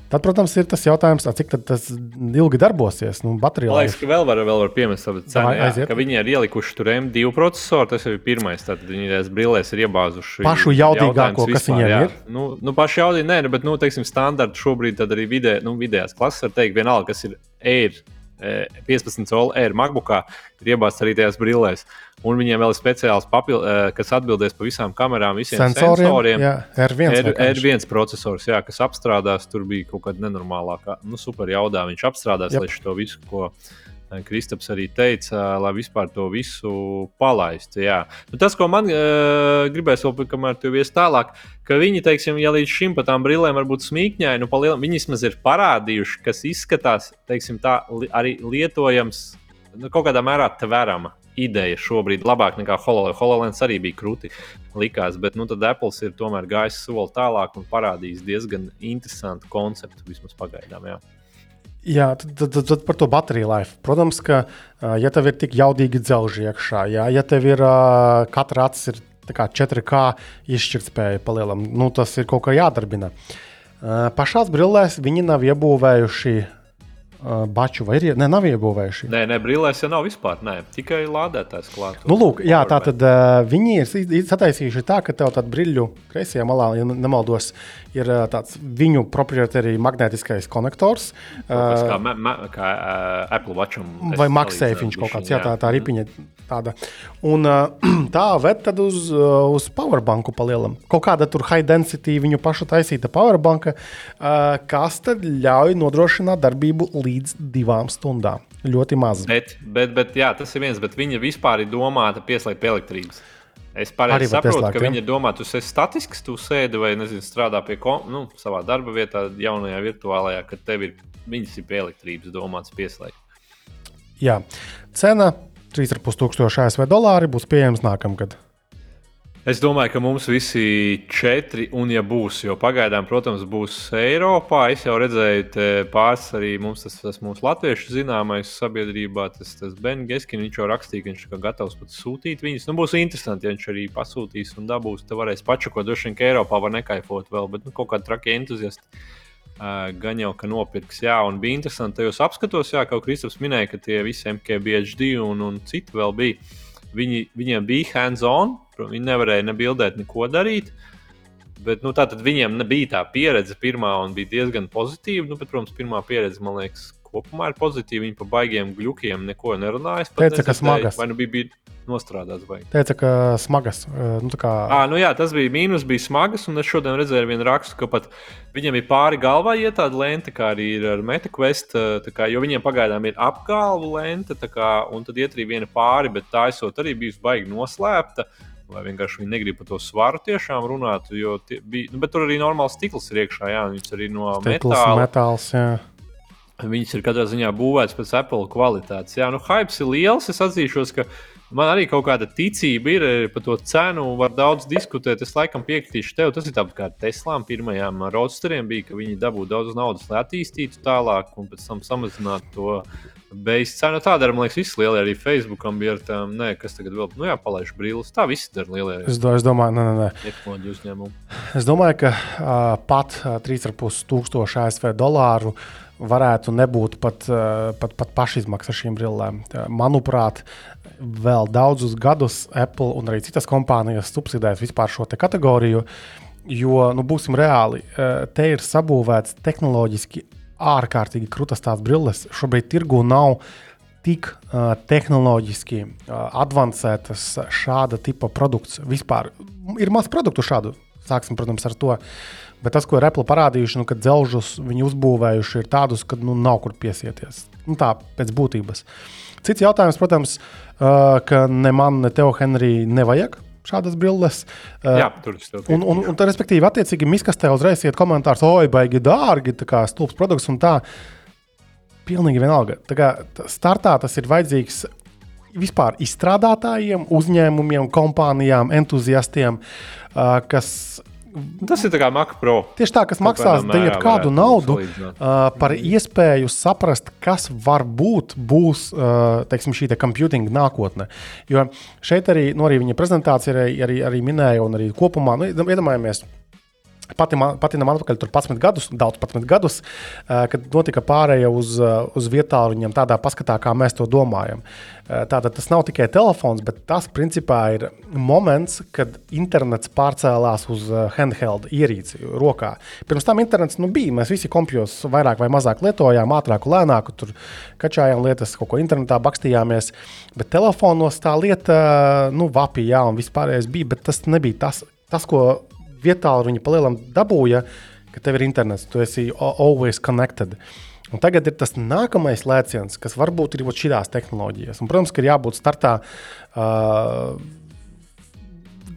Tad, 0.07 0.23
protams, 0.23 0.53
ir 0.55 0.67
tas 0.71 0.85
jautājums, 0.87 1.25
cik 1.35 1.49
tas 1.67 1.89
ilgi 1.91 2.61
darbosies. 2.63 3.25
Nu, 3.27 3.33
baterija 3.43 3.73
Man 3.73 3.83
liekas, 3.83 3.97
ka 3.99 4.07
vēl 4.07 4.27
var, 4.29 4.39
vēl 4.47 4.61
var 4.63 4.71
piemest 4.75 5.09
tādu 5.09 5.23
cenu, 5.27 5.51
jā, 5.59 5.87
ka 5.91 5.97
viņi 5.99 6.19
ir 6.21 6.31
ielikuši 6.37 6.77
tur 6.79 6.91
M2 6.93 7.33
procesoru. 7.35 7.89
Tas 7.91 8.07
ir 8.07 8.21
pirmais. 8.23 8.63
Tad 8.67 8.85
viņi 8.87 9.11
tās 9.11 9.31
brīvēs 9.35 9.75
ir 9.75 9.83
iebāzuši. 9.89 10.47
Pašu 10.47 10.75
jaudīgāko, 10.79 11.49
kas 11.51 11.67
viņiem 11.73 11.91
jā. 11.91 12.03
ir. 12.07 12.15
Nu, 12.31 12.53
nu 12.63 12.75
pašu 12.77 13.03
jaudīgi, 13.03 13.27
nē, 13.33 13.41
nu, 13.47 13.55
bet, 13.55 13.67
nu, 13.67 13.75
teiksim, 13.83 14.07
standarta 14.07 14.63
šobrīd 14.63 15.03
arī 15.09 15.27
vidē, 15.31 15.59
nu, 15.67 15.75
vidējās 15.81 16.15
klases 16.15 16.47
var 16.47 16.55
teikt, 16.61 16.79
vienalga, 16.79 17.11
kas 17.11 17.27
ir 17.27 17.35
Air 17.67 17.99
15 18.39 19.31
colu 19.31 19.55
Air 19.57 19.75
MacBookā 19.77 20.21
ir 20.61 20.75
iebāzts 20.75 21.05
arī 21.05 21.15
tajās 21.17 21.39
brillēs. 21.41 21.87
Un 22.27 22.41
viņiem 22.41 22.61
vēl 22.61 22.73
ir 22.73 22.79
speciāls 22.79 23.27
papil, 23.31 23.63
kas 23.97 24.13
atbildēs 24.17 24.57
par 24.57 24.67
visām 24.67 24.95
kamerām, 24.97 25.37
visiem 25.39 25.61
sensoriem. 25.61 26.07
sensoriem. 26.07 26.45
Jā, 26.45 26.55
R1, 26.89 27.19
R, 27.21 27.33
R1 27.53 27.87
processors, 27.91 28.49
jā, 28.49 28.61
kas 28.67 28.81
apstrādās. 28.85 29.47
Tur 29.53 29.67
bija 29.69 29.89
kaut 29.93 30.09
kāda 30.09 30.25
nenormālākā, 30.27 30.99
nu, 31.07 31.21
super 31.21 31.53
jaudā. 31.53 31.85
Viņš 31.93 32.07
apstrādās, 32.11 32.57
lai 32.57 32.71
šo 32.73 32.97
visu, 32.99 33.21
ko 33.31 33.51
Kristaps 34.07 34.71
arī 34.71 34.87
teica, 34.95 35.57
lai 35.59 35.73
vispār 35.75 36.07
to 36.15 36.29
visu 36.31 36.71
palaistu. 37.19 37.83
Nu, 38.31 38.39
tas, 38.39 38.55
ko 38.59 38.69
man 38.71 38.87
uh, 38.87 39.67
gribēs 39.75 40.05
vēl, 40.07 40.29
kamēr 40.31 40.59
tu 40.63 40.71
ies 40.79 40.93
tālāk, 40.95 41.33
ka 41.67 41.79
viņi, 41.81 42.05
teiksim, 42.07 42.39
ja 42.39 42.53
līdz 42.55 42.71
šim 42.71 42.95
pat 42.95 43.09
tām 43.11 43.27
brillēm 43.27 43.59
var 43.59 43.67
būt 43.67 43.89
smīkņai, 43.89 44.37
nu, 44.43 44.51
palielam, 44.51 44.83
viņi 44.83 45.01
vismaz 45.01 45.27
ir 45.27 45.39
parādījuši, 45.43 46.23
kas 46.23 46.45
izskatās, 46.47 47.11
teiksim, 47.27 47.59
tā 47.63 47.81
arī 48.15 48.37
lietojams, 48.45 49.25
nu, 49.75 49.91
kaut 49.91 50.07
kādā 50.09 50.23
mērā 50.25 50.53
tverama. 50.61 51.17
Ideja 51.37 51.77
šobrīd 51.77 52.23
ir 52.23 52.31
labāka 52.31 52.63
nekā 52.63 52.79
HoloLens. 52.81 53.19
HoloLens 53.19 53.59
arī 53.67 53.77
bija 53.85 53.99
krūti, 53.99 54.31
likās, 54.79 55.19
bet 55.21 55.35
nu, 55.37 55.45
tad 55.51 55.67
Apple 55.69 55.93
ir 56.07 56.15
tomēr 56.17 56.49
gājis 56.49 56.79
soli 56.87 57.13
tālāk 57.13 57.59
un 57.61 57.67
parādījis 57.69 58.25
diezgan 58.25 58.71
interesantu 58.81 59.51
konceptu 59.53 60.07
vismaz 60.09 60.33
pagaidām. 60.39 60.89
Jā. 60.89 60.97
Jā, 61.87 62.09
tad, 62.19 62.51
tad, 62.51 62.65
tad 62.67 62.83
par 62.87 62.97
to 62.99 63.07
bateriju 63.11 63.47
life. 63.47 63.77
Protams, 63.87 64.19
ka, 64.25 64.43
ja 64.99 65.11
tev 65.15 65.29
ir 65.31 65.37
tik 65.39 65.55
jaudīgi 65.55 66.01
dzelži 66.03 66.49
iekšā, 66.51 66.87
jā, 66.91 67.05
ja 67.15 67.23
tev 67.23 67.47
ir 67.47 67.63
katra 68.35 68.67
acis 68.67 68.91
ir 68.91 68.99
4K 69.27 70.01
izšķirtspēja 70.57 71.23
palielam, 71.27 71.63
nu, 71.79 71.91
tas 71.95 72.13
ir 72.19 72.27
kaut 72.31 72.45
kā 72.47 72.57
jādarbina. 72.57 73.13
Pašās 74.19 74.51
brillēs 74.51 74.99
viņi 75.03 75.27
nav 75.27 75.47
iebūvējuši 75.47 76.37
baču, 77.27 77.85
vai 77.89 77.99
ir? 77.99 78.17
Ne, 78.19 78.29
nav 78.31 78.47
iebūvējuši. 78.47 79.09
Nē, 79.13 79.25
ne, 79.31 79.39
brīvlēs 79.43 79.83
jau 79.83 79.91
nav 79.93 80.05
vispār. 80.07 80.39
Nē, 80.47 80.61
tikai 80.77 81.03
lādētājs 81.11 81.73
klāts. 81.75 82.07
Nu, 82.07 82.19
lūk, 82.21 82.43
jā, 82.47 82.61
tā 82.69 82.79
tad 82.89 83.03
viņi 83.51 83.81
ir 83.83 84.29
sataisījuši 84.29 84.85
tā, 84.87 85.01
ka 85.07 85.17
tev 85.17 85.33
tādā 85.35 85.51
brīļu 85.51 85.89
kreisajā 86.13 86.47
malā, 86.49 86.71
ja 86.79 86.87
nemaldos, 86.87 87.51
ir 87.97 88.11
tāds 88.33 88.57
viņu 88.61 89.07
proprietārī 89.13 89.75
magnētiskais 89.83 90.49
konektors. 90.53 91.11
Uh, 91.47 91.75
kā, 91.89 91.99
ma, 92.03 92.15
ma, 92.15 92.37
kā 92.53 92.73
Apple 93.35 93.57
Watcham. 93.59 93.91
Vai 94.17 94.29
MagSafe 94.33 94.85
viņš 94.85 94.99
kaut 95.01 95.15
kāds, 95.17 95.33
jā, 95.33 95.41
tā, 95.43 95.57
tā 95.61 95.73
ripiņa 95.75 96.07
tāda. 96.47 96.75
Un 97.27 97.47
tā 98.17 98.27
ved 98.43 98.63
tad 98.67 98.81
uz, 98.83 99.09
uz 99.11 99.69
powerbanku 99.77 100.35
palielam. 100.37 100.77
Kaut 100.93 101.07
kāda 101.09 101.29
tur 101.31 101.47
high 101.49 101.65
density 101.67 102.19
viņu 102.23 102.41
pašu 102.43 102.69
taisīta 102.71 103.11
powerbanka, 103.13 103.77
kas 104.71 105.01
tad 105.05 105.25
ļauj 105.27 105.77
nodrošināt 105.81 106.43
darbību 106.45 106.91
līdz 107.17 107.37
divām 107.53 107.89
stundām. 107.93 108.45
Ļoti 108.67 108.99
maz. 108.99 109.25
Bet, 109.29 109.57
bet, 109.63 109.95
bet 109.97 110.17
jā, 110.19 110.33
tas 110.37 110.53
ir 110.57 110.65
viens, 110.65 110.81
bet 110.83 110.97
viņa 110.99 111.21
vispār 111.23 111.65
ir 111.65 111.73
domāta 111.73 112.23
pieslēgt 112.25 112.61
pie 112.63 112.73
elektrības. 112.75 113.23
Es 113.77 113.93
pareizi 113.93 114.31
saprotu, 114.31 114.57
pieslēgt, 114.57 114.79
ka 114.79 114.81
ja? 114.81 114.89
viņa 114.89 115.03
domā, 115.05 115.35
tu 115.37 115.45
esi 115.45 115.61
statisks, 115.65 116.23
tu 116.25 116.39
sēdi 116.41 116.81
vai 116.81 116.95
nezinu, 116.97 117.21
strādā 117.25 117.61
pie 117.65 117.77
nu, 118.09 118.25
savā 118.41 118.63
darba 118.65 118.95
vietā, 118.95 119.27
jaunajā 119.37 119.83
virtuālajā, 119.85 120.47
kad 120.49 120.65
tev 120.65 120.87
ir 120.87 120.95
viņas 121.29 121.59
ir 121.61 121.67
pie 121.69 121.83
elektrības 121.83 122.33
domāts 122.33 122.73
pieslēgt. 122.73 123.19
Jā, 124.23 124.41
cena 124.97 125.35
3,5 125.77 126.49
ASV 126.65 126.87
dolāri 126.89 127.29
būs 127.29 127.45
pieejams 127.51 127.85
nākamgad. 127.85 128.39
Es 129.47 129.61
domāju, 129.63 129.93
ka 129.93 130.01
mums 130.03 130.25
visi 130.27 131.05
četri, 131.07 131.69
un 131.79 131.87
ja 131.95 132.01
būs, 132.03 132.41
jo 132.49 132.57
pagaidām, 132.59 133.05
protams, 133.07 133.45
būs 133.47 133.77
Eiropā. 133.95 134.65
Es 134.75 134.83
jau 134.83 134.97
redzēju, 134.99 135.45
pāris 135.93 136.25
arī 136.35 136.49
mums 136.59 136.83
tas, 136.83 136.97
tas 136.99 137.21
mūsu 137.23 137.47
latviešu 137.47 137.95
zināmais 137.95 138.51
sabiedrībā, 138.59 139.29
tas, 139.37 139.53
tas 139.61 139.77
Ben 139.79 140.03
Geskins, 140.09 140.43
viņš 140.49 140.59
jau 140.59 140.67
rakstīja, 140.73 141.05
ka 141.05 141.13
viņš 141.13 141.23
ir 141.29 141.45
gatavs 141.45 141.79
pat 141.79 141.95
sūtīt 141.95 142.43
viņus. 142.43 142.67
Nu, 142.67 142.75
būs 142.81 142.97
interesanti, 142.99 143.47
ja 143.47 143.55
viņš 143.55 143.69
arī 143.71 143.87
pasūtīs 143.95 144.57
un 144.59 144.67
dabūs. 144.67 145.07
Tad 145.07 145.23
varēs 145.23 145.47
pačakot, 145.47 145.87
droši 145.87 146.11
vien, 146.11 146.19
ka 146.19 146.27
Eiropā 146.33 146.63
var 146.67 146.75
nekaifot 146.81 147.31
vēl, 147.31 147.47
bet 147.55 147.71
nu, 147.71 147.77
kaut 147.79 147.95
kādi 147.95 148.11
traki 148.11 148.35
entuziasti. 148.35 148.83
Uh, 149.57 149.95
gan 150.03 150.19
jau, 150.19 150.35
ka 150.35 150.51
nopirks, 150.51 151.05
jā, 151.07 151.23
un 151.23 151.39
bija 151.39 151.63
interesanti 151.63 152.03
tajos 152.03 152.19
apskatos, 152.27 152.75
jā, 152.75 152.83
kā 152.83 152.99
Kristaps 152.99 153.39
minēja, 153.39 153.71
ka 153.71 153.85
tie 153.87 154.03
visi 154.05 154.27
MKBHD 154.27 155.15
un, 155.23 155.47
un 155.47 155.63
citi 155.71 155.95
vēl 155.95 156.19
bija. 156.19 156.57
Viņi, 156.97 157.27
viņiem 157.37 157.67
bija 157.69 157.93
hands-on, 157.95 158.57
Viņi 158.85 159.07
nevarēja 159.07 159.47
nebildēt, 159.47 159.97
neko 159.97 160.29
darīt. 160.29 160.73
Bet 161.65 161.85
nu, 161.85 161.95
tā 161.97 162.05
tad 162.11 162.21
viņiem 162.25 162.59
nebija 162.61 162.91
tā 162.93 163.01
pieredze 163.09 163.57
pirmā 163.59 163.95
un 164.05 164.13
bija 164.17 164.29
diezgan 164.35 164.69
pozitīva. 164.73 165.25
Nu, 165.31 165.39
bet, 165.41 165.49
protams, 165.49 165.73
pirmā 165.77 166.03
pieredze 166.05 166.45
man 166.45 166.59
liekas, 166.61 166.91
kopumā 167.07 167.51
ir 167.51 167.57
pozitīva. 167.59 168.05
Viņi 168.05 168.19
par 168.19 168.29
baigiem 168.35 168.75
gluķiem 168.77 169.25
neko 169.31 169.57
nerunāja. 169.63 170.11
Teica, 170.19 170.45
ka 170.45 170.57
smagas. 170.57 170.99
Vai 171.01 171.09
nu 171.09 171.17
bija, 171.17 171.33
bija 171.33 171.66
nostrādāts 171.91 172.47
vai? 172.49 172.61
Teica, 172.73 172.97
ka 172.99 173.11
smagas. 173.43 173.85
Nu, 174.23 174.31
kā... 174.41 174.53
à, 174.73 174.81
nu 174.91 174.99
jā, 175.01 175.13
tas 175.19 175.35
bija 175.37 175.53
mīnus, 175.55 175.87
bija 175.87 176.05
smagas. 176.07 176.49
Un 176.51 176.63
es 176.63 176.69
šodien 176.69 176.99
redzēju 176.99 177.31
vienu 177.31 177.47
rakstu, 177.47 177.79
ka 177.81 177.89
pat 177.93 178.11
viņam 178.57 178.79
ir 178.81 178.89
pāri 178.89 179.21
galvā 179.23 179.57
iet 179.61 179.79
tāda 179.79 179.99
lente, 180.03 180.35
kā 180.35 180.51
arī 180.55 180.73
ir 180.81 180.89
ar 180.97 181.05
MetaQuest. 181.07 181.79
Kā, 182.17 182.29
jo 182.33 182.43
viņiem 182.45 182.65
pagaidām 182.65 183.09
ir 183.09 183.17
apgalvu 183.17 183.95
lente, 183.99 184.37
kā, 184.51 184.75
un 184.93 185.07
tad 185.07 185.19
iet 185.23 185.39
arī 185.39 185.49
viena 185.55 185.71
pāri, 185.71 186.13
bet 186.13 186.29
tā 186.33 186.49
esot 186.53 186.83
arī 186.83 186.97
bijusi 186.99 187.23
baigi 187.23 187.51
noslēpta. 187.53 188.29
vai 188.73 188.83
vienkārši 188.87 189.23
viņi 189.23 189.31
negrib 189.31 189.59
par 189.61 189.69
to 189.69 189.79
svaru 189.83 190.21
tiešām 190.27 190.65
runāt. 190.67 191.11
Bija, 191.13 191.91
nu, 191.93 192.01
bet 192.03 192.13
tur 192.15 192.27
arī 192.27 192.39
normāls 192.43 192.75
stikls 192.75 193.07
ir 193.13 193.23
iekšā, 193.25 193.51
jā, 193.53 193.63
viņš 193.75 193.93
arī 193.95 194.09
no 194.13 194.33
Stikls, 194.41 194.73
metāla. 194.75 194.97
metāls. 195.05 195.47
Jā. 195.55 195.69
Viņas 196.65 196.97
ir 196.97 197.05
katrā 197.05 197.27
ziņā 197.29 197.53
būvētas 197.53 197.97
pēc 197.99 198.15
Apple 198.23 198.47
kvalitātes. 198.53 199.19
Jā, 199.19 199.29
nu, 199.33 199.41
hypes 199.45 199.83
ir 199.83 199.91
liels. 199.93 200.31
Es 200.33 200.41
atzīšos, 200.41 200.95
ka 200.97 201.05
man 201.51 201.73
arī 201.73 201.87
kaut 201.91 202.07
kāda 202.09 202.29
ticība 202.31 202.95
ir 202.95 203.07
par 203.35 203.45
to 203.47 203.57
cenu. 203.63 204.07
Var 204.21 204.35
daudz 204.37 204.69
diskutēt. 204.71 205.23
Es 205.23 205.35
laikam 205.37 205.65
piekritīšu 205.67 206.17
tev. 206.19 206.33
Tas 206.37 206.49
ir 206.49 206.57
tāpat 206.57 206.79
kā 206.79 206.89
Teslām 207.07 207.47
pirmajām 207.49 208.07
roadsteriem 208.15 208.69
bija, 208.71 208.89
ka 208.89 208.99
viņi 208.99 209.19
dabūja 209.23 209.53
daudz 209.53 209.77
naudas, 209.79 210.09
lai 210.11 210.23
attīstītu 210.23 210.83
tālāk 210.87 211.35
un 211.39 211.51
pēc 211.51 211.69
tam 211.69 211.85
samazinātu 211.87 212.51
to 212.57 212.81
beigas 213.31 213.77
cenu. 213.79 214.01
Tā 214.05 214.17
dara, 214.21 214.35
man 214.35 214.47
liekas, 214.47 214.59
visi 214.61 214.81
lielie 214.81 215.03
arī 215.03 215.17
Facebookam 215.19 215.81
bija 215.81 215.97
ar 215.97 216.03
tām, 216.07 216.37
nē, 216.39 216.53
kas 216.61 216.77
tagad 216.79 216.97
vēl, 216.97 217.11
nu 217.19 217.29
jā, 217.29 217.39
palaiž 217.41 217.73
brīlis. 217.79 218.13
Tā 218.15 218.27
viss 218.31 218.53
dara 218.55 218.73
lielie. 218.73 219.01
Es, 219.11 219.21
do, 219.23 219.35
es 219.37 219.47
domāju, 219.47 219.77
nē, 219.77 219.87
nē, 219.89 219.97
nē. 220.03 220.37
Uzņēmumu. 220.77 221.11
Es 221.59 221.67
domāju, 221.69 221.99
ka 222.05 222.13
uh, 222.13 222.77
pat 222.89 223.19
uh, 223.25 223.41
3,5 223.45 224.07
tūkstoši 224.11 224.63
ASV 224.67 224.95
dolāru 224.97 225.55
varētu 225.97 226.53
nebūt 226.53 226.99
pat, 227.01 227.25
pat, 227.81 227.93
pat 227.97 228.11
pašizmaksa 228.17 228.75
šīm 228.77 228.97
brillēm. 228.99 229.39
Manuprāt, 229.73 230.43
vēl 231.01 231.51
daudzus 231.53 231.97
gadus 231.99 232.45
Apple 232.55 232.95
un 232.99 233.11
arī 233.11 233.23
citas 233.25 233.49
kompānijas 233.49 234.13
subsidēs 234.15 234.63
vispār 234.63 234.93
šo 234.93 235.07
kategoriju. 235.07 235.85
Jo, 236.47 236.93
nu, 236.95 237.03
būsim 237.03 237.35
reāli, 237.35 237.81
te 238.35 238.45
ir 238.53 238.63
sabūvēts 238.63 239.35
tehnoloģiski 239.43 240.23
ārkārtīgi 240.57 241.29
krūtas 241.33 241.65
tās 241.65 241.83
brilles. 241.85 242.27
Šobrīd 242.35 242.69
tirgu 242.71 243.03
nav 243.03 243.41
tik 244.07 244.29
uh, 244.31 244.75
tehnoloģiski 244.87 245.83
uh, 245.83 246.15
avansētas 246.45 247.25
šāda 247.51 247.99
tipa 247.99 248.31
produkts. 248.31 248.79
Vispār 248.87 249.33
ir 249.83 249.91
maz 249.91 250.11
produktu 250.13 250.45
šādu. 250.47 250.77
Sāksim, 251.07 251.39
protams, 251.39 251.67
ar 251.67 251.75
to. 251.79 251.97
Bet 252.65 252.75
tas, 252.75 252.87
ko 252.89 252.99
ir 252.99 253.07
Apple 253.07 253.27
parādījuši, 253.27 253.79
nu, 253.79 253.87
kad 253.87 254.01
dzelžus 254.03 254.57
viņi 254.63 254.87
uzbūvējuši, 254.89 255.61
ir 255.63 255.69
tādus, 255.71 256.03
ka 256.09 256.19
nu, 256.19 256.35
nav 256.39 256.63
kur 256.65 256.75
piesieties. 256.75 257.45
Nu, 257.67 257.77
tā 257.79 257.93
pēc 258.19 258.33
būtības. 258.35 258.83
Cits 259.47 259.65
jautājums, 259.65 259.99
protams, 260.01 260.37
ka 260.79 261.47
ne 261.51 261.73
man, 261.75 262.03
ne 262.05 262.13
tev, 262.15 262.33
Henrij, 262.41 262.85
nevajag 262.91 263.39
šādas 263.67 263.97
brilles. 263.99 264.45
Jā, 264.85 265.09
tur 265.25 265.39
tas 265.41 265.51
ir. 265.51 265.65
Un, 265.75 265.83
un, 265.83 266.03
un, 266.05 266.13
un 266.13 266.19
respektīvi, 266.29 266.63
attiecīgi, 266.69 267.09
miskastē 267.11 267.51
uzreiz 267.55 267.83
iet 267.87 267.99
komentārs, 267.99 268.45
oi, 268.47 268.69
baigi 268.73 269.03
dārgi, 269.03 269.57
tā 269.59 269.69
kā 269.69 269.83
stulbs 269.91 270.15
produkts 270.19 270.47
un 270.53 270.61
tā. 270.63 270.79
Pilnīgi 272.07 272.39
vienalga. 272.39 272.77
Tā 272.87 272.95
kā 272.95 273.09
startā 273.51 273.97
tas 273.99 274.15
ir 274.21 274.29
vajadzīgs 274.31 274.85
vispār 275.59 275.97
izstrādātājiem, 276.05 277.09
uzņēmumiem, 277.17 277.89
kompānijām, 277.91 278.71
entuziastiem, 278.77 279.59
kas 280.51 280.69
Tas 281.69 281.85
ir 281.85 281.93
kā 282.01 282.09
Mac 282.15 282.37
Pro. 282.41 282.57
Tieši 282.79 282.95
tā, 282.97 283.03
kas 283.09 283.21
maksās 283.25 283.67
kādu 284.03 284.31
naudu 284.33 284.79
uh, 284.81 285.13
par 285.61 285.75
iespēju 285.77 286.49
saprast, 286.53 287.11
kas 287.25 287.49
var 287.51 287.85
būt 287.85 288.37
būs 288.37 288.89
uh, 288.95 289.45
teiksim, 289.51 289.77
šī 289.77 289.91
te 289.93 290.01
computing 290.01 290.49
nākotne. 290.53 291.11
Jo 291.53 291.67
šeit 292.05 292.31
arī, 292.33 292.49
nu, 292.57 292.67
arī 292.69 292.81
viņa 292.83 292.97
prezentācija 292.99 293.57
arī, 293.57 293.77
arī, 293.85 294.01
arī 294.09 294.23
minēja, 294.25 294.65
un 294.65 294.79
arī 294.79 294.89
kopumā, 294.97 295.37
nu, 295.41 295.51
iedomājamies, 295.53 296.25
Pati, 297.15 297.39
man, 297.39 297.61
pati 297.63 297.79
man 297.79 297.95
atpakaļ 297.95 298.19
tur 298.19 298.33
11 298.33 298.59
gadus, 298.63 298.91
daudz 298.91 299.21
11 299.23 299.47
gadus, 299.47 299.81
kad 300.27 300.67
notika 300.75 301.05
pārēja 301.07 301.53
uz, 301.53 301.77
uz 302.19 302.29
vietālu 302.33 302.75
viņam 302.75 302.97
tādā 302.97 303.19
paskatā, 303.23 303.59
kā 303.63 303.75
mēs 303.79 303.95
to 303.95 304.09
domājam. 304.11 304.65
Tātad 305.07 305.55
tas 305.55 305.69
nav 305.71 305.85
tikai 305.87 306.09
telefons, 306.11 306.65
bet 306.67 306.81
tas 306.91 307.07
principā 307.07 307.61
ir 307.77 307.85
moments, 308.11 308.81
kad 308.97 309.21
internets 309.31 309.91
pārcēlās 309.95 310.65
uz 310.73 310.89
handheld 311.15 311.69
ierīci 311.71 312.19
rokā. 312.27 312.73
Pirms 313.07 313.29
tam 313.29 313.39
internets 313.43 313.79
nu, 313.79 313.87
bija. 313.95 314.17
Mēs 314.19 314.33
visi 314.35 314.51
kompjos 314.51 314.99
vairāk 315.13 315.39
vai 315.45 315.51
mazāk 315.53 315.85
lietojām, 315.87 316.35
ātrāk, 316.35 316.67
lēnāk, 316.67 317.13
tur 317.15 317.31
kačājām 317.83 318.27
lietas, 318.27 318.57
kaut 318.59 318.73
ko 318.73 318.83
internetā 318.83 319.21
bakstījāmies. 319.23 319.93
Bet 320.35 320.51
telefonos 320.57 321.23
tā 321.23 321.37
lieta, 321.39 321.79
nu, 322.35 322.51
vapīja, 322.51 322.97
jā, 322.97 323.07
un 323.07 323.23
vispārējais 323.23 323.71
bija, 323.71 323.93
bet 323.95 324.03
tas 324.11 324.25
nebija 324.27 324.67
tas, 324.67 324.83
tas 325.13 325.29
ko 325.31 325.47
vietā 326.07 326.33
viņi 326.47 326.63
palielam 326.65 326.99
dabūja, 327.17 327.65
ka 328.15 328.23
tev 328.25 328.39
ir 328.39 328.47
internets, 328.47 328.87
tu 328.89 329.03
esi 329.05 329.29
always 329.37 330.01
connected. 330.01 330.57
Un 331.15 331.23
tagad 331.23 331.47
ir 331.47 331.55
tas 331.55 331.77
nākamais 331.79 332.43
lēciens, 332.49 332.99
kas 332.99 333.15
varbūt 333.19 333.55
ir 333.55 333.67
šīs 333.69 334.11
tehnoloģijas. 334.11 334.81
Un, 334.83 334.91
protams, 334.91 335.13
ka 335.15 335.23
ir 335.23 335.31
jābūt 335.31 335.59
startā 335.59 335.93
uh, 336.01 337.37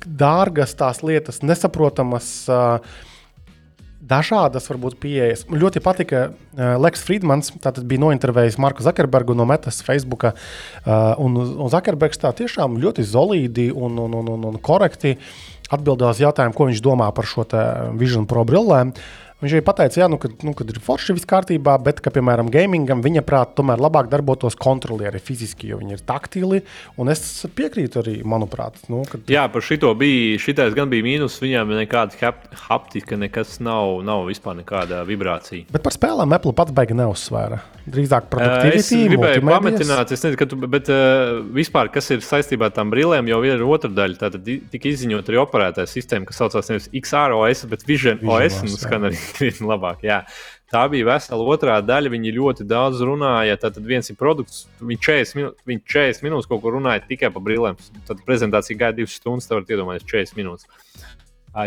dārgas 0.08 0.74
tās 0.80 1.04
lietas, 1.06 1.44
nesaprotamas. 1.46 2.32
Uh, 2.50 3.06
dažādas 4.10 4.66
varbūt 4.66 4.96
pieejas. 4.98 5.44
Man 5.46 5.60
ļoti 5.62 5.84
patika 5.86 6.24
uh, 6.32 6.80
Leks 6.82 7.04
Friedmans, 7.06 7.52
tātad 7.62 7.86
bija 7.86 8.02
nointervējis 8.02 8.58
Marku 8.58 8.82
Zakerbergu 8.82 9.36
no 9.38 9.46
Metas, 9.46 9.84
Facebook. 9.86 10.26
Uh, 10.26 11.14
un, 11.22 11.38
un 11.38 11.70
Zakerbergs 11.70 12.18
tā 12.18 12.32
tiešām 12.40 12.80
ļoti 12.82 13.06
solīdi 13.06 13.68
un, 13.70 14.00
un, 14.02 14.18
un, 14.24 14.34
un, 14.34 14.48
un 14.50 14.58
korekti 14.66 15.14
uh, 15.14 15.59
atbildēja 15.76 16.16
uz 16.16 16.22
jautājumu, 16.26 16.58
ko 16.58 16.70
viņš 16.70 16.84
domā 16.86 17.10
par 17.16 17.30
šo 17.30 17.48
Vision 18.00 18.30
Pro 18.30 18.46
brillēm. 18.48 18.96
Viņš 19.40 19.54
arī 19.56 19.64
teica, 19.64 20.02
ka, 20.02 20.08
nu, 20.12 20.18
kad, 20.20 20.34
nu, 20.44 20.52
kad 20.52 20.68
ir 20.68 20.82
forši 20.84 21.14
viss 21.16 21.28
kārtībā, 21.28 21.78
bet, 21.80 22.02
ka, 22.04 22.12
piemēram, 22.12 22.50
gamingam 22.52 23.00
viņa 23.06 23.22
prāt, 23.24 23.54
tomēr 23.56 23.80
labāk 23.80 24.10
darbotos 24.12 24.58
kontrolieri 24.60 25.22
fiziski, 25.24 25.70
jo 25.72 25.78
viņi 25.80 25.96
ir 25.96 26.02
taktīli. 26.04 26.60
Un 27.00 27.12
es 27.14 27.22
piekrītu 27.56 28.02
arī, 28.02 28.18
manuprāt, 28.28 28.82
nu, 28.92 29.06
kad... 29.08 29.24
Jā, 29.32 29.46
par 29.54 29.64
šito 29.64 29.94
bija. 29.96 30.36
Šitais 30.44 30.76
gan 30.76 30.92
bija 30.92 31.06
mīnus, 31.08 31.40
viņam 31.40 31.72
nekāda 31.78 32.34
haptika, 32.66 33.16
nekas 33.22 33.62
nav, 33.64 34.02
nav 34.04 34.26
vispār 34.28 34.60
nekāda 34.60 35.06
vibrācija. 35.08 35.70
Bet 35.72 35.88
par 35.88 35.96
spēlēm 35.96 36.36
Apple 36.36 36.52
pats 36.60 36.76
baigi 36.76 37.00
neuzsvēra. 37.00 37.62
Drīzāk 37.90 38.28
produktivitāte. 38.30 38.84
Es 38.84 38.92
gribēju 38.92 39.46
pametināt, 39.48 40.12
es 40.12 40.22
nezinu, 40.26 40.38
ka 40.38 40.50
tu, 40.52 40.60
bet 40.68 40.92
uh, 40.92 41.40
vispār, 41.56 41.88
kas 41.96 42.12
ir 42.12 42.28
saistībā 42.28 42.68
ar 42.68 42.76
tām 42.76 42.92
brīvlēm, 42.92 43.32
jau 43.32 43.40
ir 43.48 43.64
otra 43.64 43.90
daļa. 43.90 44.20
Tātad 44.20 44.52
tika 44.76 44.92
izziņot 44.92 45.32
arī 45.32 45.40
operētāja 45.60 45.90
sistēma, 45.92 46.28
kas 46.30 46.40
saucās 46.40 46.72
nevis 46.72 46.88
XROS, 46.96 47.66
bet 47.72 47.84
Vision, 47.88 48.22
Vision 48.22 48.32
OS, 48.32 48.62
un 48.64 48.74
skan 48.80 49.10
arī 49.10 49.20
krietni 49.38 49.68
labāk. 49.68 50.06
Jā. 50.08 50.24
Tā 50.70 50.84
bija 50.92 51.08
vesela 51.08 51.46
otrā 51.50 51.80
daļa. 51.82 52.12
Viņi 52.14 52.36
ļoti 52.36 52.66
daudz 52.70 53.02
runāja. 53.06 53.58
Tad 53.60 53.80
viens 53.82 54.12
ir 54.12 54.18
produkts, 54.20 54.68
viņi 54.82 55.02
40, 55.02 55.40
minū, 55.40 55.54
viņi 55.70 55.82
40 55.90 56.28
minūtes 56.28 56.50
kaut 56.50 56.62
ko 56.64 56.76
runāja 56.76 57.02
tikai 57.10 57.32
par 57.34 57.44
brīvlēm. 57.46 57.80
Tad 58.08 58.22
prezentācija 58.28 58.78
gāja 58.78 59.00
2 59.02 59.10
stundas, 59.16 59.50
tad 59.50 59.60
varat 59.60 59.74
iedomāties 59.74 60.06
40 60.10 60.38
minūtes. 60.38 60.70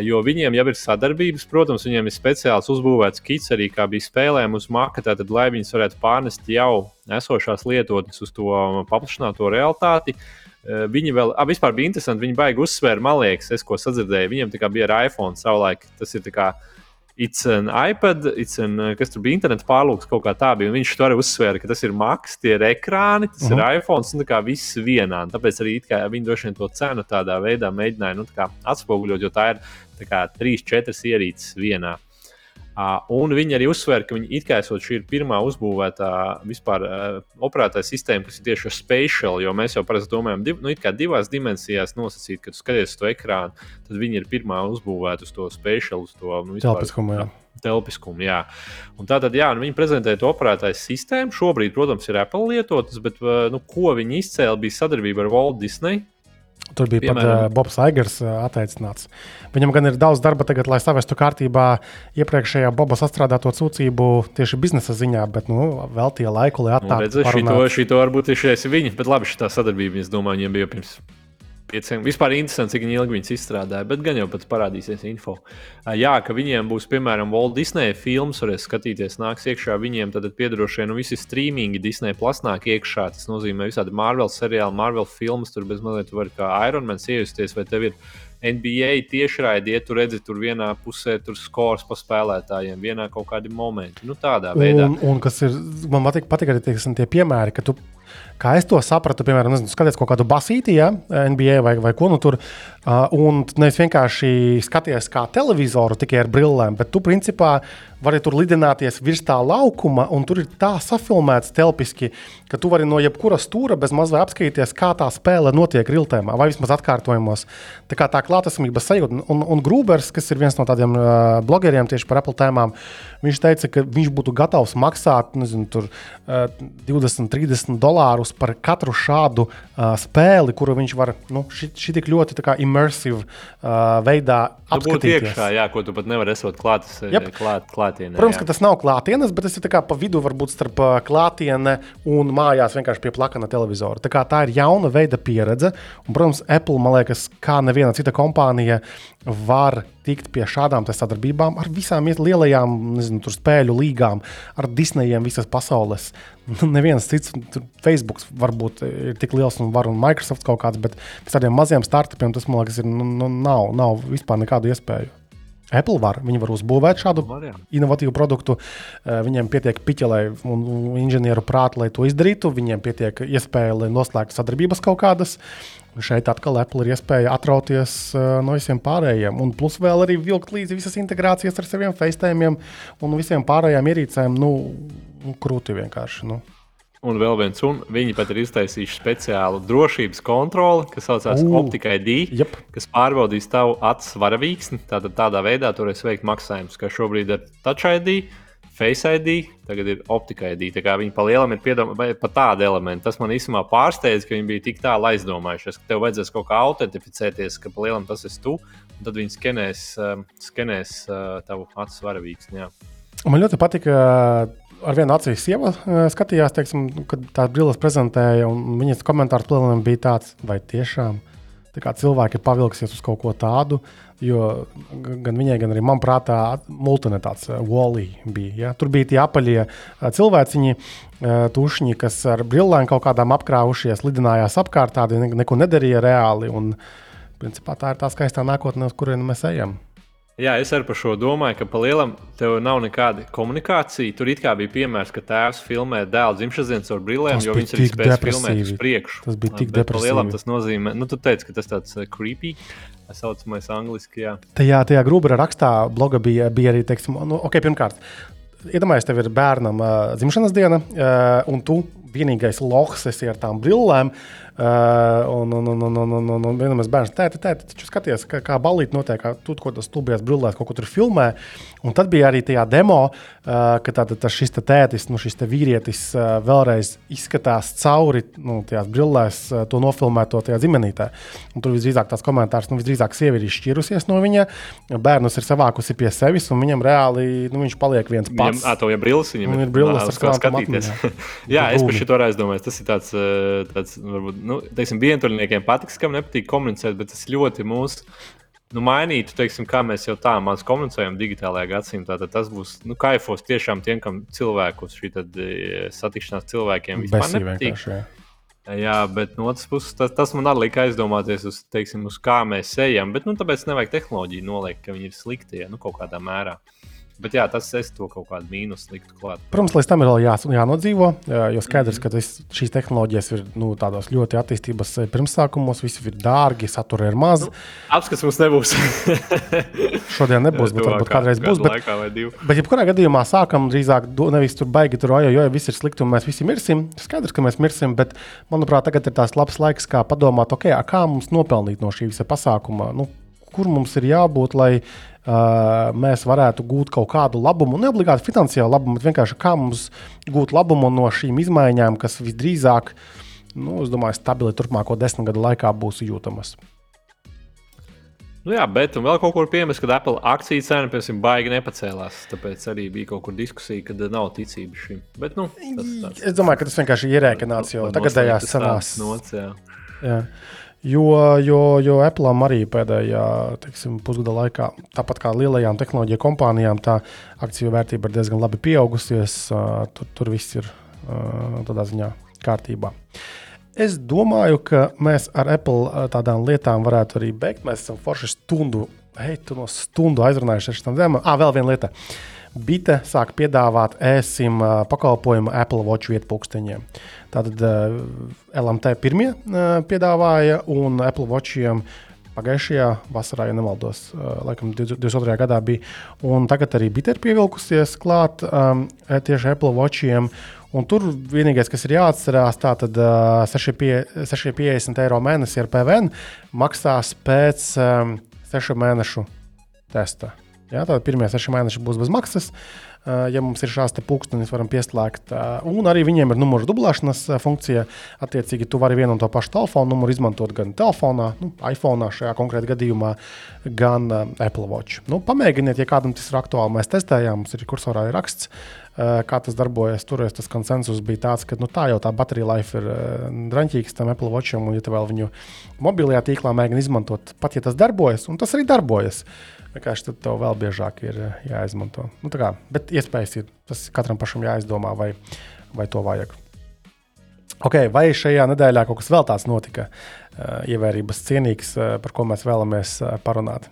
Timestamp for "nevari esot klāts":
136.06-137.02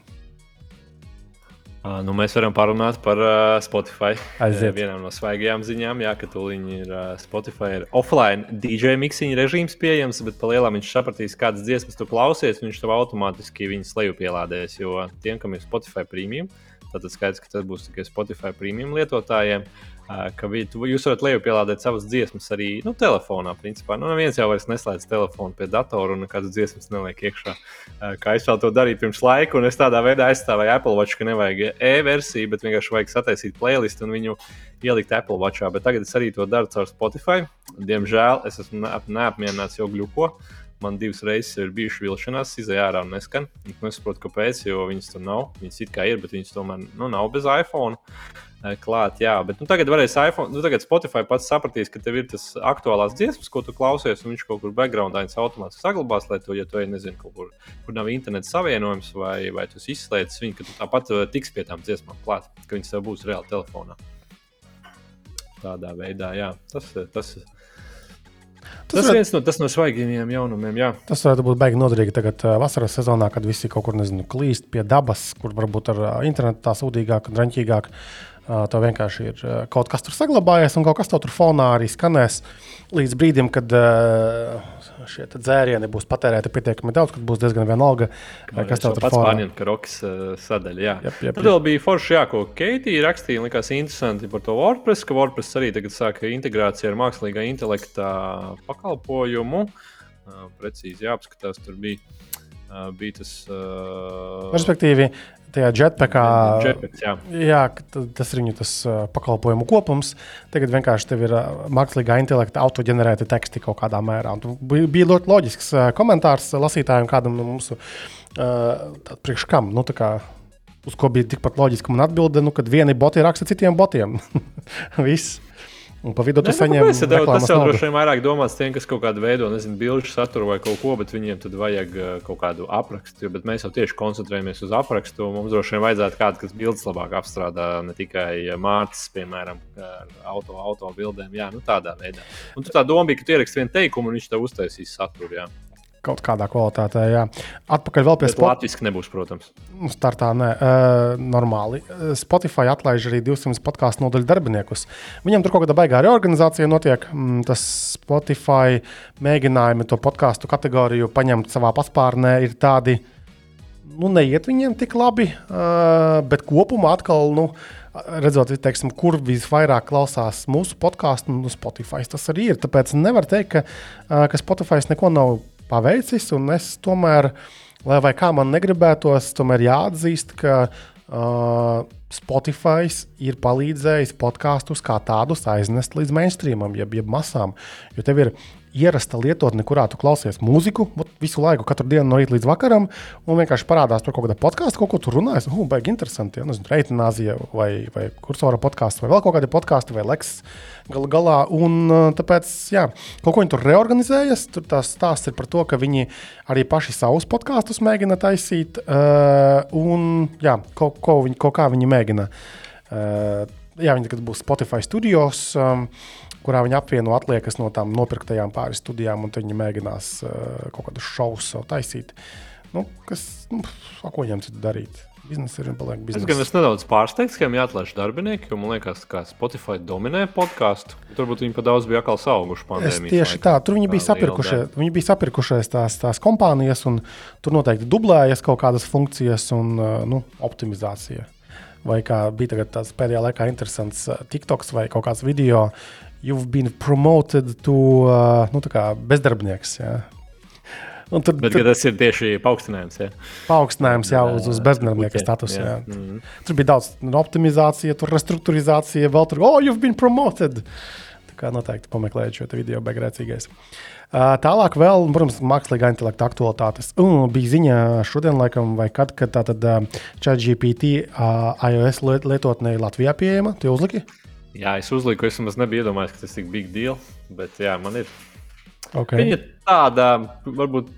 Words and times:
Uh, 1.91 1.99
nu, 2.07 2.13
mēs 2.15 2.35
varam 2.37 2.53
parunāt 2.55 3.01
par 3.03 3.19
uh, 3.19 3.57
Spotify. 3.65 4.15
Aiziet. 4.43 4.77
Vienā 4.77 4.95
no 5.01 5.11
svaigajām 5.15 5.65
ziņām, 5.67 6.05
jā, 6.05 6.13
ka 6.21 6.29
tūlīt 6.31 6.69
ir 6.77 6.93
uh, 6.93 7.17
Spotify 7.19 7.81
ir 7.81 7.87
offline 7.97 8.61
DJ 8.63 8.95
miksiņa 9.01 9.39
režīms 9.41 9.75
pieejams, 9.81 10.21
bet 10.27 10.39
pa 10.39 10.53
lielām 10.53 10.79
viņš 10.79 10.93
sapratīs, 10.93 11.35
kādas 11.41 11.65
dziesmas 11.67 11.99
tu 11.99 12.07
klausies, 12.07 12.63
viņš 12.63 12.79
tev 12.83 12.95
automātiski 12.95 13.71
viņas 13.73 13.95
leju 13.99 14.15
pielādēs. 14.21 14.79
Jo 14.79 15.09
tiem, 15.25 15.41
kam 15.43 15.57
ir 15.57 15.65
Spotify 15.65 16.07
premium, 16.07 16.51
tad 16.99 17.15
skaidrs, 17.15 17.43
ka 17.43 17.53
tas 17.53 17.67
būs 17.67 17.89
tikai 17.89 18.07
Spotify 18.09 18.55
premium 18.57 18.97
lietotājiem 18.99 19.67
ka 20.11 20.49
jūs 20.51 21.05
varat 21.07 21.23
lejupielādēt 21.23 21.85
savas 21.85 22.07
dziesmas 22.11 22.51
arī 22.55 22.69
nu, 22.87 22.93
telefonā. 22.99 23.55
Principā. 23.61 23.97
Nu, 24.01 24.09
neviens 24.11 24.39
jau 24.39 24.49
neslēdz 24.51 25.07
telefonu 25.11 25.55
pie 25.57 25.69
datora 25.71 26.17
un 26.17 26.25
nekādas 26.25 26.55
dziesmas 26.55 26.91
neliek 26.91 27.21
iekšā. 27.31 27.55
Kā 28.23 28.35
es 28.39 28.49
vēl 28.49 28.59
to 28.63 28.73
darīju 28.75 29.01
pirms 29.05 29.23
laika, 29.23 29.59
un 29.59 29.69
es 29.69 29.79
tādā 29.79 30.01
veidā 30.05 30.31
aizstāvēju 30.31 30.75
Apple 30.75 30.97
Watch, 30.99 31.19
ka 31.19 31.29
nevajag 31.29 31.77
e-versiju, 31.79 32.51
bet 32.51 32.67
vienkārši 32.67 32.97
vajag 32.97 33.13
sataisīt 33.13 33.59
playlistu 33.61 34.07
un 34.07 34.17
viņu 34.17 34.37
ielikt 34.87 35.15
Apple 35.15 35.39
Watchā. 35.39 35.71
Bet 35.71 35.87
tagad 35.87 36.07
es 36.07 36.17
arī 36.19 36.33
to 36.35 36.49
daru 36.49 36.71
caur 36.73 36.89
Spotify. 36.91 37.45
Diemžēl 37.79 38.47
es 38.51 38.59
esmu 38.65 38.89
neapmierināts 39.07 39.79
jau 39.79 39.87
glupo. 39.93 40.33
Man 40.81 40.97
divas 41.01 41.21
reizes 41.27 41.59
ir 41.61 41.73
bijušas 41.77 42.05
vilšanās, 42.07 42.55
izjāja 42.63 42.87
ārā 42.89 43.05
un 43.05 43.11
neskan. 43.13 43.49
Es 43.69 43.83
nesaprotu, 43.85 44.23
kāpēc, 44.27 44.63
jo 44.69 44.87
viņas 44.89 45.11
tur 45.13 45.25
nav. 45.25 45.51
Viņas 45.61 45.83
it 45.85 45.93
kā 45.93 46.07
ir, 46.09 46.23
bet 46.23 46.33
viņas 46.37 46.55
tomēr 46.57 46.87
nu, 46.87 47.11
nav 47.13 47.29
bez 47.35 47.49
iPhone. 47.49 48.01
Eh, 48.61 48.75
klāt. 48.77 49.23
Jā, 49.25 49.39
bet 49.49 49.57
nu, 49.57 49.65
tagad 49.65 49.89
varēs 49.89 50.19
iPhone, 50.21 50.53
nu, 50.53 50.61
tagad 50.61 50.83
Spotify 50.85 51.23
pats 51.25 51.47
sapratīs, 51.49 51.89
ka 51.89 52.01
tev 52.05 52.19
ir 52.21 52.27
tas 52.29 52.43
aktuālās 52.61 53.15
dziesmas, 53.17 53.49
ko 53.49 53.63
tu 53.65 53.73
klausies, 53.73 54.21
un 54.21 54.35
viņš 54.35 54.43
kaut 54.45 54.61
kur 54.61 54.75
backgroundā 54.77 55.23
automātiski 55.25 55.81
saglabās, 55.81 56.27
lai 56.29 56.43
tu, 56.45 56.53
ja 56.59 56.67
tu 56.69 56.77
ej, 56.77 56.91
nezinu, 56.93 57.17
kaut 57.23 57.33
kur, 57.39 57.55
kur 57.87 57.97
nav 57.97 58.11
interneta 58.13 58.45
savienojums, 58.51 59.15
vai, 59.17 59.49
vai 59.57 59.65
tu 59.71 59.81
izslēdz 59.81 60.37
viņu, 60.43 60.59
ka 60.59 60.67
tu 60.69 60.77
tāpat 60.77 61.13
eh, 61.17 61.23
tiks 61.33 61.55
pie 61.57 61.65
tām 61.71 61.81
dziesmām 61.87 62.21
klāt, 62.27 62.51
ka 62.67 62.77
viņas 62.77 62.93
tev 62.93 63.07
būs 63.09 63.25
reāli 63.31 63.49
telefonā. 63.49 63.97
Tādā 65.63 65.95
veidā, 65.97 66.35
jā, 66.37 66.53
tas 67.17 67.33
ir. 67.41 67.49
Tas, 68.61 68.71
tas, 68.71 68.81
Tas, 68.91 68.97
tas 69.01 69.11
ir 69.11 69.19
viens 69.19 69.33
no, 69.35 69.43
no 69.63 69.69
svaigiem 69.71 70.33
jaunumiem. 70.35 70.81
Jā. 70.81 70.91
Tas 71.09 71.23
varētu 71.27 71.45
būt 71.47 71.61
baigi 71.61 71.79
noderīgi 71.81 72.15
tagad, 72.17 72.43
vasaras 72.63 72.97
sezonā, 72.99 73.31
kad 73.33 73.47
visi 73.47 73.71
kaut 73.73 73.87
kur 73.87 73.99
nezinu, 73.99 74.27
klīst 74.29 74.67
pie 74.73 74.85
dabas, 74.87 75.31
kur 75.41 75.55
varbūt 75.57 75.93
ar 75.95 76.03
internetu 76.29 76.65
tā 76.67 76.75
sūdīgāk, 76.79 77.31
drāmīgāk. 77.35 77.93
Tev 78.51 78.83
vienkārši 78.83 79.25
ir 79.31 79.43
kaut 79.71 79.87
kas 79.93 80.03
tur 80.03 80.15
saglabājies, 80.17 80.75
un 80.75 80.83
kaut 80.83 80.99
kas 80.99 81.13
tur 81.13 81.31
fonā 81.31 81.69
arī 81.77 81.87
skanēs 81.93 82.41
līdz 82.97 83.15
brīdim, 83.21 83.51
kad 83.55 83.71
uh, 83.77 84.80
šie 85.09 85.27
dzērieni 85.33 85.89
būs 85.93 86.07
patērēti 86.11 86.53
pietiekami 86.53 86.95
daudz, 86.97 87.15
kad 87.15 87.25
būs 87.27 87.41
diezgan 87.43 87.69
vienalga, 87.69 88.11
no, 88.53 88.65
kas 88.69 88.83
tev 88.83 88.97
tur 88.97 89.07
ir. 89.07 89.17
Pārņemt, 89.17 89.55
ka 89.59 89.69
rokas 89.69 89.97
uh, 90.05 90.25
sadaļa. 90.41 90.85
Jā, 90.85 90.97
jep, 91.07 91.21
jep, 91.29 91.39
tad 91.39 91.49
vēl 91.49 91.61
bija 91.69 91.83
forši, 91.85 92.15
jā, 92.17 92.25
ko 92.31 92.43
Keitija 92.59 93.07
rakstīja. 93.07 93.45
Likās 93.47 93.73
interesanti 93.77 94.31
par 94.33 94.45
to 94.47 94.57
WordPress, 94.59 95.07
ka 95.09 95.17
WordPress 95.17 95.61
arī 95.61 95.73
tagad 95.77 95.95
sāk 95.95 96.23
integrāciju 96.29 96.93
ar 96.93 97.01
mākslīgā 97.05 97.47
intelekta 97.49 98.11
pakalpojumu. 98.69 99.67
Uh, 99.67 100.47
precīzi 100.61 101.09
jāapskatās, 101.09 101.63
tur 101.65 101.79
bija. 101.81 102.03
Uh, 102.71 102.93
bija 102.95 103.17
tas. 103.19 103.33
Uh, 103.51 104.53
Respektīvi, 104.55 105.09
tajā 105.55 105.71
jetpackā. 105.81 106.25
Jetpacks, 106.67 107.03
jā. 107.05 107.15
jā, 107.35 107.63
tas 108.17 108.33
ir 108.33 108.43
viņu 108.43 108.55
tas, 108.61 108.73
pakalpojumu 109.15 109.67
kopums. 109.71 110.15
Tagad 110.55 110.73
vienkārši 110.75 111.11
tev 111.13 111.27
ir 111.27 111.37
mākslīgā 111.73 112.21
intelekta 112.23 112.63
autoģenerēta 112.65 113.29
teksti 113.31 113.63
kaut 113.65 113.81
kādā 113.83 114.03
mērā. 114.05 114.37
Bija 114.61 115.11
ļoti 115.13 115.31
loģisks 115.31 115.73
komentārs 115.99 116.51
lasītājiem, 116.57 117.11
kādam 117.11 117.39
no 117.39 117.47
mūsu 117.53 117.77
uh, 117.77 119.15
priekš 119.25 119.47
kam. 119.51 119.73
Nu, 119.77 119.85
kā, 119.85 120.17
uz 120.87 120.97
ko 120.99 121.13
bija 121.13 121.29
tikpat 121.35 121.61
loģiski 121.61 121.95
man 121.95 122.07
atbildēt, 122.09 122.45
nu, 122.47 122.55
kad 122.55 122.71
vieni 122.71 122.97
boti 122.99 123.25
raksta 123.25 123.49
citiem 123.49 123.79
botiem. 123.79 124.19
Viss. 125.07 125.41
Un 126.01 126.15
pa 126.17 126.25
vidu 126.25 126.41
tu 126.41 126.53
saņem 126.57 126.87
nu, 126.87 126.93
tas 127.29 127.45
jau 127.51 127.59
droši 127.61 127.83
vien 127.85 127.93
vairāk 127.93 128.23
domāts 128.25 128.55
tiem, 128.57 128.71
kas 128.73 128.87
kaut 128.89 129.03
kādu 129.03 129.21
veido, 129.21 129.51
nezinu, 129.53 129.77
bilžu 129.77 130.09
saturu 130.15 130.49
vai 130.49 130.57
kaut 130.65 130.79
ko, 130.81 130.95
bet 130.97 131.13
viņiem 131.13 131.43
tad 131.43 131.57
vajag 131.61 131.97
uh, 131.99 132.13
kaut 132.25 132.41
kādu 132.41 132.69
aprakstu. 132.73 133.29
Bet 133.35 133.45
mēs 133.49 133.67
jau 133.67 133.73
tieši 133.77 133.99
koncentrējamies 133.99 134.65
uz 134.65 134.73
aprakstu. 134.81 135.29
Mums 135.35 135.53
droši 135.53 135.77
vien 135.77 135.85
vajadzētu 135.85 136.21
kādu, 136.23 136.41
kas 136.41 136.57
bildes 136.57 136.87
labāk 136.89 137.19
apstrādā, 137.21 137.69
ne 137.85 137.97
tikai 137.99 138.49
mārciņas, 138.57 139.09
piemēram, 139.19 139.61
auto, 140.25 140.57
auto 140.57 140.95
bildēm. 140.97 141.37
Jā, 141.37 141.51
nu 141.53 141.61
tādā 141.65 141.93
veidā. 142.01 142.25
Un 142.57 142.65
tā 142.65 142.87
doma 142.89 143.05
bija, 143.11 143.21
ka 143.21 143.29
tu 143.29 143.37
ieraksti 143.37 143.61
vienu 143.61 143.77
teikumu 143.77 144.09
un 144.09 144.17
viņš 144.17 144.33
tev 144.33 144.49
uztaisīs 144.49 144.97
saturu. 144.97 145.37
Jā 145.37 145.51
kaut 146.05 146.23
kādā 146.25 146.49
kvalitātē. 146.51 147.05
Jā. 147.13 147.25
Atpakaļ 147.77 148.07
vēl 148.09 148.19
pie 148.21 148.31
Spotify. 148.33 148.49
Latvijas 148.55 148.77
nebūs, 148.87 149.11
protams. 149.13 149.51
Nu, 149.77 149.91
startā 149.93 150.31
nē, 150.37 150.51
uh, 150.57 151.21
normāli. 151.21 151.83
Spotify 152.19 152.71
atlaiž 152.73 153.11
arī 153.11 153.21
200 153.27 153.61
podkāstu 153.65 154.05
nodaļu 154.07 154.29
darbiniekus. 154.29 154.87
Viņam 155.27 155.45
tur 155.45 155.55
kaut 155.55 155.67
kāda 155.67 155.77
baigā 155.77 156.03
reorganizācija 156.07 156.69
notiek. 156.71 157.05
Mm, 157.13 157.43
tas 157.49 157.65
Spotify 157.97 158.81
mēģinājumi 159.25 159.89
to 159.89 160.01
podkāstu 160.01 160.51
kategoriju 160.51 161.11
paņemt 161.13 161.53
savā 161.53 161.75
paspārnē 161.77 162.39
ir 162.47 162.57
tādi, 162.61 162.97
nu, 163.91 164.09
neiet 164.13 164.49
viņiem 164.49 164.79
tik 164.81 164.97
labi, 164.97 165.29
uh, 165.29 166.21
bet 166.25 166.47
kopumā 166.49 166.97
atkal. 166.97 167.35
Nu, 167.37 167.51
Redzot, 167.91 168.53
teiksim, 168.63 168.93
kur 168.95 169.17
visvairāk 169.19 169.89
klausās 169.89 170.45
mūsu 170.47 170.77
podkāstu, 170.79 171.35
nu, 171.35 171.51
Spotify 171.51 172.05
tas 172.07 172.29
arī 172.31 172.53
ir. 172.53 172.59
Tāpēc 172.63 172.93
nevar 172.95 173.27
teikt, 173.27 173.51
ka, 173.51 173.63
uh, 173.67 174.29
ka 174.31 174.39
Spotify 174.39 174.79
neko 174.87 175.11
nav 175.11 175.41
paveicis. 175.71 176.29
Es 176.57 176.71
tomēr, 176.83 177.31
lai 177.87 178.01
vai 178.05 178.13
kā 178.19 178.33
man 178.37 178.53
negribētos, 178.55 179.33
tomēr 179.39 179.65
jāatzīst, 179.69 180.37
ka 180.41 180.57
uh, 180.67 181.87
Spotify 182.11 182.91
ir 183.23 183.39
palīdzējis 183.43 184.17
podkāstus 184.19 184.83
kā 184.83 184.99
tādus 185.07 185.47
aiznest 185.51 185.95
līdz 185.95 186.15
mainstreamam, 186.17 186.75
jeb, 186.79 186.99
jeb 186.99 187.11
masām. 187.11 187.55
Jo 187.97 188.07
tev 188.07 188.25
ir 188.25 188.33
ierasta 188.77 189.19
lietotne, 189.21 189.65
kurā 189.67 189.87
tu 189.91 189.99
klausies 190.01 190.39
mūziku 190.45 190.87
visu 191.23 191.43
laiku, 191.43 191.65
katru 191.67 191.89
dienu 191.91 192.07
no 192.09 192.21
rīta 192.21 192.35
līdz 192.35 192.47
vakaram, 192.49 192.87
un 193.27 193.41
vienkārši 193.41 193.67
parādās 193.69 194.05
tur 194.05 194.15
kaut 194.15 194.27
kāda 194.27 194.37
podkāstu, 194.39 194.81
kaut 194.81 194.93
ko 194.93 195.01
tur 195.03 195.19
runājas. 195.19 195.49
Uh, 195.51 195.65
baigi 195.71 195.93
interesanti. 195.93 196.41
Ja, 196.41 196.47
nezinu, 196.49 196.69
Reitinājā 196.71 197.37
vai, 197.57 197.71
vai 197.95 198.07
kursora 198.23 198.61
podkāstu, 198.63 199.05
vai 199.05 199.13
vēl 199.15 199.23
kaut 199.25 199.37
kādi 199.37 199.51
podkāsti, 199.51 199.97
vai 199.97 200.07
leks 200.13 200.33
gal 200.91 201.07
galā. 201.11 201.43
Un 201.51 201.93
tāpēc, 202.19 202.51
jā, 202.75 202.87
kaut 203.25 203.35
ko 203.35 203.43
viņi 203.43 203.55
tur 203.55 203.67
reorganizējas. 203.67 204.47
Tur 204.55 204.67
tās 204.71 204.95
stāsts 204.97 205.31
ir 205.31 205.37
par 205.39 205.51
to, 205.51 205.67
ka 205.69 205.81
viņi 205.81 206.09
arī 206.51 206.67
paši 206.69 206.97
savus 206.97 207.29
podkāstus 207.31 207.83
mēģina 207.85 208.19
taisīt, 208.21 208.83
uh, 208.87 209.63
un 209.77 210.29
jā, 210.43 210.61
kaut, 210.79 211.01
ko 211.05 211.21
viņi, 211.27 211.39
kaut 211.41 211.59
kā 211.59 211.71
viņi 211.73 211.91
mēģina. 211.91 212.29
Uh, 212.91 213.47
jā, 213.81 213.95
viņi 213.95 214.09
tagad 214.09 214.25
būs 214.27 214.43
Spotify 214.45 214.83
studijos. 214.85 215.51
Um, 215.59 215.89
kurā 216.47 216.63
viņi 216.67 216.79
apvieno 216.79 217.17
atliekas 217.17 217.61
no 217.61 217.69
tām 217.75 217.93
nopirktajām 217.97 218.53
pāris 218.55 218.83
studijām, 218.83 219.27
un 219.27 219.35
viņi 219.35 219.59
mēģinās 219.61 220.13
uh, 220.25 220.33
kaut 220.75 220.91
kādus 220.91 221.13
šovus 221.17 221.53
taisīt. 221.71 222.15
Nu, 222.75 222.87
kas, 223.09 223.27
nu, 223.51 223.65
ko 224.03 224.23
viņam 224.23 224.45
citu 224.47 224.63
darīt? 224.63 225.07
Biznesa 225.31 225.63
ir 225.63 225.75
paliek 225.79 226.01
biznesa. 226.03 226.25
Es 226.25 226.27
gan 226.27 226.41
esmu 226.43 226.59
nedaudz 226.59 226.85
pārsteigts, 226.91 227.37
ka 227.39 227.45
viņam 227.45 227.59
jāatlaiž 227.61 227.93
darbinieki, 227.95 228.49
jo 228.51 228.57
man 228.59 228.73
liekas, 228.75 229.05
ka 229.11 229.23
Spotify 229.29 229.77
dominē 229.79 230.25
podkāstu. 230.35 230.97
Turbūt 231.19 231.45
viņi 231.45 231.55
pa 231.55 231.65
daudz 231.67 231.87
bija 231.91 232.01
atkal 232.03 232.19
sauguši 232.19 232.67
pandēmijas. 232.67 233.13
Tieši 233.13 233.37
laikā. 233.37 233.45
tā, 233.45 233.53
tur 233.67 233.79
viņi 233.79 233.91
bija 233.93 234.07
sapirkušies, 234.09 234.65
viņi 234.81 234.95
bija 234.97 235.09
sapirkušies 235.13 235.71
tās, 235.71 236.01
tās 236.03 236.23
kompānijas, 236.25 236.83
un 236.91 236.99
tur 237.45 237.55
noteikti 237.55 237.87
dublējas 237.91 238.43
kaut 238.47 238.59
kādas 238.65 238.89
funkcijas 238.91 239.47
un 239.55 239.77
uh, 239.79 239.91
nu, 240.09 240.25
optimizācija. 240.43 241.29
Vai 241.87 242.01
kā 242.05 242.25
bija 242.37 242.67
tāds 242.67 242.91
pēdējā 242.97 243.23
laikā 243.29 243.47
interesants 243.53 244.09
uh, 244.11 244.19
TikToks 244.35 244.75
vai 244.77 244.89
kaut 244.93 245.07
kāds 245.07 245.23
video, 245.27 245.69
you've 246.23 246.51
been 246.51 246.71
promoted 246.79 247.55
to 247.63 247.77
uh, 248.07 248.49
nu, 248.53 248.63
bezdarbnieks. 249.11 249.79
Jā. 249.81 250.01
Un 251.11 251.25
tur, 251.27 251.35
Bet, 251.35 251.51
tur, 251.51 251.65
tas 251.67 251.81
ir 251.89 251.97
tieši 251.99 252.37
paaugstinājums. 252.45 253.01
Jā, 253.03 253.11
paaugstinājums 253.49 254.13
jā, 254.15 254.23
uz, 254.31 254.47
uz 254.53 254.61
bezdarbnieka 254.63 255.19
statusu. 255.19 255.59
Jā. 255.59 255.67
Jā. 255.67 255.77
Mm 255.87 256.03
-hmm. 256.03 256.35
Tur 256.47 256.57
bija 256.57 256.67
daudz 256.73 256.91
nu, 257.01 257.17
optimizācija, 257.19 257.95
tur 257.99 258.13
restruktūrizācija, 258.15 259.11
vēl 259.11 259.29
tur, 259.29 259.43
oh, 259.43 259.59
you've 259.63 259.81
been 259.81 259.95
promoted. 259.95 260.63
Tā 261.31 261.35
kā 261.37 261.51
noteikti 261.53 261.91
pameklējiet 261.91 262.35
šo 262.35 262.47
video, 262.53 262.81
beigās. 262.81 263.49
Uh, 264.11 264.35
tālāk, 264.43 264.75
vēl, 264.75 265.13
protams, 265.13 265.41
mākslīgā 265.41 265.89
intelekta 265.89 266.25
aktualitātes. 266.27 266.93
Uh, 266.97 267.31
bija 267.31 267.49
ziņa 267.49 268.05
šodien, 268.05 268.39
laikam, 268.39 268.77
vai 268.77 268.89
kad, 268.89 269.13
kad 269.15 269.31
tā 269.31 269.45
tad 269.45 269.65
uh, 269.65 269.87
ChatGPT 270.21 270.85
uh, 270.85 271.55
iOS 271.71 272.03
lietotnē 272.03 272.79
Latvijā 272.79 273.15
pieejama. 273.15 273.55
Tu 273.59 273.71
uzliki? 273.71 274.03
Jā, 274.57 274.77
es 274.81 274.91
uzliku, 274.95 275.29
es 275.29 275.39
nemaz 275.39 275.59
nebiju 275.61 275.85
iedomājies, 275.85 276.15
ka 276.17 276.25
tas 276.25 276.35
ir 276.35 276.43
tik 276.43 276.51
big 276.53 276.71
deal. 276.75 276.97
Bet 277.31 277.61
jā, 277.63 277.77
man 277.83 278.01
ir. 278.03 278.11
Okay. 278.91 279.21
Viņa 279.21 279.39
tāda, 279.69 280.09
varbūt 280.47 280.91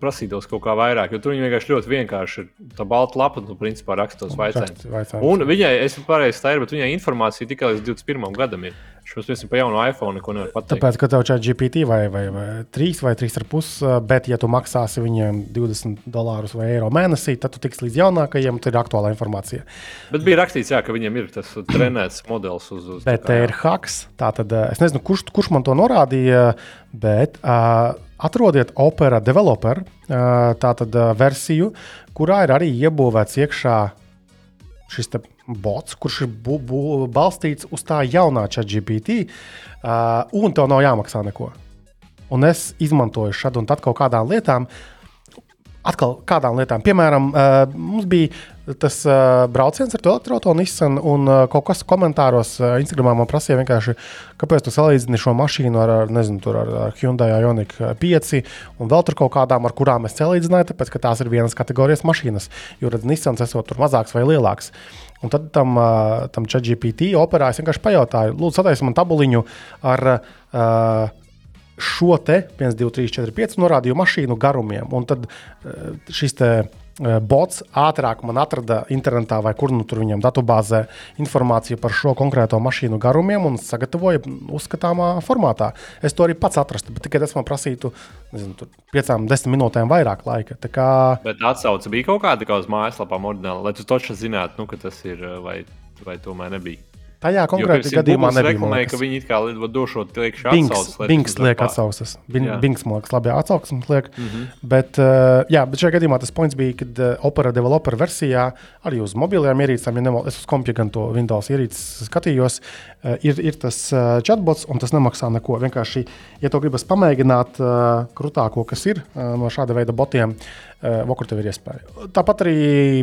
prasītos 0.00 0.46
kaut 0.46 0.62
kā 0.64 0.76
vairāk, 0.78 1.12
jo 1.12 1.20
tur 1.22 1.34
viņa 1.34 1.48
vienkārši 1.48 1.72
ļoti 1.72 1.90
vienkārši 1.90 2.42
ir. 2.42 2.50
Tā 2.78 2.86
balta 2.88 3.18
lapa, 3.18 3.42
nu, 3.42 3.56
principā 3.58 3.96
rakstos 3.98 4.36
vaicājumus. 4.38 5.16
Un 5.18 5.42
viņai, 5.48 5.72
es 5.82 5.98
pareizi 6.06 6.42
tā 6.44 6.54
ir, 6.54 6.62
bet 6.62 6.74
viņai 6.76 6.92
informācija 6.94 7.50
tikai 7.50 7.74
līdz 7.74 7.82
21. 7.88 8.28
gadam 8.36 8.68
ir. 8.70 8.78
Šos 9.06 9.28
mēs 9.30 9.44
par 9.46 9.60
jaunu 9.60 9.78
iPhone 9.86 10.18
neko 10.18 10.34
nevaram 10.34 10.52
pateikt. 10.54 10.72
Tāpēc, 10.72 10.96
ka 10.98 11.08
tev 11.12 11.22
ir 11.22 11.42
GPT 11.44 11.84
vai, 11.86 12.00
vai, 12.10 12.24
vai 12.34 12.46
3 12.74 13.02
vai 13.06 13.12
3,5, 13.18 13.90
bet, 14.08 14.30
ja 14.32 14.38
tu 14.42 14.50
maksāsi 14.50 15.02
viņiem 15.04 15.44
20 15.54 16.08
dolārus 16.10 16.56
vai 16.58 16.72
eiro 16.74 16.88
mēnesī, 16.94 17.36
tad 17.38 17.54
tu 17.54 17.62
tiks 17.62 17.84
līdz 17.84 18.00
jaunākajiem, 18.00 18.58
tad 18.62 18.74
ir 18.74 18.80
aktuāla 18.80 19.12
informācija. 19.14 19.62
Bet 20.10 20.26
bija 20.26 20.40
rakstīts, 20.42 20.72
jā, 20.74 20.82
ka 20.82 20.96
viņiem 20.96 21.20
ir 21.22 21.30
tas 21.36 21.52
trenēts 21.70 22.24
modelis 22.26 22.66
uz, 22.74 22.88
uz 22.96 23.06
Bet 23.06 23.28
te 23.28 23.38
ir 23.44 23.54
hacks. 23.62 24.02
Tātad, 24.18 24.50
es 24.72 24.82
nezinu, 24.82 25.04
kurš, 25.06 25.28
kurš 25.30 25.52
man 25.54 25.66
to 25.66 25.76
norādīja, 25.78 26.56
bet 26.90 27.38
uh, 27.44 27.94
atrodiet 28.18 28.74
Opera 28.74 29.20
developer 29.22 29.84
tātad, 30.06 30.98
versiju, 31.18 31.72
kurā 32.16 32.42
ir 32.46 32.54
arī 32.54 32.72
iebūvēts 32.86 33.40
iekšā 33.42 33.78
šis 34.92 35.10
bots, 35.46 35.94
kurš 36.00 36.22
ir 36.26 36.32
bu, 36.46 36.58
bu, 36.58 36.80
balstīts 37.12 37.68
uz 37.72 37.84
tā 37.86 38.02
jaunā 38.06 38.46
ChatGPT, 38.50 39.22
uh, 39.82 40.26
un 40.36 40.54
tev 40.56 40.68
nav 40.70 40.82
jāmaksā 40.84 41.22
neko. 41.26 41.52
Un 42.34 42.46
es 42.48 42.72
izmantoju 42.82 43.34
šādu 43.36 43.62
un 43.62 43.68
tad 43.70 43.82
kaut 43.84 43.98
kādām 44.00 44.30
lietām. 44.30 44.66
Atkal 45.86 46.16
kādām 46.26 46.58
lietām, 46.58 46.82
piemēram, 46.82 47.30
uh, 47.30 47.62
mums 47.70 48.08
bija 48.10 48.32
tas 48.74 48.98
uh, 49.06 49.46
brauciens 49.52 49.94
ar 49.94 50.02
to 50.02 50.10
elektroautorātu 50.10 50.54
Nissan, 50.58 50.98
un 50.98 51.28
uh, 51.30 51.44
kaut 51.50 51.68
kas 51.68 51.84
komentāros 51.86 52.56
uh, 52.58 52.74
Instagramā 52.82 53.12
man 53.14 53.28
prasīja 53.30 53.60
vienkārši, 53.60 53.94
kāpēc 54.40 54.64
tu 54.66 54.72
salīdzini 54.74 55.20
šo 55.22 55.36
mašīnu 55.38 55.78
ar, 55.78 55.92
ar, 56.02 56.14
nezinu, 56.14 56.40
ar, 56.50 56.72
ar 56.88 56.96
Hyundai 56.98 57.30
Ioniq 57.36 57.76
5 58.02 58.32
un 58.82 58.90
vēl 58.90 59.04
tur 59.06 59.18
kaut 59.22 59.34
kādām, 59.36 59.68
ar 59.68 59.74
kurām 59.76 60.08
es 60.08 60.16
salīdzināju, 60.18 60.72
tāpēc 60.72 60.90
ka 60.90 61.02
tās 61.04 61.22
ir 61.22 61.30
vienas 61.30 61.54
kategorijas 61.58 62.02
mašīnas, 62.08 62.50
jo 62.82 62.90
redz, 62.90 63.06
Nissan 63.06 63.38
esot 63.38 63.68
tur 63.70 63.78
mazāks 63.82 64.16
vai 64.16 64.24
lielāks. 64.26 64.72
Un 65.22 65.30
tad 65.32 65.46
tam, 65.54 65.78
uh, 65.78 66.26
tam 66.34 66.48
ChatGPT 66.50 67.12
operā 67.16 67.52
es 67.52 67.60
vienkārši 67.62 67.82
pajautāju, 67.84 68.34
lūdzu, 68.34 68.58
sataisi 68.58 68.84
man 68.84 68.96
tabuliņu 68.98 69.44
ar 69.86 70.02
uh, 70.10 71.06
šo 71.76 72.18
te 72.24 72.42
1, 72.58 72.74
2, 72.74 72.90
3, 72.98 73.14
4, 73.20 73.36
5 73.36 73.56
norādīju 73.62 73.96
mašīnu 73.96 74.36
garumiem. 74.40 74.90
Un 74.96 75.06
tad 75.08 75.30
uh, 75.30 75.94
šis 76.10 76.36
te 76.36 76.50
Eh, 76.56 76.85
bots 76.98 77.60
ātrāk 77.76 78.22
man 78.24 78.38
atrada 78.40 78.80
internetā 78.92 79.38
vai 79.44 79.52
kur 79.58 79.72
nu 79.74 79.84
tur 79.84 80.00
viņam 80.00 80.22
datubāzē 80.24 80.86
informāciju 81.20 81.80
par 81.80 81.92
šo 81.92 82.14
konkrēto 82.16 82.60
mašīnu 82.62 82.98
garumiem 83.02 83.44
un 83.50 83.58
sagatavoja 83.60 84.22
uzskatāmā 84.56 85.10
formātā. 85.26 85.72
Es 86.02 86.16
to 86.16 86.24
arī 86.24 86.38
pats 86.40 86.60
atrastu, 86.62 86.94
bet 86.96 87.04
tikai 87.06 87.20
tas 87.20 87.36
man 87.36 87.44
prasītu 87.48 87.92
nezinu, 88.32 88.70
piecām, 88.96 89.28
desmit 89.28 89.56
minūtēm 89.56 89.92
vairāk 89.92 90.24
laika. 90.28 90.56
Kā... 90.72 90.90
Bet 91.24 91.44
atsauce 91.44 91.92
bija 91.92 92.08
kaut 92.08 92.24
kāda 92.24 92.48
kā 92.48 92.60
uz 92.62 92.70
mājaslapām 92.72 93.28
oriģināli, 93.28 93.68
lai 93.68 93.76
tu 93.76 93.84
točs 93.88 94.16
zinātu, 94.16 94.62
nu, 94.62 94.70
ka 94.70 94.80
tas 94.80 95.04
ir 95.04 95.20
vai, 95.44 95.60
vai 96.06 96.16
tomēr 96.22 96.56
nebija. 96.56 96.95
Tajā 97.24 97.46
konkrētajā 97.48 98.02
gadījumā 98.02 98.28
nebija. 98.34 98.50
Reklamēja, 98.50 98.88
ka 98.90 98.98
viņi 99.00 99.18
it 99.22 99.26
kā 99.28 99.38
došot 99.72 100.18
iekšā 100.20 100.52
atsauces. 100.52 100.98
Bings 101.08 101.38
liek 101.40 101.62
atsauces. 101.64 102.12
Bings, 102.28 102.84
man 102.84 102.98
liekas, 102.98 103.14
labi 103.14 103.32
atsauces 103.32 103.88
liek. 103.88 104.10
Mm 104.12 104.26
-hmm. 104.26 104.44
Bet, 104.62 104.98
uh, 105.00 105.48
jā, 105.52 105.64
bet 105.64 105.80
šajā 105.80 105.96
gadījumā 105.96 106.18
tas 106.20 106.30
points 106.30 106.54
bija, 106.54 106.76
kad 106.76 106.98
uh, 106.98 107.24
Opera 107.24 107.52
developer 107.52 107.96
versijā 107.96 108.52
arī 108.84 109.00
uz 109.00 109.14
mobilajām 109.14 109.60
ierīcēm, 109.60 109.96
ja 109.96 110.00
nemal, 110.00 110.26
es 110.26 110.38
uz 110.38 110.46
kompju 110.46 110.74
gan 110.74 110.90
to 110.90 111.08
Windows 111.12 111.50
ierīces 111.50 112.04
skatījos, 112.10 112.60
uh, 112.60 113.16
ir, 113.22 113.40
ir 113.40 113.54
tas 113.54 113.92
uh, 113.92 114.20
chatbots 114.20 114.66
un 114.68 114.78
tas 114.78 114.92
nemaksā 114.92 115.32
neko. 115.32 115.58
Vienkārši, 115.58 116.06
ja 116.40 116.48
to 116.48 116.60
gribas 116.60 116.84
pamēģināt 116.84 117.60
uh, 117.60 118.06
krūtāko, 118.14 118.64
kas 118.64 118.86
ir 118.86 119.00
uh, 119.14 119.36
no 119.40 119.48
šāda 119.48 119.72
veida 119.74 119.92
botiem, 119.92 120.36
vokur 121.08 121.28
tev 121.28 121.40
ir 121.40 121.50
iespēja. 121.50 122.08
Tāpat 122.14 122.44
arī 122.44 122.56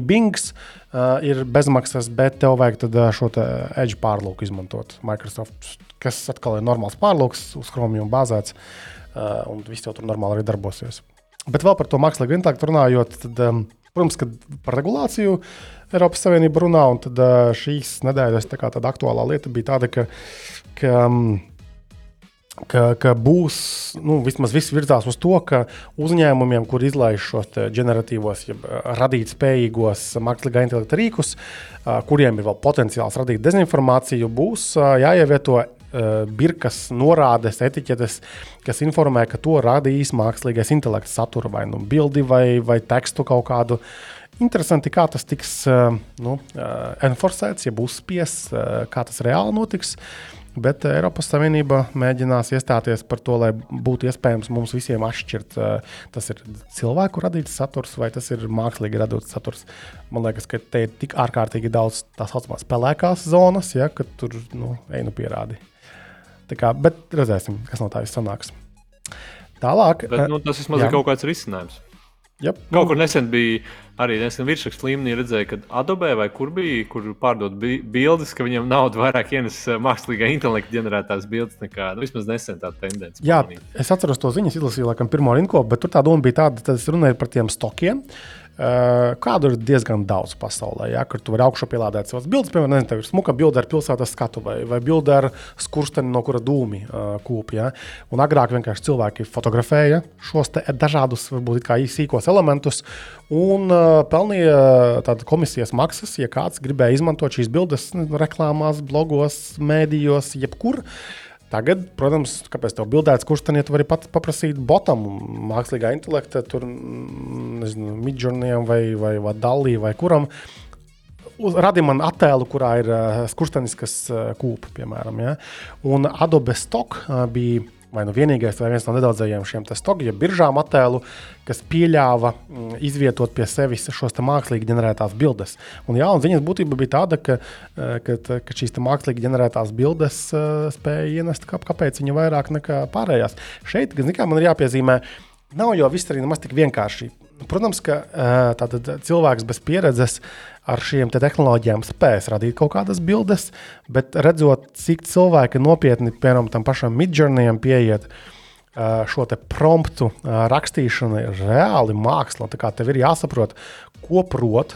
Bings. 0.06 0.52
Uh, 0.94 1.18
ir 1.26 1.40
bezmaksas, 1.50 2.06
bet 2.14 2.36
tev 2.44 2.60
vajag 2.62 2.84
uh, 2.86 3.08
šo 3.16 3.32
edge 3.82 3.98
pārlūku 4.02 4.46
izmantot. 4.46 5.00
Microsoft, 5.02 5.72
kas 6.04 6.20
atkal 6.30 6.60
ir 6.60 6.68
normāls 6.68 7.00
pārlūks, 7.02 7.48
uz 7.58 7.72
Chromium 7.74 8.12
bāzēts, 8.14 8.54
un 9.50 9.62
viss 9.66 9.86
jau 9.86 9.94
tur 9.94 10.06
normāli 10.10 10.40
arī 10.40 10.46
darbosies. 10.46 11.00
Bet 11.50 11.66
vēl 11.66 11.76
par 11.80 11.90
to 11.90 12.00
mākslīgo 12.02 12.36
intelektu 12.36 12.70
runājot, 12.70 13.16
tad, 13.24 13.42
protams, 13.94 14.18
ka 14.20 14.28
par 14.66 14.78
regulāciju 14.80 15.40
Eiropas 15.94 16.24
Savienība 16.26 16.64
runā, 16.64 16.84
un 16.94 17.02
tad, 17.04 17.24
šīs 17.58 18.00
nedēļas 18.06 18.50
tā 18.52 18.60
aktuālā 18.62 19.26
lieta 19.30 19.52
bija 19.54 19.72
tāda, 19.74 19.90
ka, 19.94 20.06
ka 20.80 20.94
um, 21.08 21.36
ka, 22.70 22.94
ka 23.00 23.14
būs, 23.18 23.58
nu, 24.02 24.20
vismaz 24.26 24.54
viss 24.54 24.74
virzās 24.74 25.08
uz 25.10 25.18
to, 25.22 25.34
ka 25.48 25.64
uzņēmumiem, 26.02 26.68
kur 26.70 26.86
izlaiž 26.86 27.22
šos 27.32 27.60
generatīvos, 27.74 28.48
ja 28.50 28.58
radīt 29.00 29.34
spējīgos 29.34 30.06
mākslīgā 30.24 30.66
intelekta 30.68 31.00
rīkus, 31.00 31.36
kuriem 32.10 32.40
ir 32.40 32.48
vēl 32.48 32.60
potenciāls 32.64 33.18
radīt 33.20 33.44
dezinformāciju, 33.44 34.30
būs 34.30 34.74
jāievieto 34.78 35.64
birkas 36.34 36.88
norādes, 36.94 37.60
etiķetes, 37.62 38.20
kas 38.66 38.82
informē, 38.86 39.28
ka 39.30 39.38
to 39.42 39.60
radīs 39.62 40.14
mākslīgais 40.18 40.74
intelekts, 40.74 41.14
satura 41.14 41.52
vai 41.54 41.68
nu 41.70 41.82
bildi 41.82 42.26
vai, 42.26 42.58
vai 42.66 42.80
tekstu 42.82 43.26
kaut 43.28 43.46
kādu. 43.50 43.78
Interesanti, 44.42 44.90
kā 44.90 45.06
tas 45.14 45.22
tiks 45.30 45.60
nu, 46.26 46.40
enforcēts, 47.06 47.68
ja 47.68 47.74
būs 47.76 48.00
spiests, 48.02 48.48
kā 48.90 49.04
tas 49.06 49.22
reāli 49.22 49.54
notiks. 49.54 49.94
Uh, 49.94 50.43
Bet 50.54 50.86
Eiropas 50.86 51.32
Savienība 51.32 51.80
mēģinās 51.98 52.52
iestāties 52.54 53.02
par 53.10 53.22
to, 53.26 53.40
lai 53.42 53.50
būtu 53.58 54.06
iespējams 54.10 54.52
mums 54.54 54.76
visiem 54.76 55.02
atšķirt, 55.08 55.56
uh, 55.58 55.96
tas 56.14 56.30
ir 56.30 56.44
cilvēku 56.78 57.24
radīts 57.24 57.56
saturs 57.58 57.96
vai 57.98 58.12
tas 58.14 58.30
ir 58.36 58.46
mākslīgi 58.46 59.02
radīts 59.02 59.34
saturs. 59.34 59.64
Man 60.14 60.28
liekas, 60.28 60.46
ka 60.50 60.62
te 60.62 60.86
ir 60.86 60.94
tik 61.02 61.16
ārkārtīgi 61.18 61.74
daudz 61.74 62.04
tā 62.20 62.30
saucamās 62.30 62.68
pelēkās 62.70 63.26
zonas, 63.34 63.74
ja, 63.74 63.90
ka 63.90 64.06
tur 64.20 64.38
nu, 64.54 64.76
ej 64.94 65.08
nu 65.08 65.16
pierādi. 65.16 65.58
Tā 66.52 66.60
kā, 66.60 66.70
bet 66.78 67.02
redzēsim, 67.18 67.58
kas 67.72 67.82
no 67.82 67.90
tā 67.90 68.04
viss 68.04 68.14
sanāks. 68.14 68.54
Tālāk. 69.64 70.06
Bet, 70.12 70.28
nu, 70.30 70.38
tas 70.44 70.60
vismaz 70.62 70.84
jā. 70.84 70.92
ir 70.92 70.94
kaut 70.94 71.08
kāds 71.08 71.26
risinājums. 71.26 71.82
Yep. 72.44 72.60
Kaut 72.76 72.90
kur 72.92 73.00
nesen 73.00 73.30
bija 73.32 73.62
arī 74.04 74.18
nesen 74.20 74.48
virsrakstu 74.48 74.88
līmenī 74.90 75.14
redzēju, 75.20 75.48
ka 75.52 75.60
Adobe 75.80 76.10
vai 76.18 76.26
kur 76.34 76.50
bija, 76.54 76.82
kur 76.90 77.12
pārdot 77.20 77.56
bi 77.62 77.78
bildes, 77.96 78.34
ka 78.36 78.46
viņam 78.46 78.66
naudu 78.70 79.04
vairāk 79.04 79.36
ienes 79.36 79.60
eh, 79.70 79.78
mākslīgā 79.82 80.32
intelekta 80.34 80.74
ģenerētās 80.74 81.28
bildes 81.30 81.62
nekā 81.62 81.94
nu, 81.94 82.04
vismaz 82.04 82.28
nesen 82.30 82.62
tā 82.62 82.74
tendence. 82.82 83.24
Jā, 83.26 83.44
es 83.80 83.94
atceros 83.94 84.22
to 84.22 84.34
ziņas, 84.34 84.58
izlasīju 84.60 84.90
laikam 84.90 85.12
pirmo 85.14 85.36
rinkopu, 85.38 85.70
bet 85.76 85.86
tur 85.86 85.94
tā 85.94 86.02
doma 86.06 86.26
bija 86.26 86.42
tāda, 86.44 86.66
ka 86.66 86.78
es 86.80 86.90
runāju 86.90 87.20
par 87.22 87.32
tiem 87.38 87.52
stokiem. 87.54 88.02
Uh, 88.04 88.43
kādu 88.54 89.50
ir 89.50 89.56
diezgan 89.58 90.04
daudz 90.06 90.36
pasaulē, 90.38 90.92
ja, 90.94 91.04
kur 91.10 91.22
tu 91.24 91.34
vari 91.34 91.46
augšā 91.48 91.66
pielādēt 91.72 92.12
savas 92.12 92.28
bildes. 92.30 92.52
Piemēram, 92.54 92.76
nezinu, 92.76 93.00
ir 93.02 93.08
smuka 93.08 93.34
bilde 93.34 93.58
ar 93.62 93.68
pilsētas 93.70 94.14
skatu 94.14 94.44
vai, 94.46 94.60
vai 94.70 94.78
bilde 94.84 95.16
ar 95.16 95.30
skursteni, 95.58 96.12
no 96.14 96.22
kura 96.26 96.42
dūmi 96.44 96.84
uh, 96.86 97.16
kūp. 97.26 97.56
Ja. 97.58 97.72
Un 98.14 98.22
agrāk 98.22 98.54
vienkārši 98.54 98.86
cilvēki 98.90 99.26
fotografēja 99.26 100.04
šos 100.30 100.54
dažādus, 100.70 101.26
varbūt 101.34 101.66
kā 101.66 101.80
īsīkos 101.82 102.30
elementus 102.30 102.84
un 103.34 103.74
uh, 103.74 104.04
pelnīja 104.12 105.02
tādas 105.08 105.26
komisijas 105.30 105.74
maksas, 105.74 106.20
ja 106.22 106.30
kāds 106.30 106.62
gribēja 106.64 107.00
izmantot 107.00 107.34
šīs 107.34 107.50
bildes 107.54 107.90
reklāmās, 107.94 108.86
blogos, 108.86 109.42
mēdījos, 109.58 110.36
jebkur. 110.38 110.84
Uh, 110.84 111.33
Tagad, 111.54 111.84
protams, 112.00 112.40
kāpēc 112.50 112.74
tev 112.74 112.88
bildēts, 112.90 113.28
kurš 113.30 113.44
tad 113.46 113.60
ja 113.60 113.64
vari 113.70 113.86
pat 113.86 114.08
paprasīt 114.14 114.58
botam, 114.58 115.04
mākslīgā 115.52 115.92
intelekta, 115.94 116.42
tur 116.42 116.66
nezinu, 116.66 117.94
midžurniem 118.02 118.66
vai, 118.66 118.82
vai, 118.98 119.20
vai 119.22 119.34
dalī 119.38 119.76
vai 119.82 119.94
kuram. 120.00 120.26
Radi 121.38 121.84
man 121.86 122.02
attēlu, 122.06 122.48
kurā 122.50 122.72
ir 122.82 122.90
uh, 122.90 123.22
skurstenis, 123.30 123.78
kas 123.78 123.94
uh, 124.10 124.32
kūp, 124.40 124.72
piemēram. 124.78 125.22
Ja? 125.22 125.36
Un 125.86 126.10
Adobe 126.10 126.56
Stock 126.58 127.04
uh, 127.04 127.24
bija 127.30 127.62
vai 127.94 128.06
nu 128.08 128.14
vienīgais, 128.16 128.58
vai 128.62 128.72
viens 128.74 128.86
no 128.88 128.96
nedaudzajiem 128.96 129.46
šiem 129.48 129.66
stogiem, 129.78 130.10
ja 130.10 130.16
biržām 130.18 130.58
attēlu, 130.62 131.04
kas 131.48 131.62
pieļāva 131.70 132.34
mm, 132.34 132.78
izvietot 132.86 133.34
pie 133.36 133.48
sevis 133.50 133.86
šos 133.94 134.18
mākslīgi 134.24 134.68
ģenerētās 134.70 135.16
bildes. 135.20 135.58
Un, 135.88 136.00
jā, 136.02 136.10
un 136.10 136.24
viņas 136.24 136.44
būtība 136.46 136.80
bija 136.80 136.96
tāda, 136.98 137.20
ka, 137.22 137.40
eh, 137.78 137.98
ka, 138.06 138.40
ka 138.46 138.58
šīs 138.58 138.76
mākslīgi 138.84 139.26
ģenerētās 139.26 139.74
bildes 139.76 140.22
uh, 140.36 140.70
spēja 140.74 141.22
ienest 141.22 141.46
kā, 141.50 141.60
kāpēc 141.62 142.02
viņa 142.02 142.16
vairāk 142.18 142.54
nekā 142.58 142.84
pārējās. 142.94 143.38
Šeit, 143.70 143.94
gan 143.98 144.30
man 144.30 144.42
ir 144.42 144.50
jāpiezīmē, 144.50 145.02
nav 145.60 145.76
jau 145.78 145.92
viss 145.94 146.10
arī 146.10 146.24
nemaz 146.24 146.42
tik 146.44 146.56
vienkārši. 146.58 147.12
Protams, 147.50 147.82
ka 147.84 148.00
uh, 148.06 148.54
tātad, 148.58 148.88
cilvēks 149.04 149.46
bez 149.50 149.60
pieredzes 149.66 150.20
uh, 150.22 150.53
ar 150.70 150.84
šīm 150.84 151.12
te 151.12 151.20
tehnoloģijām 151.24 151.84
spēs 151.86 152.30
radīt 152.32 152.56
kaut 152.60 152.74
kādas 152.76 153.02
bildes, 153.04 153.50
bet 153.92 154.16
redzot, 154.16 154.70
cik 154.80 155.04
cilvēki 155.08 155.62
nopietni, 155.64 156.14
piemēram, 156.16 156.50
tam 156.54 156.66
pašam 156.68 156.96
midžurnijam 157.00 157.60
pieiet. 157.64 158.08
Šo 158.74 159.28
promptu 159.54 160.08
rakstīšana 160.26 161.20
ir 161.28 161.42
reāli 161.46 161.94
māksla. 161.94 162.48
Tā 162.50 162.58
kā 162.58 162.72
tev 162.74 162.90
ir 162.90 163.04
jāsaprot, 163.04 163.54
ko 164.02 164.24
prot 164.26 164.74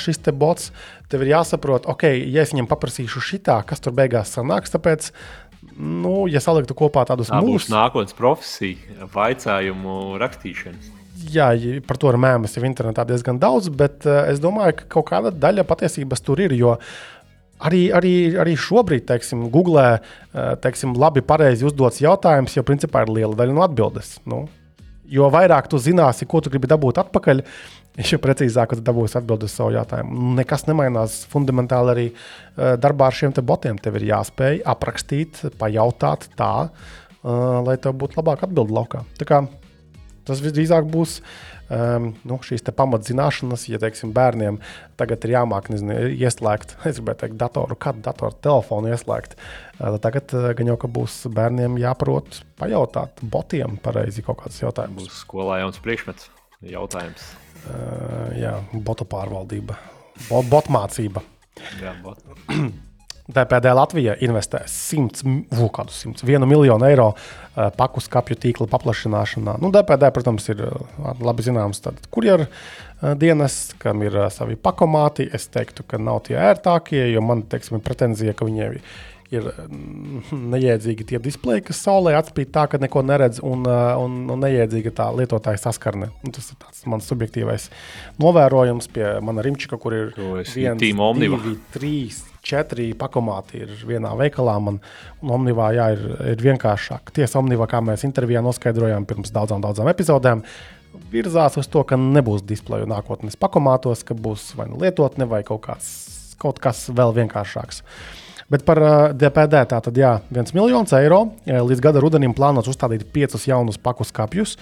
šis 0.00 0.22
te 0.24 0.32
bots. 0.32 0.70
Tev 1.12 1.26
ir 1.26 1.34
jāsaprot, 1.34 1.84
ok, 1.84 2.08
ja 2.32 2.46
es 2.46 2.54
viņam 2.54 2.70
paprasīšu 2.70 3.20
šitā, 3.20 3.60
kas 3.68 3.84
tur 3.84 3.92
beigās 3.98 4.32
sanāks. 4.32 4.72
Tāpēc, 4.72 5.10
nu, 5.76 6.24
ja 6.32 6.40
saliktu 6.40 6.78
kopā 6.78 7.04
tādus 7.06 7.28
mūžus, 7.28 7.68
nākotnes 7.74 8.16
profesiju, 8.16 9.04
vaicājumu 9.12 10.16
rakstīšanu 10.22 10.95
jā, 11.32 11.50
par 11.86 11.98
to 12.00 12.10
ir 12.12 12.18
mēmas 12.20 12.56
jau 12.56 12.64
internetā 12.66 13.04
diezgan 13.08 13.40
daudz, 13.42 13.68
bet 13.72 14.06
uh, 14.08 14.24
es 14.30 14.40
domāju, 14.42 14.78
ka 14.80 14.88
kaut 14.96 15.08
kāda 15.10 15.32
daļa 15.34 15.66
patiesības 15.68 16.24
tur 16.24 16.42
ir. 16.44 16.56
Arī, 17.66 17.86
arī, 17.96 18.12
arī 18.36 18.52
šobrīd, 18.60 19.06
teiksim, 19.08 19.46
Google, 19.52 19.86
uh, 19.96 20.52
teiksim, 20.60 20.92
labi, 21.00 21.22
pareizi 21.24 21.64
uzdots 21.64 22.02
jautājums, 22.04 22.56
jau 22.56 22.64
principā 22.68 23.06
ir 23.06 23.14
liela 23.16 23.38
daļa 23.38 23.56
no 23.56 23.64
atbildes. 23.64 24.18
Nu, 24.28 24.44
jo 25.08 25.30
vairāk 25.32 25.70
tu 25.72 25.80
zināsi, 25.80 26.28
ko 26.28 26.42
tu 26.44 26.52
gribi 26.52 26.68
dabūt 26.68 27.00
atpakaļ, 27.06 27.42
jo 28.10 28.20
precīzāk 28.20 28.76
tu 28.76 28.84
dabūsi 28.84 29.16
atbildēt 29.22 29.48
uz 29.48 29.56
savu 29.56 29.72
jautājumu. 29.78 30.34
Nekas 30.36 30.66
nemainās 30.68 31.22
fundamentāli 31.32 31.94
arī 31.94 32.06
uh, 32.12 32.74
darbā 32.82 33.08
ar 33.08 33.16
šiem 33.16 33.36
botiem. 33.40 33.80
Tev 33.80 33.96
ir 34.00 34.10
jāspēj 34.12 34.60
aprakstīt, 34.76 35.46
pajautāt 35.56 36.28
tā, 36.36 36.54
lai 37.26 37.74
tev 37.82 37.96
būtu 37.98 38.20
labāka 38.20 38.46
atbilde 38.46 38.70
laukā. 38.76 39.00
Tā 39.18 39.26
kā 39.26 39.40
Tas 40.26 40.42
visdrīzāk 40.42 40.88
būs 40.90 41.20
um, 41.70 42.10
nu, 42.26 42.38
šīs 42.42 42.64
pamatzināšanas, 42.76 43.66
ja 43.70 43.80
teiksim, 43.82 44.12
bērniem 44.16 44.58
tagad 44.98 45.24
ir 45.26 45.36
jāmāk 45.36 45.70
nezinu, 45.72 45.98
ieslēgt, 46.14 46.76
es 46.88 47.00
gribēju 47.00 47.22
teikt, 47.22 47.38
datoru, 47.40 47.78
kādu 47.78 48.02
datoru 48.06 48.38
telefonu 48.44 48.92
ieslēgt. 48.94 49.36
Uh, 49.78 49.98
tagad 50.02 50.34
uh, 50.36 50.50
gan 50.58 50.72
jau 50.72 50.78
būs 50.98 51.24
bērniem 51.36 51.78
jāprot 51.82 52.40
pajautāt 52.60 53.22
botiem 53.22 53.78
pareizi 53.82 54.24
kaut 54.26 54.42
kādus 54.44 54.62
jautājumus. 54.64 55.06
Būs 55.06 55.22
skolā 55.26 55.60
jauns 55.62 55.82
priekšmets, 55.84 56.30
jautājums. 56.74 57.30
Uh, 57.66 58.34
jā, 58.38 58.58
botu 58.72 59.06
pārvaldība, 59.10 59.78
bot, 60.28 60.46
botmācība. 60.52 61.24
Jā, 61.82 61.96
bot. 62.04 62.22
DPD 63.26 63.72
Latvija 63.74 64.14
investē 64.22 64.62
100, 64.70 65.24
uh, 65.50 65.80
100 65.90 66.26
1 66.26 66.46
miljonu 66.46 66.86
eiro 66.86 67.08
uh, 67.12 67.70
paku 67.76 68.02
skāpju 68.04 68.38
tīkla 68.38 68.68
paplašināšanā. 68.70 69.56
Nu, 69.62 69.72
DPD, 69.74 70.12
protams, 70.14 70.46
ir 70.52 70.62
uh, 70.68 71.10
labi 71.24 71.46
zināms 71.46 71.82
kurjeru 72.14 72.46
uh, 72.46 73.16
dienas, 73.18 73.74
kam 73.82 74.04
ir 74.06 74.20
savi 74.34 74.54
pakomāti. 74.54 75.26
Es 75.34 75.50
teiktu, 75.50 75.86
ka 75.88 75.98
nav 75.98 76.22
tie 76.28 76.38
ērtākie, 76.38 77.02
jo 77.10 77.24
man 77.24 77.42
teiksim, 77.50 77.80
ir 77.80 77.86
pretenzija, 77.86 78.36
ka 78.36 78.46
viņiem 78.46 78.78
ir 79.34 79.48
mm, 79.50 80.38
neiedzīgi 80.52 81.08
tie 81.10 81.18
displeji, 81.22 81.64
kas 81.66 81.80
saulē 81.82 82.14
atspīd 82.18 82.52
tā, 82.54 82.66
ka 82.70 82.78
neko 82.78 83.02
neredz, 83.06 83.40
un, 83.42 83.66
un, 83.66 84.20
un 84.30 84.44
neiedzīga 84.44 84.94
tā 84.94 85.08
lietotāja 85.18 85.64
saskarne. 85.64 86.12
Un 86.22 86.36
tas 86.36 86.52
ir 86.54 86.92
mans 86.92 87.10
subjektīvais 87.10 87.68
novērojums 88.22 88.90
pie 88.94 89.08
mana 89.26 89.42
rimčika, 89.46 89.80
kur 89.82 89.98
ir 89.98 90.14
viens, 90.14 90.78
divi, 90.78 91.58
trīs 91.74 92.22
četri 92.46 92.90
pakomāti 92.98 93.64
ir 93.64 93.74
vienā 93.88 94.12
veikalā. 94.18 94.56
Man, 94.62 94.80
un 95.22 95.34
Omnivā 95.38 95.72
jā, 95.76 95.90
ir, 95.96 96.04
ir 96.34 96.44
vienkāršāk. 96.46 97.12
Tiesa, 97.16 97.40
Omnivā, 97.42 97.68
kā 97.70 97.82
mēs 97.84 98.06
intervijā 98.08 98.42
noskaidrojām 98.46 99.06
pirms 99.08 99.34
daudzām, 99.34 99.64
daudzām 99.64 99.90
epizodēm, 99.92 100.44
virzās 101.12 101.58
uz 101.60 101.68
to, 101.70 101.82
ka 101.88 101.98
nebūs 102.00 102.44
displeju 102.46 102.88
nākotnes 102.90 103.38
pakomātos, 103.40 104.04
ka 104.06 104.16
būs 104.16 104.52
vai 104.58 104.68
nu 104.70 104.80
lietotne 104.80 105.28
vai 105.28 105.42
kaut, 105.46 105.64
kāds, 105.66 105.90
kaut 106.40 106.62
kas 106.62 106.86
vēl 106.94 107.14
vienkāršāks. 107.20 107.82
Bet 108.52 108.62
par 108.62 108.78
uh, 108.78 108.90
DPD 109.10 109.64
tā 109.72 109.80
tad 109.82 109.96
jā, 109.98 110.12
viens 110.30 110.52
miljons 110.54 110.92
eiro. 110.94 111.24
Līdz 111.46 111.82
gada 111.82 112.02
rudenim 112.02 112.34
plānots 112.36 112.70
uzstādīt 112.70 113.02
piecus 113.10 113.48
jaunus 113.48 113.80
paku 113.82 114.06
skāpjus, 114.06 114.54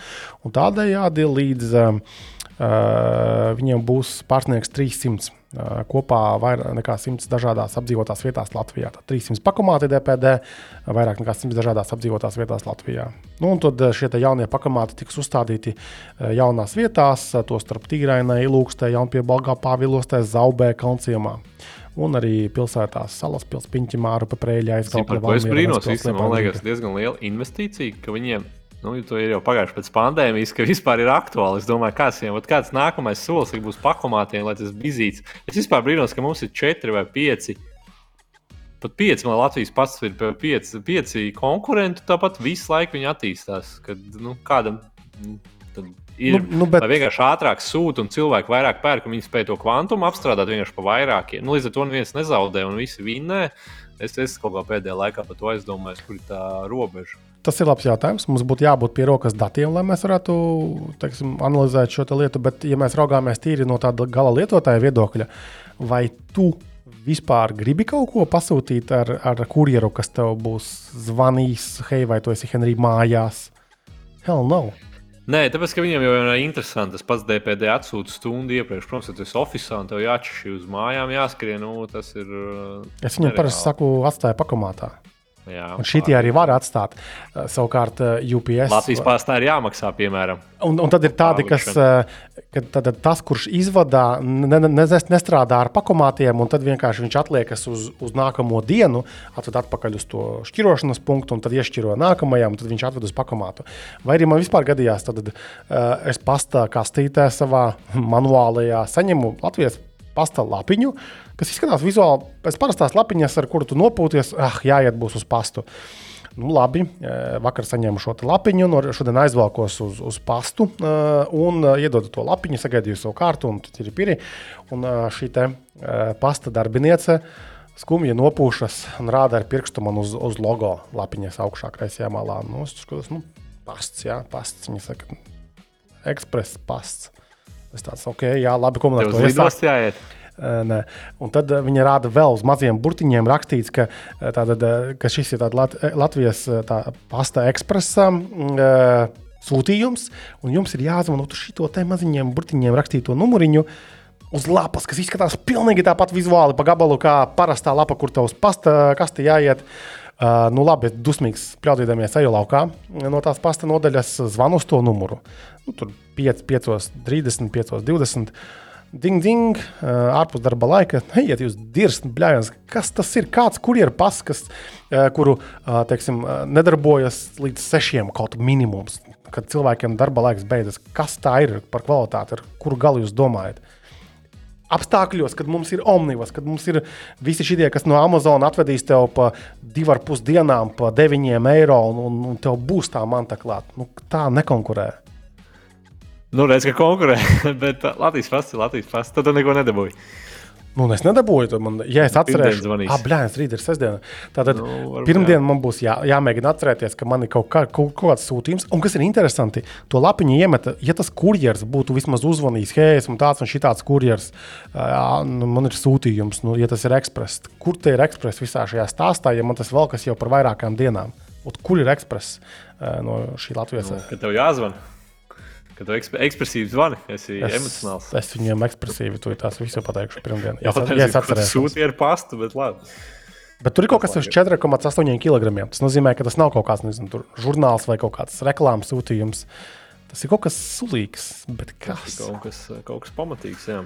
tādējādi 0.57 1.27
līdz 1.29 1.75
uh, 1.77 1.99
uh, 2.57 3.53
viņiem 3.59 3.85
būs 3.85 4.23
pārsniegs 4.31 4.73
300 4.73 5.44
kopā 5.91 6.21
vairāk 6.43 6.75
nekā 6.81 6.97
100 6.99 7.29
dažādās 7.31 7.77
apdzīvotās 7.81 8.25
vietās 8.27 8.55
Latvijā. 8.57 8.91
Tad 8.95 9.07
300 9.11 9.43
pakomāti 9.45 9.89
DPD, 9.93 10.33
vairāk 10.87 11.21
nekā 11.23 11.35
100 11.45 11.59
dažādās 11.59 11.95
apdzīvotās 11.95 12.39
vietās 12.41 12.67
Latvijā. 12.67 13.07
Nu, 13.43 13.53
un 13.53 13.63
tad 13.63 13.83
šie 13.95 14.11
jaunie 14.23 14.49
pakomāti 14.51 14.99
tiks 15.03 15.21
uzstādīti 15.23 15.77
jaunās 16.35 16.75
vietās, 16.79 17.31
tostarp 17.47 17.87
Tīrainai, 17.91 18.43
Ilūkstē, 18.49 18.91
Jaunpiebalgā, 18.95 19.57
Pāvilostē, 19.63 20.23
Zaubē, 20.27 20.73
Kalnciemā. 20.79 21.39
Un 21.95 22.19
arī 22.19 22.49
pilsētās, 22.51 23.15
salas 23.23 23.45
pilsētā, 23.47 23.71
Piņķimāra, 23.77 24.27
Paprēļā, 24.27 24.81
Aizgāja. 24.83 25.21
Es 25.37 25.47
brīnos, 25.47 25.87
īstenībā, 25.87 26.25
man 26.25 26.35
liekas, 26.35 26.65
diezgan 26.67 26.97
liela 26.99 27.15
investīcija, 27.23 28.01
ka 28.03 28.15
viņiem 28.17 28.49
Nu, 28.85 28.93
to 29.01 29.17
ir 29.17 29.31
jau 29.33 29.41
pagājuši 29.41 29.75
pēc 29.79 29.87
pandēmijas, 29.95 30.51
ka 30.53 30.67
vispār 30.69 31.01
ir 31.01 31.09
aktuāli. 31.09 31.63
Es 31.63 31.69
domāju, 31.69 31.97
kāds, 31.97 32.19
jau, 32.21 32.37
kāds 32.45 32.75
nākamais 32.77 33.23
solis 33.25 33.55
būs 33.65 33.81
pakomātiem, 33.81 34.45
lai 34.45 34.53
tas 34.59 34.75
bizīts. 34.77 35.25
Es 35.49 35.57
vispār 35.57 35.87
brīnos, 35.87 36.13
ka 36.13 36.25
mums 36.25 36.45
ir 36.45 36.53
četri 36.53 36.93
vai 36.93 37.07
pieci. 37.09 37.57
Pat 38.85 38.93
pieci, 39.01 39.25
man 39.25 39.39
Latvijas 39.41 39.73
pats 39.73 39.97
ir 40.05 40.13
pieci, 40.37 40.83
pieci 40.85 41.31
konkurenti, 41.33 42.05
tāpat 42.05 42.37
visu 42.45 42.75
laiku 42.75 42.99
viņi 42.99 43.09
attīstās. 43.09 43.79
Kad 43.87 44.21
nu, 44.21 44.37
kādam 44.45 44.83
nu, 45.25 45.39
ir 46.21 46.37
nu, 46.37 46.61
nu, 46.61 46.69
bet... 46.69 46.85
vienkārši 46.85 47.25
ātrāk 47.25 47.65
sūta 47.65 48.05
un 48.05 48.13
cilvēki 48.13 48.53
vairāk 48.53 48.85
pērk, 48.85 49.09
un 49.09 49.17
viņi 49.17 49.25
spēj 49.31 49.49
to 49.49 49.57
kvantumu 49.65 50.05
apstrādāt 50.11 50.53
vienkārši 50.53 50.77
pa 50.77 50.91
vairākiem. 50.91 51.47
Nu, 51.47 51.57
līdz 51.57 51.71
ar 51.71 51.79
to 51.79 51.89
neviens 51.89 52.13
nezaudē 52.19 52.69
un 52.69 52.77
visi 52.85 53.01
vinnē. 53.07 53.47
Es, 53.97 54.19
es 54.21 54.37
kaut 54.43 54.59
kā 54.59 54.69
pēdējā 54.75 55.01
laikā 55.07 55.25
par 55.25 55.41
to 55.41 55.55
aizdomājos, 55.55 56.05
kur 56.05 56.21
ir 56.21 56.29
tā 56.29 56.43
robeža. 56.69 57.17
Tas 57.45 57.59
ir 57.61 57.69
labs 57.69 57.85
jautājums. 57.85 58.25
Mums 58.31 58.45
būtu 58.49 58.65
jābūt 58.65 58.95
pie 58.97 59.05
rokas 59.09 59.35
datiem, 59.37 59.73
lai 59.75 59.83
mēs 59.85 60.05
varētu 60.07 60.35
teiksim, 61.03 61.35
analizēt 61.45 61.93
šo 61.93 62.07
lietu. 62.17 62.41
Bet, 62.41 62.65
ja 62.65 62.79
mēs 62.81 62.97
raugāmies 62.97 63.43
tīri 63.45 63.67
no 63.69 63.77
tāda 63.81 64.07
gala 64.09 64.33
lietotāja 64.39 64.81
viedokļa, 64.81 65.29
vai 65.85 66.07
tu 66.33 66.55
vispār 67.05 67.53
gribi 67.57 67.85
kaut 67.89 68.09
ko 68.15 68.25
pasūtīt 68.29 68.95
ar, 68.97 69.13
ar 69.29 69.45
kurjeru, 69.51 69.93
kas 69.93 70.09
tev 70.17 70.33
būs 70.41 70.71
zvanījis, 71.11 71.69
hei, 71.91 72.09
vai 72.09 72.23
tu 72.25 72.33
esi 72.33 72.49
Henrijs 72.49 72.81
mājās? 72.81 73.45
Hell 74.25 74.49
no! 74.49 74.71
Nē, 75.25 75.47
tāpēc, 75.53 75.73
ka 75.73 75.81
viņiem 75.85 76.03
jau 76.05 76.17
ir 76.19 76.31
interesanti. 76.43 76.99
Tas 76.99 77.05
pats 77.09 77.25
DPD 77.25 77.69
atsūta 77.73 78.13
stundu 78.13 78.57
iepriekš. 78.59 78.89
Protams, 78.91 79.09
ja 79.09 79.17
tu 79.17 79.25
esi 79.25 79.39
oficiāls 79.41 79.87
un 79.87 79.89
tev 79.89 80.03
jāatšķir 80.05 80.53
uz 80.53 80.67
mājām, 80.69 81.13
jāskrien. 81.17 81.65
Nu, 81.65 81.87
tas 81.89 82.11
ir. 82.13 82.29
Es 83.01 83.17
viņam 83.17 83.33
parasti 83.37 83.65
saku, 83.65 83.89
atstāju 84.09 84.37
pakomātā. 84.41 84.91
Jā, 85.51 85.67
un 85.77 85.85
šitie 85.85 86.15
arī 86.17 86.31
var 86.33 86.49
atstāt. 86.55 86.95
Uh, 86.97 87.45
savukārt, 87.53 88.01
uh, 88.01 88.37
UPS. 88.39 88.73
Latvijas 88.73 89.03
pastā 89.05 89.37
ir 89.37 89.51
jāmaksā, 89.51 89.91
piemēram. 89.97 90.41
Un, 90.65 90.79
un 90.81 90.93
tad 90.93 91.05
ir 91.05 91.13
tādi, 91.19 91.45
kas 91.45 91.67
uh, 91.75 92.07
tad, 92.73 92.89
tas, 93.05 93.21
kurš 93.27 93.47
izvadā, 93.53 94.23
ne, 94.25 94.61
ne, 94.65 94.87
nestrādā 95.13 95.61
ar 95.67 95.71
pakomātiem, 95.75 96.41
un 96.41 96.49
tad 96.49 96.65
vienkārši 96.65 97.05
viņš 97.05 97.19
atliekas 97.21 97.67
uz, 97.69 97.91
uz 98.01 98.17
nākamo 98.17 98.63
dienu, 98.65 99.05
atved 99.37 99.61
atpakaļ 99.61 99.99
uz 100.01 100.09
to 100.09 100.27
šķirošanas 100.49 101.03
punktu, 101.05 101.37
un 101.37 101.45
tad 101.45 101.57
iešķiro 101.57 101.99
nākamajam, 102.01 102.55
un 102.55 102.61
tad 102.63 102.73
viņš 102.73 102.89
atved 102.89 103.05
uz 103.05 103.13
pakomātu. 103.17 103.69
Vai 104.07 104.17
arī 104.17 104.31
man 104.31 104.41
vispār 104.41 104.65
gadījās, 104.73 105.05
tad 105.11 105.21
uh, 105.29 105.35
es 106.09 106.21
pastā 106.25 106.65
kastītē 106.73 107.29
savā 107.35 107.75
manuālajā 108.15 108.87
saņemu 108.97 109.37
Latvijas 109.45 109.77
pasta 110.15 110.45
lapiņu, 110.47 110.95
kas 111.39 111.53
izskatās 111.53 111.85
vizuāli 111.85 112.27
pēc 112.45 112.59
parastās 112.61 112.97
lapiņas, 112.97 113.39
ar 113.41 113.49
kuru 113.51 113.69
tu 113.69 113.79
nopūties, 113.79 114.35
ah, 114.39 114.59
jāiet 114.67 114.99
būs 114.99 115.19
uz 115.21 115.27
pastu. 115.29 115.67
Nu, 116.35 116.49
labi, 116.51 116.83
vakar 117.45 117.63
saņēmu 117.63 118.01
šo 118.03 118.17
lapiņu, 118.27 118.67
no 118.67 118.81
šodien 118.91 119.21
aizvalkos 119.23 119.77
uz, 119.85 120.01
uz 120.03 120.17
pastu 120.19 120.67
un 120.83 121.61
iedodu 121.79 122.11
to 122.11 122.25
lapiņu, 122.27 122.59
sagaidīju 122.59 122.99
savu 122.99 123.15
kārtu, 123.15 123.53
un 123.53 123.61
tur 123.63 123.87
ir 123.87 123.95
piri. 123.95 124.17
Un 124.75 124.83
šī 125.15 125.29
te 125.31 125.45
pasta 126.19 126.51
darbiniece 126.51 127.21
skumji 127.79 128.17
nopūšas 128.19 128.81
un 129.03 129.13
rāda 129.15 129.39
ar 129.39 129.47
pirkstu 129.51 129.85
man 129.87 130.01
uz, 130.03 130.15
uz 130.15 130.41
logo 130.43 130.77
lapiņas 130.99 131.39
augšā 131.45 131.71
kreisajā 131.75 132.11
malā. 132.11 132.41
Nu, 132.47 132.67
es 132.67 132.75
skatos, 132.83 133.13
nu, 133.15 133.23
pasts, 133.67 134.03
jā, 134.07 134.19
pasts. 134.31 134.67
Viņa 134.71 134.83
saka, 134.89 135.19
ekspress 136.11 136.59
pasts. 136.67 137.13
Es 137.75 137.83
tāds, 137.83 138.05
ok, 138.11 138.27
jā, 138.43 138.59
labi, 138.59 138.83
ko 138.83 138.91
man 138.91 139.03
ar 139.03 139.11
to 139.11 139.23
jāiet? 139.67 140.03
Nē. 140.39 140.81
Un 141.23 141.31
tad 141.35 141.53
viņa 141.63 141.85
rāda 141.87 142.11
vēl 142.11 142.35
uz 142.35 142.43
maziem 142.47 142.81
burtiņiem, 142.83 143.29
rakstīts, 143.31 143.71
ka, 143.75 143.87
tātad, 144.21 144.65
ka 144.99 145.11
šis 145.13 145.37
ir 145.37 145.45
Lat 145.55 145.77
Latvijas 145.95 146.43
tā, 146.67 146.81
pasta 147.13 147.47
ekspresa 147.51 148.09
sūtījums, 149.45 150.09
un 150.43 150.57
jums 150.57 150.75
ir 150.75 150.87
jāzvanot 150.89 151.35
uz 151.37 151.45
šo 151.51 151.69
te 151.71 151.85
maziņiem 151.87 152.33
burtiņiem 152.35 152.75
rakstīto 152.75 153.15
numuriņu. 153.19 153.67
Uz 154.35 154.49
lapas, 154.51 154.89
kas 154.91 154.99
izskatās 154.99 155.37
pilnīgi 155.47 155.85
tāpat 155.87 156.11
vizuāli, 156.11 156.57
pa 156.59 156.65
gabalu, 156.67 156.97
kā 156.99 157.21
parastā 157.37 157.71
lapa, 157.77 157.95
kur 157.95 158.11
tavs 158.11 158.35
pasta 158.35 158.97
kasti 158.99 159.29
jāiet. 159.29 159.63
Uh, 159.63 160.49
nu, 160.55 160.63
labi, 160.63 160.93
dusmīgs, 160.95 161.57
pļaudīdamies 161.63 162.13
eju 162.21 162.31
laukā 162.31 162.65
no 163.11 163.21
tās 163.23 163.41
pasta 163.43 163.67
nodaļas, 163.67 164.13
zvanu 164.35 164.61
uz 164.61 164.67
to 164.71 164.79
numuru. 164.85 165.19
Nu, 165.67 165.75
tur 165.75 165.91
5, 166.19 166.45
5, 166.47 166.69
30, 167.07 167.51
5, 167.55 167.75
20. 167.83 168.31
Ding, 168.95 169.19
ding, 169.19 169.59
ārpus 169.83 170.43
darba 170.45 170.69
laika. 170.71 171.01
Ejiet, 171.19 171.41
jūs 171.43 171.57
dirzt, 171.75 172.07
bļājās, 172.15 172.53
kas 172.71 172.93
tas 172.95 173.09
ir? 173.19 173.27
Kāds 173.33 173.59
kurjeru 173.59 173.91
pas, 173.97 174.21
kas, 174.23 174.45
kuru 175.17 175.41
teiksim, 175.91 176.21
nedarbojas 176.47 177.41
līdz 177.43 177.65
sešiem 177.73 178.13
kaut 178.15 178.37
minimums, 178.39 179.01
kad 179.35 179.51
cilvēkiem 179.51 179.97
darba 179.99 180.29
laiks 180.29 180.47
beidzas. 180.47 180.79
Kas 180.95 181.19
tā 181.19 181.41
ir 181.43 181.57
par 181.75 181.83
kvalitāti, 181.83 182.39
ar 182.39 182.45
kuru 182.63 182.79
galu 182.79 183.03
jūs 183.03 183.17
domājat? 183.19 183.59
Apstākļos, 184.75 185.35
kad 185.39 185.51
mums 185.51 185.75
ir 185.75 185.83
omnibus, 185.91 186.31
kad 186.35 186.47
mums 186.47 186.65
ir 186.71 186.85
visi 187.23 187.45
šie, 187.47 187.67
kas 187.75 187.85
no 187.91 187.99
Amazon 187.99 188.47
atvedīs 188.47 188.87
tev 188.87 189.11
pa 189.15 189.33
divām 189.75 190.01
pusdienām, 190.07 190.71
pa 190.79 190.95
deviņiem 190.95 191.51
eiro, 191.51 191.83
un, 191.91 191.99
un, 192.07 192.23
un 192.31 192.39
tev 192.43 192.63
būs 192.63 192.95
tā 192.95 193.03
manta 193.07 193.37
klāt. 193.39 193.75
Nu, 193.79 193.91
tā 194.11 194.29
nekonkurē. 194.31 194.93
Nu, 196.35 196.49
redz, 196.51 196.67
ka 196.67 196.75
konkurē, 196.77 197.17
bet 197.63 197.85
Latvijas 197.99 198.31
pasta 198.33 198.57
ir 198.57 198.65
Latvijas 198.65 198.91
pasta. 198.91 199.23
Tad 199.23 199.35
neko 199.37 199.55
nedabūji. 199.61 199.95
Nu, 200.75 200.89
es 200.91 201.05
nedabūju, 201.07 201.59
man, 201.63 201.77
ja 201.87 202.03
es 202.09 202.17
atcerēšos, 202.19 202.65
ah, 202.91 202.99
blēņas, 202.99 203.37
rīt 203.39 203.53
ir 203.55 203.61
sestdiena. 203.63 204.01
Tātad 204.35 204.59
nu, 204.59 205.05
pirmdien 205.07 205.37
jā. 205.37 205.43
man 205.47 205.61
būs 205.63 205.79
jā, 205.85 205.95
jāmēģina 206.11 206.51
atcerēties, 206.51 206.97
ka 206.99 207.07
man 207.07 207.23
ir 207.23 207.31
kaut, 207.31 207.47
kā, 207.53 207.63
kaut, 207.69 207.93
kaut 207.95 208.11
kāds 208.11 208.25
sūtījums. 208.27 208.67
Un 208.75 208.83
kas 208.83 208.97
ir 208.99 209.05
interesanti, 209.07 209.63
to 209.93 210.01
lapiņu 210.03 210.35
iemeta, 210.35 210.73
ja 210.83 210.97
tas 210.99 211.13
kurjers 211.15 211.63
būtu 211.71 211.95
vismaz 211.95 212.27
uzvanījis, 212.27 212.73
hei, 212.75 212.97
esmu 212.99 213.15
tāds 213.21 213.45
un 213.45 213.51
šitāds 213.53 213.87
kurjers, 213.87 214.33
jā, 214.75 215.05
nu, 215.31 215.47
man 215.55 215.71
ir 215.71 215.79
sūtījums, 215.79 216.43
nu, 216.43 216.57
ja 216.59 216.67
tas 216.73 216.83
ir 216.89 216.97
ekspress. 216.99 217.45
Kur 217.63 217.79
te 217.79 217.95
ir 217.95 218.03
ekspress 218.03 218.43
visā 218.43 218.65
šajā 218.73 218.89
stāstā, 218.91 219.37
ja 219.39 219.47
man 219.47 219.61
tas 219.61 219.71
vēl 219.71 219.87
kas 219.95 220.09
jau 220.09 220.19
par 220.19 220.33
vairākām 220.35 220.75
dienām? 220.81 221.15
Ot, 221.47 221.61
kur 221.63 221.79
ir 221.79 221.93
ekspress 221.95 222.41
no 222.81 223.21
šī 223.39 223.55
Latvijas? 223.61 223.95
Nu, 223.95 224.03
kad 224.11 224.25
tev 224.27 224.35
jāzvan. 224.35 224.75
Kad 225.75 225.89
tu 225.89 225.95
eksp 225.97 226.15
ekspresīvi 226.23 226.71
zvani, 226.71 226.99
esi 227.11 227.41
es, 227.41 227.57
emocionāls. 227.59 228.13
Es 228.15 228.31
viņiem 228.37 228.63
ekspresīvi 228.69 229.19
to 229.23 229.35
tās 229.39 229.59
visu 229.59 229.83
pateikšu 229.83 230.23
pirmdien. 230.23 230.61
Jā, 230.63 230.71
tas 230.77 230.93
ir 230.95 231.03
atcerēties. 231.09 231.51
Sūti 231.51 231.83
ar 231.83 231.95
pastu, 231.99 232.39
bet 232.39 232.55
labi. 232.59 232.95
Bet 233.65 233.75
tur 233.75 233.87
ir 233.87 233.91
kaut 233.91 234.05
kas 234.05 234.15
ar 234.21 234.27
4,8 234.27 235.19
kg. 235.23 235.53
Tas 235.73 235.83
nozīmē, 235.83 236.15
ka 236.15 236.27
tas 236.27 236.39
nav 236.39 236.53
kaut 236.55 236.67
kāds 236.69 236.85
nezinu, 236.87 237.25
žurnāls 237.41 237.89
vai 237.91 237.99
kaut 238.03 238.15
kāds 238.19 238.39
reklāmas 238.47 238.93
sūtījums. 238.93 239.47
Tas 240.11 240.23
ir 240.23 240.31
kaut 240.31 240.45
kas 240.47 240.59
sulīgs, 240.79 241.31
bet 241.59 241.73
kas? 241.83 242.21
Kaut 242.21 242.43
kas, 242.45 242.61
kaut 242.87 243.07
kas 243.07 243.15
pamatīgs, 243.17 243.71
jā. 243.73 243.81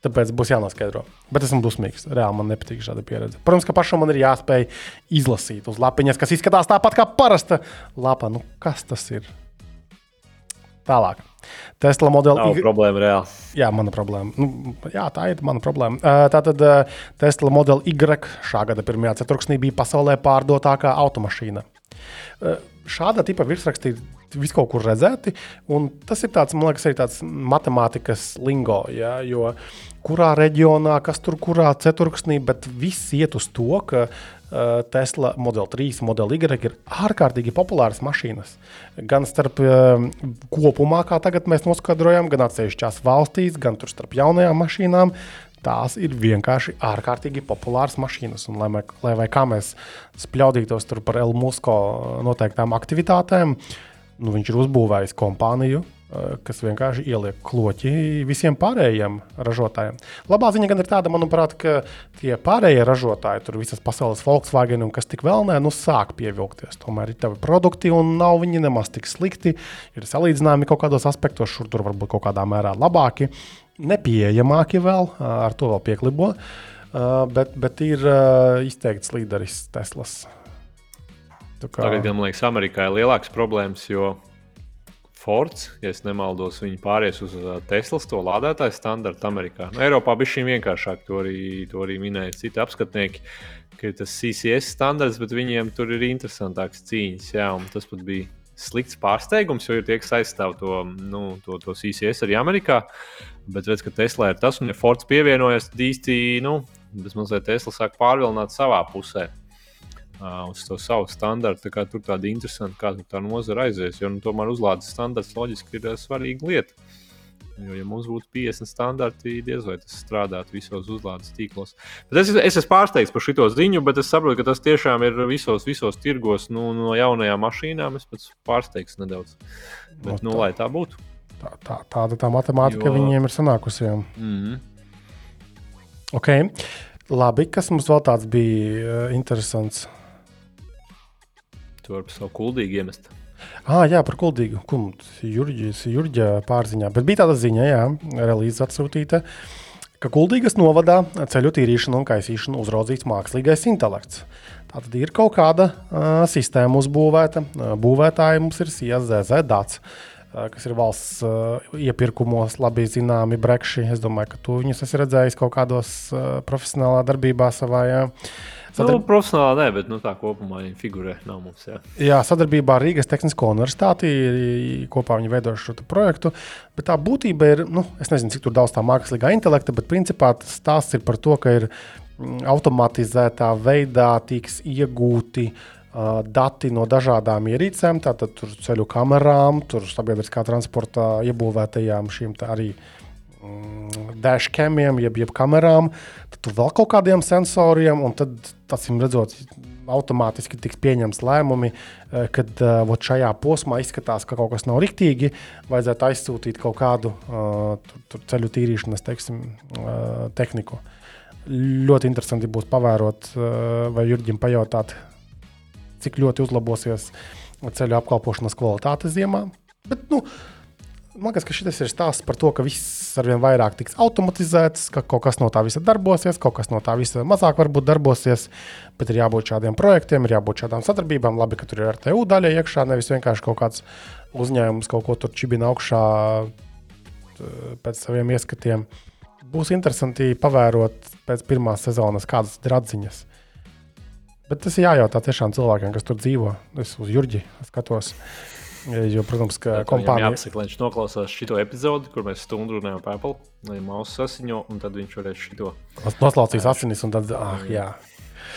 Tāpēc 0.00 0.32
būs 0.32 0.48
jānoskaidro. 0.54 1.04
Bet 1.28 1.44
esmu 1.44 1.60
dusmīgs. 1.62 2.06
Reāli 2.08 2.38
man 2.38 2.48
nepatīk 2.48 2.80
šāda 2.82 3.04
pieredze. 3.06 3.38
Protams, 3.44 3.66
ka 3.68 3.76
pašam 3.76 4.00
man 4.00 4.14
ir 4.14 4.22
jāspēj 4.22 4.64
izlasīt 5.20 5.68
uz 5.68 5.78
lapiņas, 5.82 6.18
kas 6.18 6.32
izskatās 6.38 6.70
tāpat 6.70 6.96
kā 6.96 7.04
parasta 7.18 7.60
lapa. 8.00 8.32
Nu, 8.32 8.40
kas 8.64 8.86
tas 8.88 9.04
ir? 9.12 9.28
Tālāk. 10.88 11.20
Tesla 11.80 12.10
modeli 12.12 12.44
ir. 12.52 12.62
Problēma 12.64 13.02
reāli. 13.02 13.34
Jā, 13.58 13.70
mana 13.74 13.92
problēma. 13.94 14.32
Nu, 14.36 14.74
jā, 14.92 15.06
tā 15.14 15.30
ir 15.32 15.42
mana 15.46 15.62
problēma. 15.64 16.00
Tātad 16.32 16.62
Tesla 17.20 17.52
modeli 17.52 17.94
Y 17.94 18.20
šā 18.50 18.64
gada 18.68 18.84
pirmajā 18.86 19.20
ceturksnī 19.22 19.58
bija 19.60 19.76
pasaulē 19.80 20.16
pārdotākā 20.20 20.92
automašīna. 21.04 21.64
Šāda 22.90 23.24
tipa 23.26 23.46
virsraksti 23.48 23.94
ir 23.94 24.00
vis 24.40 24.52
kaut 24.54 24.68
kur 24.70 24.84
redzēti, 24.86 25.32
un 25.74 25.88
tas 26.06 26.20
ir 26.22 26.30
tāds, 26.34 26.54
man 26.54 26.70
liekas, 26.70 26.86
arī 26.86 26.96
tāds 27.00 27.20
matemātikas 27.22 28.36
lingo. 28.38 28.84
Ja, 28.94 29.18
jo 29.26 29.50
kurā 30.06 30.32
reģionā, 30.38 31.00
kas 31.04 31.18
tur 31.22 31.36
kurā 31.42 31.72
ceturksnī, 31.82 32.38
bet 32.42 32.68
viss 32.70 33.10
iet 33.16 33.34
uz 33.38 33.48
to, 33.54 33.82
ka 33.90 34.06
uh, 34.06 34.20
Tesla 34.90 35.34
Model 35.38 35.68
3, 35.70 36.00
Model 36.02 36.32
Y 36.34 36.40
ir 36.66 36.74
ārkārtīgi 36.90 37.52
populāras 37.54 38.00
mašīnas. 38.02 38.56
Gan 39.10 39.26
starp 39.28 39.62
uh, 39.62 40.02
kopumā, 40.50 41.04
kā 41.06 41.20
tagad 41.22 41.46
mēs 41.50 41.68
noskaidrojam, 41.68 42.30
gan 42.32 42.48
atsevišķās 42.48 43.02
valstīs, 43.06 43.60
gan 43.60 43.78
starp 43.78 44.16
jaunajām 44.18 44.58
mašīnām. 44.64 45.14
Tās 45.60 45.98
ir 46.00 46.16
vienkārši 46.16 46.78
ārkārtīgi 46.80 47.44
populāras 47.44 47.98
mašīnas. 48.00 48.48
Un, 48.48 48.58
lai, 48.62 48.70
mē, 48.72 48.82
lai 49.04 49.14
vai 49.18 49.28
kā 49.30 49.44
mēs 49.46 49.74
spļaudītos 50.18 50.88
par 51.04 51.20
Elmusko 51.20 51.76
noteiktām 52.26 52.72
aktivitātēm, 52.74 53.54
nu, 54.20 54.34
viņš 54.34 54.50
ir 54.50 54.62
uzbūvējis 54.64 55.18
kompāniju, 55.20 55.84
Eh, 55.84 55.99
kas 56.46 56.58
vienkārši 56.64 57.04
ieliek 57.06 57.36
kloķi 57.46 57.90
visiem 58.26 58.56
pārējiem 58.58 59.20
ražotājiem. 59.46 60.00
Labā 60.30 60.48
ziņa 60.54 60.68
gan 60.72 60.82
ir 60.82 60.88
tāda, 60.90 61.12
manuprāt, 61.12 61.54
ka 61.60 61.76
tie 62.18 62.34
pārējie 62.40 62.82
ražotāji, 62.88 63.44
tur 63.46 63.60
visas 63.60 63.82
pasaules 63.84 64.24
Volkswagen 64.26 64.82
un 64.82 64.90
kas 64.94 65.06
tik 65.10 65.22
vēl 65.26 65.46
nē, 65.46 65.60
nu 65.62 65.70
sāk 65.74 66.16
pievilkties. 66.18 66.80
Tomēr 66.82 67.12
ir 67.12 67.20
tavi 67.20 67.38
produkti 67.42 67.92
un 67.94 68.16
nav 68.18 68.40
viņi 68.42 68.64
nemaz 68.64 68.90
tik 68.90 69.06
slikti. 69.06 69.54
Ir 69.94 70.08
salīdzināmi 70.08 70.66
kaut 70.66 70.82
kādos 70.82 71.06
aspektos, 71.06 71.52
šur 71.54 71.70
tur 71.70 71.86
varbūt 71.86 72.10
kaut 72.16 72.24
kādā 72.26 72.42
mērā 72.48 72.74
labāki, 72.74 73.30
nepieejamāki 73.78 74.82
vēl, 74.82 75.12
ar 75.20 75.54
to 75.54 75.70
vēl 75.70 75.84
pieklibo. 75.86 76.32
Bet, 77.30 77.54
bet 77.54 77.84
ir 77.86 78.02
izteikts 78.66 79.12
līderis 79.14 79.68
Teslas. 79.70 80.24
Kā... 81.60 81.84
Tagad, 81.84 82.08
man 82.08 82.24
liekas, 82.24 82.40
Amerikā 82.48 82.88
ir 82.88 82.96
lielākas 82.98 83.30
problēmas, 83.30 83.84
jo 83.86 84.16
Fords, 85.30 85.68
ja 85.78 85.92
nemaldos, 86.02 86.56
viņi 86.58 86.80
pāries 86.82 87.20
uz 87.22 87.36
uh, 87.38 87.60
Teslas 87.70 88.08
to 88.10 88.18
lādētāju 88.26 88.74
standartu 88.74 89.28
Amerikā. 89.28 89.68
Nu, 89.70 89.78
Eiropā 89.84 90.16
bija 90.18 90.32
šī 90.32 90.42
vienkāršāk, 90.48 91.04
to 91.06 91.20
arī, 91.20 91.34
to 91.70 91.84
arī 91.84 92.00
minēja 92.02 92.32
citi 92.34 92.58
apskatnieki, 92.58 93.22
ka 93.78 93.92
ir 93.92 93.94
tas 94.00 94.10
CCS 94.10 94.72
standarts, 94.74 95.20
bet 95.22 95.30
viņiem 95.36 95.70
tur 95.76 95.94
ir 95.94 96.02
interesantāks 96.08 96.82
cīņas. 96.90 97.30
Jā, 97.36 97.46
tas 97.70 97.86
pat 97.86 98.02
bija 98.08 98.26
slikts 98.58 98.98
pārsteigums, 98.98 99.70
jo 99.70 99.78
ir 99.78 99.86
tie, 99.86 100.00
kas 100.02 100.16
aizstāv 100.18 100.58
to, 100.58 100.82
nu, 100.98 101.24
to, 101.46 101.62
to 101.62 101.78
CCS 101.78 102.26
arī 102.26 102.34
Amerikā. 102.40 102.82
Bet 103.46 103.70
redz, 103.70 103.86
ka 103.86 103.94
Tesla 103.94 104.32
ir 104.32 104.42
tas, 104.42 104.58
un 104.58 104.74
ja 104.74 104.78
Fords 104.82 105.06
pievienojas, 105.06 105.70
tad 105.70 105.86
īsti, 105.92 106.16
nu, 106.42 106.64
tas 107.04 107.14
mazliet 107.14 107.46
Tesla 107.46 107.76
sāk 107.76 107.94
pārvilināt 108.02 108.50
savā 108.56 108.82
pusē 108.90 109.30
uz 110.20 110.64
to 110.68 110.78
savu 110.78 111.08
standartu. 111.08 111.70
Tā 111.72 111.84
tur 111.88 112.02
tāda 112.04 112.28
interesanta, 112.30 112.76
kā 112.78 112.94
tā 113.08 113.22
nozara 113.24 113.68
aizies. 113.68 114.00
Jo 114.00 114.10
nu, 114.12 114.20
tomēr 114.24 114.52
uzlādes 114.52 114.90
standarts 114.92 115.36
loģiski 115.36 115.80
ir 115.80 115.94
svarīga 116.00 116.46
lieta. 116.46 116.74
Jo, 117.60 117.74
ja 117.76 117.84
mums 117.84 118.06
būtu 118.08 118.24
50 118.32 118.68
standarti, 118.68 119.34
diez 119.44 119.66
vai 119.66 119.76
tas 119.80 119.98
strādātu 120.00 120.54
visos 120.54 120.88
uzlādes 120.88 121.32
tīklos. 121.36 121.74
Bet 122.08 122.22
es, 122.22 122.30
es 122.32 122.56
esmu 122.62 122.70
pārsteigts 122.70 123.12
par 123.12 123.24
šo 123.24 123.48
ziņu, 123.52 123.82
bet 123.84 124.00
es 124.00 124.08
saprotu, 124.08 124.38
ka 124.38 124.48
tas 124.48 124.62
tiešām 124.64 125.04
ir 125.04 125.20
visos, 125.28 125.66
visos 125.68 126.00
tirgos 126.00 126.48
nu, 126.48 126.70
no 126.76 126.94
jaunajām 126.96 127.44
mašīnām. 127.44 128.00
Es 128.00 128.08
pats 128.08 128.32
pārsteigts 128.48 128.96
nedaudz. 129.02 129.36
Bet, 130.00 130.06
no, 130.06 130.16
nu, 130.16 130.16
tā, 130.16 130.24
nu, 130.30 130.36
lai 130.40 130.50
tā 130.56 130.70
būtu. 130.72 131.04
Tā, 131.40 131.54
tā, 131.66 131.78
tāda 131.92 132.20
tā 132.20 132.32
matemātika 132.32 132.88
jo... 132.88 132.96
viņiem 132.96 133.28
ir 133.28 133.36
sanākusi. 133.36 133.88
Mm 134.16 134.36
-hmm. 134.40 134.58
okay. 136.16 136.48
Labi, 137.10 137.46
kas 137.50 137.70
mums 137.70 137.88
vēl 137.90 138.04
tāds 138.06 138.26
bija 138.30 139.08
uh, 139.08 139.14
interesants? 139.14 139.88
To 141.90 141.98
ar 141.98 142.12
savu 142.14 142.30
kuldīgu 142.38 142.80
iemest. 142.80 143.10
Ah, 143.64 143.86
jā, 143.88 144.02
par 144.04 144.18
kuldīgu. 144.20 144.60
Jurģis, 145.24 145.86
Jurģa 145.90 146.28
pārziņā. 146.48 146.92
Bet 146.94 147.08
bija 147.08 147.24
tāda 147.24 147.36
ziņa, 147.40 147.66
jā, 147.66 147.82
relīze 148.20 148.62
atsūtīta, 148.66 149.22
ka 150.00 150.12
kuldīgas 150.12 150.58
novadā 150.60 151.00
ceļu 151.32 151.52
tīrīšanu 151.56 152.00
un 152.02 152.06
kaisīšanu 152.08 152.60
uzraudzīts 152.62 153.08
mākslīgais 153.08 153.66
intelekts. 153.72 154.22
Tātad 154.70 154.94
ir 155.00 155.10
kaut 155.16 155.34
kāda 155.34 155.72
uh, 155.72 156.22
sistēma 156.30 156.78
uzbūvēta. 156.78 157.42
Uh, 157.42 157.74
būvētāji 157.80 158.44
mums 158.44 158.60
ir 158.62 158.70
SZZ 158.70 159.42
dats. 159.48 159.80
Uh, 160.30 160.46
kas 160.52 160.68
ir 160.68 160.76
valsts 160.78 161.24
uh, 161.26 161.72
iepirkumos, 161.74 162.60
labi 162.62 162.86
zināmi 162.86 163.40
brekši. 163.40 163.88
Es 163.90 164.02
domāju, 164.04 164.36
ka 164.36 164.40
tu 164.46 164.60
viņus 164.60 164.84
esi 164.86 165.00
redzējis 165.00 165.38
kaut 165.40 165.56
kādos 165.56 165.90
uh, 166.14 166.38
profesionālā 166.46 167.02
darbībā 167.08 167.50
savā. 167.56 167.82
Jā. 167.90 168.04
Sadar... 168.76 168.96
Nu, 168.96 169.04
profesionāli 169.06 169.62
nē, 169.62 169.68
bet 169.78 169.88
nu, 169.92 170.00
tā 170.02 170.12
kopumā 170.18 170.64
viņa 170.64 170.76
figūrē 170.80 171.16
nav 171.28 171.40
mums. 171.44 171.66
Jā. 171.68 171.80
jā, 172.00 172.20
sadarbībā 172.26 172.76
ar 172.76 172.86
Rīgas 172.86 173.10
Tehnisko 173.10 173.52
universitāti 173.54 174.10
kopā 174.92 175.20
viņi 175.20 175.32
veido 175.32 175.56
šo 175.58 175.74
projektu. 175.88 176.34
Bet 176.78 176.88
tā 176.90 176.98
būtība 177.00 177.54
ir, 177.54 177.64
nu, 177.68 177.86
es 178.00 178.12
nezinu, 178.12 178.32
cik 178.36 178.50
daudz 178.54 178.76
tā 178.76 178.84
mākslīgā 178.86 179.32
intelekta, 179.34 179.74
bet 179.76 179.90
principā 179.90 180.34
tas 180.38 180.60
stāsts 180.60 180.98
ir 180.98 181.02
par 181.06 181.18
to, 181.20 181.34
ka 181.40 181.58
ir 181.58 181.70
Mm, 182.20 182.42
automatizētā 182.44 183.48
veidā 183.64 184.10
tiks 184.28 184.58
iegūti 184.68 185.46
uh, 185.48 186.20
dati 186.20 186.68
no 186.74 186.84
dažādām 186.84 187.48
ierīcēm, 187.48 188.02
tātad 188.04 188.42
ceļu 188.60 188.84
kamerām, 188.90 189.62
sabiedriskā 189.88 190.44
transporta 190.44 191.22
iebūvētajām 191.30 192.10
šīm 192.12 192.34
arī 192.44 192.74
dashcamiem, 194.20 195.00
jeb, 195.04 195.18
jeb 195.22 195.32
kamerām, 195.36 195.90
tad 196.36 196.52
vēl 196.56 196.70
kaut 196.76 196.90
kādiem 196.92 197.24
sensoriem, 197.24 198.02
un 198.04 198.14
tad, 198.16 198.36
acīm 198.70 199.00
redzot, 199.02 199.34
automātiski 199.90 200.58
tiks 200.60 200.78
pieņemts 200.78 201.22
lēmumi, 201.26 201.72
kad 202.36 202.60
uh, 202.62 202.92
šajā 203.02 203.32
posmā 203.42 203.80
izskatās, 203.82 204.26
ka 204.28 204.38
kaut 204.38 204.52
kas 204.52 204.68
nav 204.68 204.78
riktīgi, 204.84 205.32
vajadzētu 205.72 206.06
aizsūtīt 206.10 206.60
kaut 206.62 206.76
kādu 206.78 207.10
uh, 207.10 207.74
tur, 207.88 208.04
tur 208.12 208.22
ceļu 208.30 208.52
tīrīšanas 208.54 209.02
teiksim, 209.08 209.42
uh, 209.80 210.28
tehniku. 210.38 210.78
Uh, 210.78 210.96
ļoti 211.48 212.10
interesanti 212.10 212.50
būs 212.50 212.68
pavērot 212.70 213.32
eh, 213.32 213.44
vai 213.94 214.06
Jurģim 214.08 214.40
pajautāt, 214.40 214.94
cik 216.00 216.20
ļoti 216.20 216.44
uzlabosies 216.46 217.10
ceļu 217.60 217.98
apkalpošanas 217.98 218.56
kvalitāte 218.56 219.10
ziemā. 219.12 219.46
Bet, 219.88 220.06
nu, 220.12 220.22
man 221.20 221.30
liekas, 221.30 221.44
ka 221.46 221.54
šis 221.54 221.82
ir 221.84 221.90
stāsts 221.92 222.24
par 222.26 222.38
to, 222.40 222.50
ka 222.56 222.64
viss 222.64 223.18
arvien 223.20 223.40
vairāk 223.42 223.76
tiks 223.78 223.96
automatizēts, 224.00 224.88
ka 224.94 225.02
kaut 225.04 225.22
kas 225.26 225.40
no 225.42 225.50
tā 225.52 225.62
visa 225.66 225.82
darbosies, 225.84 226.40
kaut 226.40 226.56
kas 226.58 226.70
no 226.72 226.80
tā 226.84 226.96
visa 226.98 227.24
mazāk 227.26 227.60
varbūt 227.60 227.86
darbosies, 227.88 228.48
bet 229.00 229.12
ir 229.12 229.20
jābūt 229.20 229.52
šādiem 229.52 229.76
projektiem, 229.78 230.26
ir 230.26 230.36
jābūt 230.38 230.64
šādām 230.64 230.84
sadarbībām. 230.86 231.38
Labi, 231.40 231.58
ka 231.60 231.68
tur 231.68 231.82
ir 231.82 231.92
RTU 231.94 232.24
daļa 232.30 232.54
iekšā, 232.60 232.86
nevis 232.88 233.12
vienkārši 233.12 233.46
kaut 233.46 233.60
kāds 233.60 233.84
uzņēmums 234.34 234.90
kaut 234.90 235.06
ko 235.06 235.16
tur 235.20 235.32
čibina 235.36 235.70
augšā 235.70 236.02
pēc 237.84 238.00
saviem 238.00 238.30
ieskatiem. 238.36 238.84
Būs 239.50 239.72
interesanti 239.74 240.32
pavērot 240.38 241.10
pēc 241.26 241.42
pirmās 241.48 241.84
sezonas, 241.88 242.28
kādas 242.28 242.58
ir 242.64 242.76
atziņas. 242.76 243.24
Bet 244.50 244.64
tas 244.64 244.76
ir 244.78 244.88
jājautā 244.88 245.22
tiešām 245.22 245.52
cilvēkiem, 245.54 245.92
kas 245.94 246.06
tur 246.06 246.18
dzīvo. 246.18 246.54
Es 246.82 246.96
uz 246.98 247.10
Jurģi 247.10 247.44
skatos. 247.68 248.14
Jo, 248.88 249.24
protams, 249.28 249.58
ka 249.60 249.80
kompānija. 249.88 250.30
Jā, 250.32 250.52
viņš 250.54 250.76
noklausās 250.80 251.32
šo 251.32 251.58
epizodi, 251.60 252.08
kur 252.14 252.24
mēs 252.26 252.46
stundu 252.46 252.78
runājam 252.78 253.02
par 253.04 253.18
Apple, 253.18 253.36
lai 253.68 253.80
mausu 253.84 254.22
sasiņo, 254.22 254.62
un 254.72 254.80
tad 254.80 254.96
viņš 254.96 255.18
varēs 255.20 255.44
šo. 255.50 255.74
Noslaucīs 256.22 256.68
asinis, 256.70 257.04
un 257.04 257.12
tad, 257.16 257.32
ah, 257.36 257.60
jā. 257.68 257.90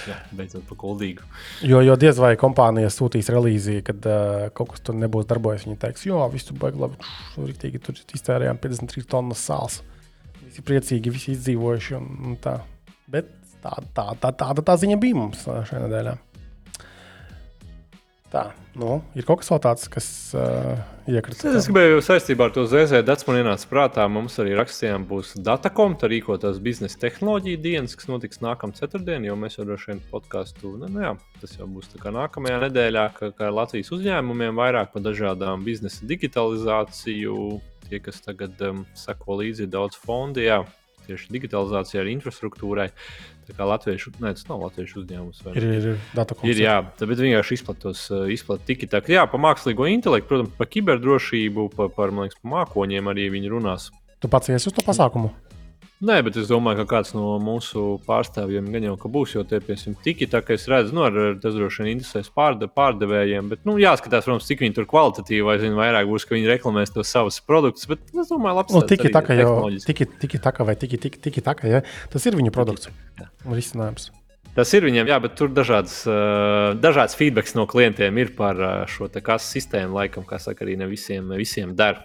Jā, 0.08 0.18
beidzot 0.36 0.66
par 0.68 0.78
kuldīgu. 0.82 1.24
Jo, 1.64 1.80
jo 1.86 1.94
diez 2.00 2.18
vai 2.20 2.34
kompānija 2.40 2.90
sūtīs 2.92 3.30
relīziju, 3.32 3.84
kad 3.88 4.08
uh, 4.10 4.48
kaut 4.58 4.74
kas 4.74 4.84
tur 4.84 4.98
nebūs 5.00 5.28
darbojies. 5.30 5.68
Viņi 5.68 5.80
teiks, 5.80 6.08
jo 6.10 6.24
viss 6.34 6.50
tur 6.50 6.58
baigi 6.60 6.82
labi, 6.82 7.14
tur 7.84 8.02
iztērējām 8.18 8.60
53 8.64 9.06
tonnas 9.14 9.44
sāls 9.48 9.80
visi 10.54 10.66
priecīgi, 10.66 11.14
visi 11.14 11.34
izdzīvojuši. 11.34 11.96
Un, 11.98 12.12
un 12.30 12.38
tā. 12.42 12.60
Bet 13.10 13.32
tā, 13.64 13.74
tā, 13.96 14.12
tā, 14.22 14.32
tāda 14.38 14.66
tā 14.66 14.78
ziņa 14.80 15.00
bija 15.02 15.18
mums 15.18 15.44
šajā 15.48 15.82
nedēļā. 15.88 16.16
Tā, 18.34 18.48
nu, 18.82 18.96
ir 19.14 19.28
kaut 19.28 19.44
kas 19.44 19.52
tāds, 19.62 19.86
kas 19.94 20.06
uh, 20.34 20.80
iekrita. 21.06 21.52
Es 21.54 21.68
gribēju 21.70 22.00
saistībā 22.02 22.48
ar 22.48 22.54
to 22.56 22.64
ZZ 22.66 23.04
datu 23.06 23.28
man 23.28 23.38
ienāca 23.44 23.68
prātā. 23.70 24.08
Mums 24.10 24.40
arī 24.42 24.56
rakstījām, 24.58 25.06
būs 25.06 25.36
Datakom, 25.46 25.94
tā 26.02 26.10
rīkotās 26.10 26.58
biznesa 26.64 26.98
tehnoloģija 27.04 27.62
dienas, 27.62 27.94
kas 27.94 28.10
notiks 28.10 28.42
nākamā 28.42 28.74
ceturtdienā, 28.80 29.30
jo 29.30 29.38
mēs 29.38 29.60
jau 29.60 29.68
droši 29.70 29.92
vien 29.92 30.02
podkāstu, 30.10 30.74
nu, 30.82 30.90
nu 30.90 31.06
jā, 31.06 31.14
tas 31.44 31.54
jau 31.60 31.70
būs 31.70 31.94
nākamajā 31.94 32.58
nedēļā, 32.66 33.08
ka, 33.20 33.30
ka 33.38 33.54
Latvijas 33.54 33.94
uzņēmumiem 33.94 34.58
vairāk 34.58 34.96
par 34.96 35.06
dažādām 35.06 35.62
biznesa 35.68 36.10
digitalizāciju, 36.10 37.38
tie, 37.86 38.02
kas 38.02 38.18
tagad 38.26 38.58
um, 38.66 38.82
sako 38.98 39.44
līdzi 39.44 39.70
daudz 39.70 40.02
fondi, 40.02 40.48
jā, 40.50 40.64
tieši 41.08 41.32
digitalizācijai, 41.36 42.02
ar 42.04 42.12
infrastruktūrai. 42.14 42.90
Tā 43.48 43.56
kā 43.58 43.68
latviešu, 43.68 44.14
ne, 44.24 44.32
tas 44.38 44.48
nav 44.48 44.62
latviešu 44.64 45.02
uzņēmums. 45.02 45.42
Vai, 45.44 45.56
ir, 45.60 45.66
ir, 45.68 45.88
ir, 45.96 46.46
ir 46.48 46.62
jā, 46.64 46.78
bet 47.02 47.20
vienkārši 47.20 47.58
izplatos, 47.60 48.06
uh, 48.14 48.30
izplat 48.32 48.64
tik 48.68 48.86
tā, 48.92 49.04
ka 49.04 49.12
jā, 49.12 49.26
par 49.28 49.42
mākslīgo 49.44 49.90
intelektu, 49.92 50.30
protams, 50.32 50.54
par 50.60 50.72
kiberdrošību, 50.72 51.68
par, 51.76 51.92
par, 51.98 52.16
liekas, 52.16 52.40
par 52.40 52.54
mākoņiem 52.56 53.12
arī 53.12 53.28
viņi 53.36 53.52
runās. 53.52 53.90
Tu 54.24 54.30
pats 54.32 54.48
iesi 54.48 54.70
uz 54.70 54.76
to 54.78 54.86
pasākumu? 54.88 55.34
Nē, 56.04 56.18
bet 56.26 56.36
es 56.40 56.50
domāju, 56.50 56.82
ka 56.82 56.98
kāds 56.98 57.14
no 57.16 57.38
mūsu 57.40 57.98
pārstāvjiem 58.04 58.66
gan 58.74 58.88
jau 58.90 58.96
būs. 59.14 59.36
Jo 59.38 59.44
tie, 59.48 59.62
piemēram, 59.64 59.94
tiki 60.04 60.28
tā, 60.28 60.42
ka 60.44 60.58
es 60.58 60.66
redzu, 60.68 60.92
nu, 60.98 61.06
ar, 61.08 61.38
tas 61.40 61.56
droši 61.56 61.84
vien 61.84 61.94
interesēs 61.94 62.28
pārde, 62.36 62.68
pārdevējiem. 62.68 63.52
Bet, 63.54 63.62
nu, 63.70 63.78
jāskatās, 63.80 64.28
protams, 64.28 64.50
cik 64.50 64.66
viņi 64.66 64.76
tur 64.76 64.88
kvalitatīvi, 64.92 65.46
vai 65.48 65.56
zinu, 65.62 65.80
vairāk 65.80 66.10
būs, 66.10 66.26
ka 66.28 66.36
viņi 66.36 66.50
reklamēs 66.52 66.92
tos 66.92 67.14
savus 67.14 67.40
produktus. 67.48 67.88
Bet 67.88 68.04
es 68.12 68.34
domāju, 68.34 68.60
labi, 68.60 68.76
nu, 68.76 68.84
tiki 68.90 69.14
tā, 69.14 69.24
ka 69.24 69.38
jau 69.40 69.54
tiki, 69.86 70.10
tiki 70.26 70.44
tā, 70.44 70.52
vai 70.68 70.76
tiki, 70.82 71.00
tiki, 71.08 71.24
tiki 71.24 71.46
tā, 71.46 71.56
ka 71.62 71.72
ja? 71.72 71.86
tas 72.12 72.28
ir 72.28 72.36
viņu 72.36 72.52
produkts. 72.56 72.92
Risinājums. 73.48 74.12
Tas 74.54 74.70
ir 74.78 74.86
viņiem, 74.86 75.08
jā, 75.10 75.16
bet 75.24 75.34
tur 75.40 75.50
dažādas, 75.50 76.02
uh, 76.06 76.76
dažādas 76.78 77.16
feedbacks 77.18 77.56
no 77.58 77.64
klientiem 77.70 78.20
ir 78.22 78.36
par 78.38 78.60
uh, 78.60 78.74
šo 78.92 79.08
kasu 79.10 79.56
sistēmu. 79.56 79.96
Laikam, 79.98 80.28
kā 80.30 80.38
saka, 80.42 80.68
arī 80.68 80.76
ne 80.78 80.86
visiem, 80.92 81.32
visiem 81.40 81.72
der. 81.80 82.04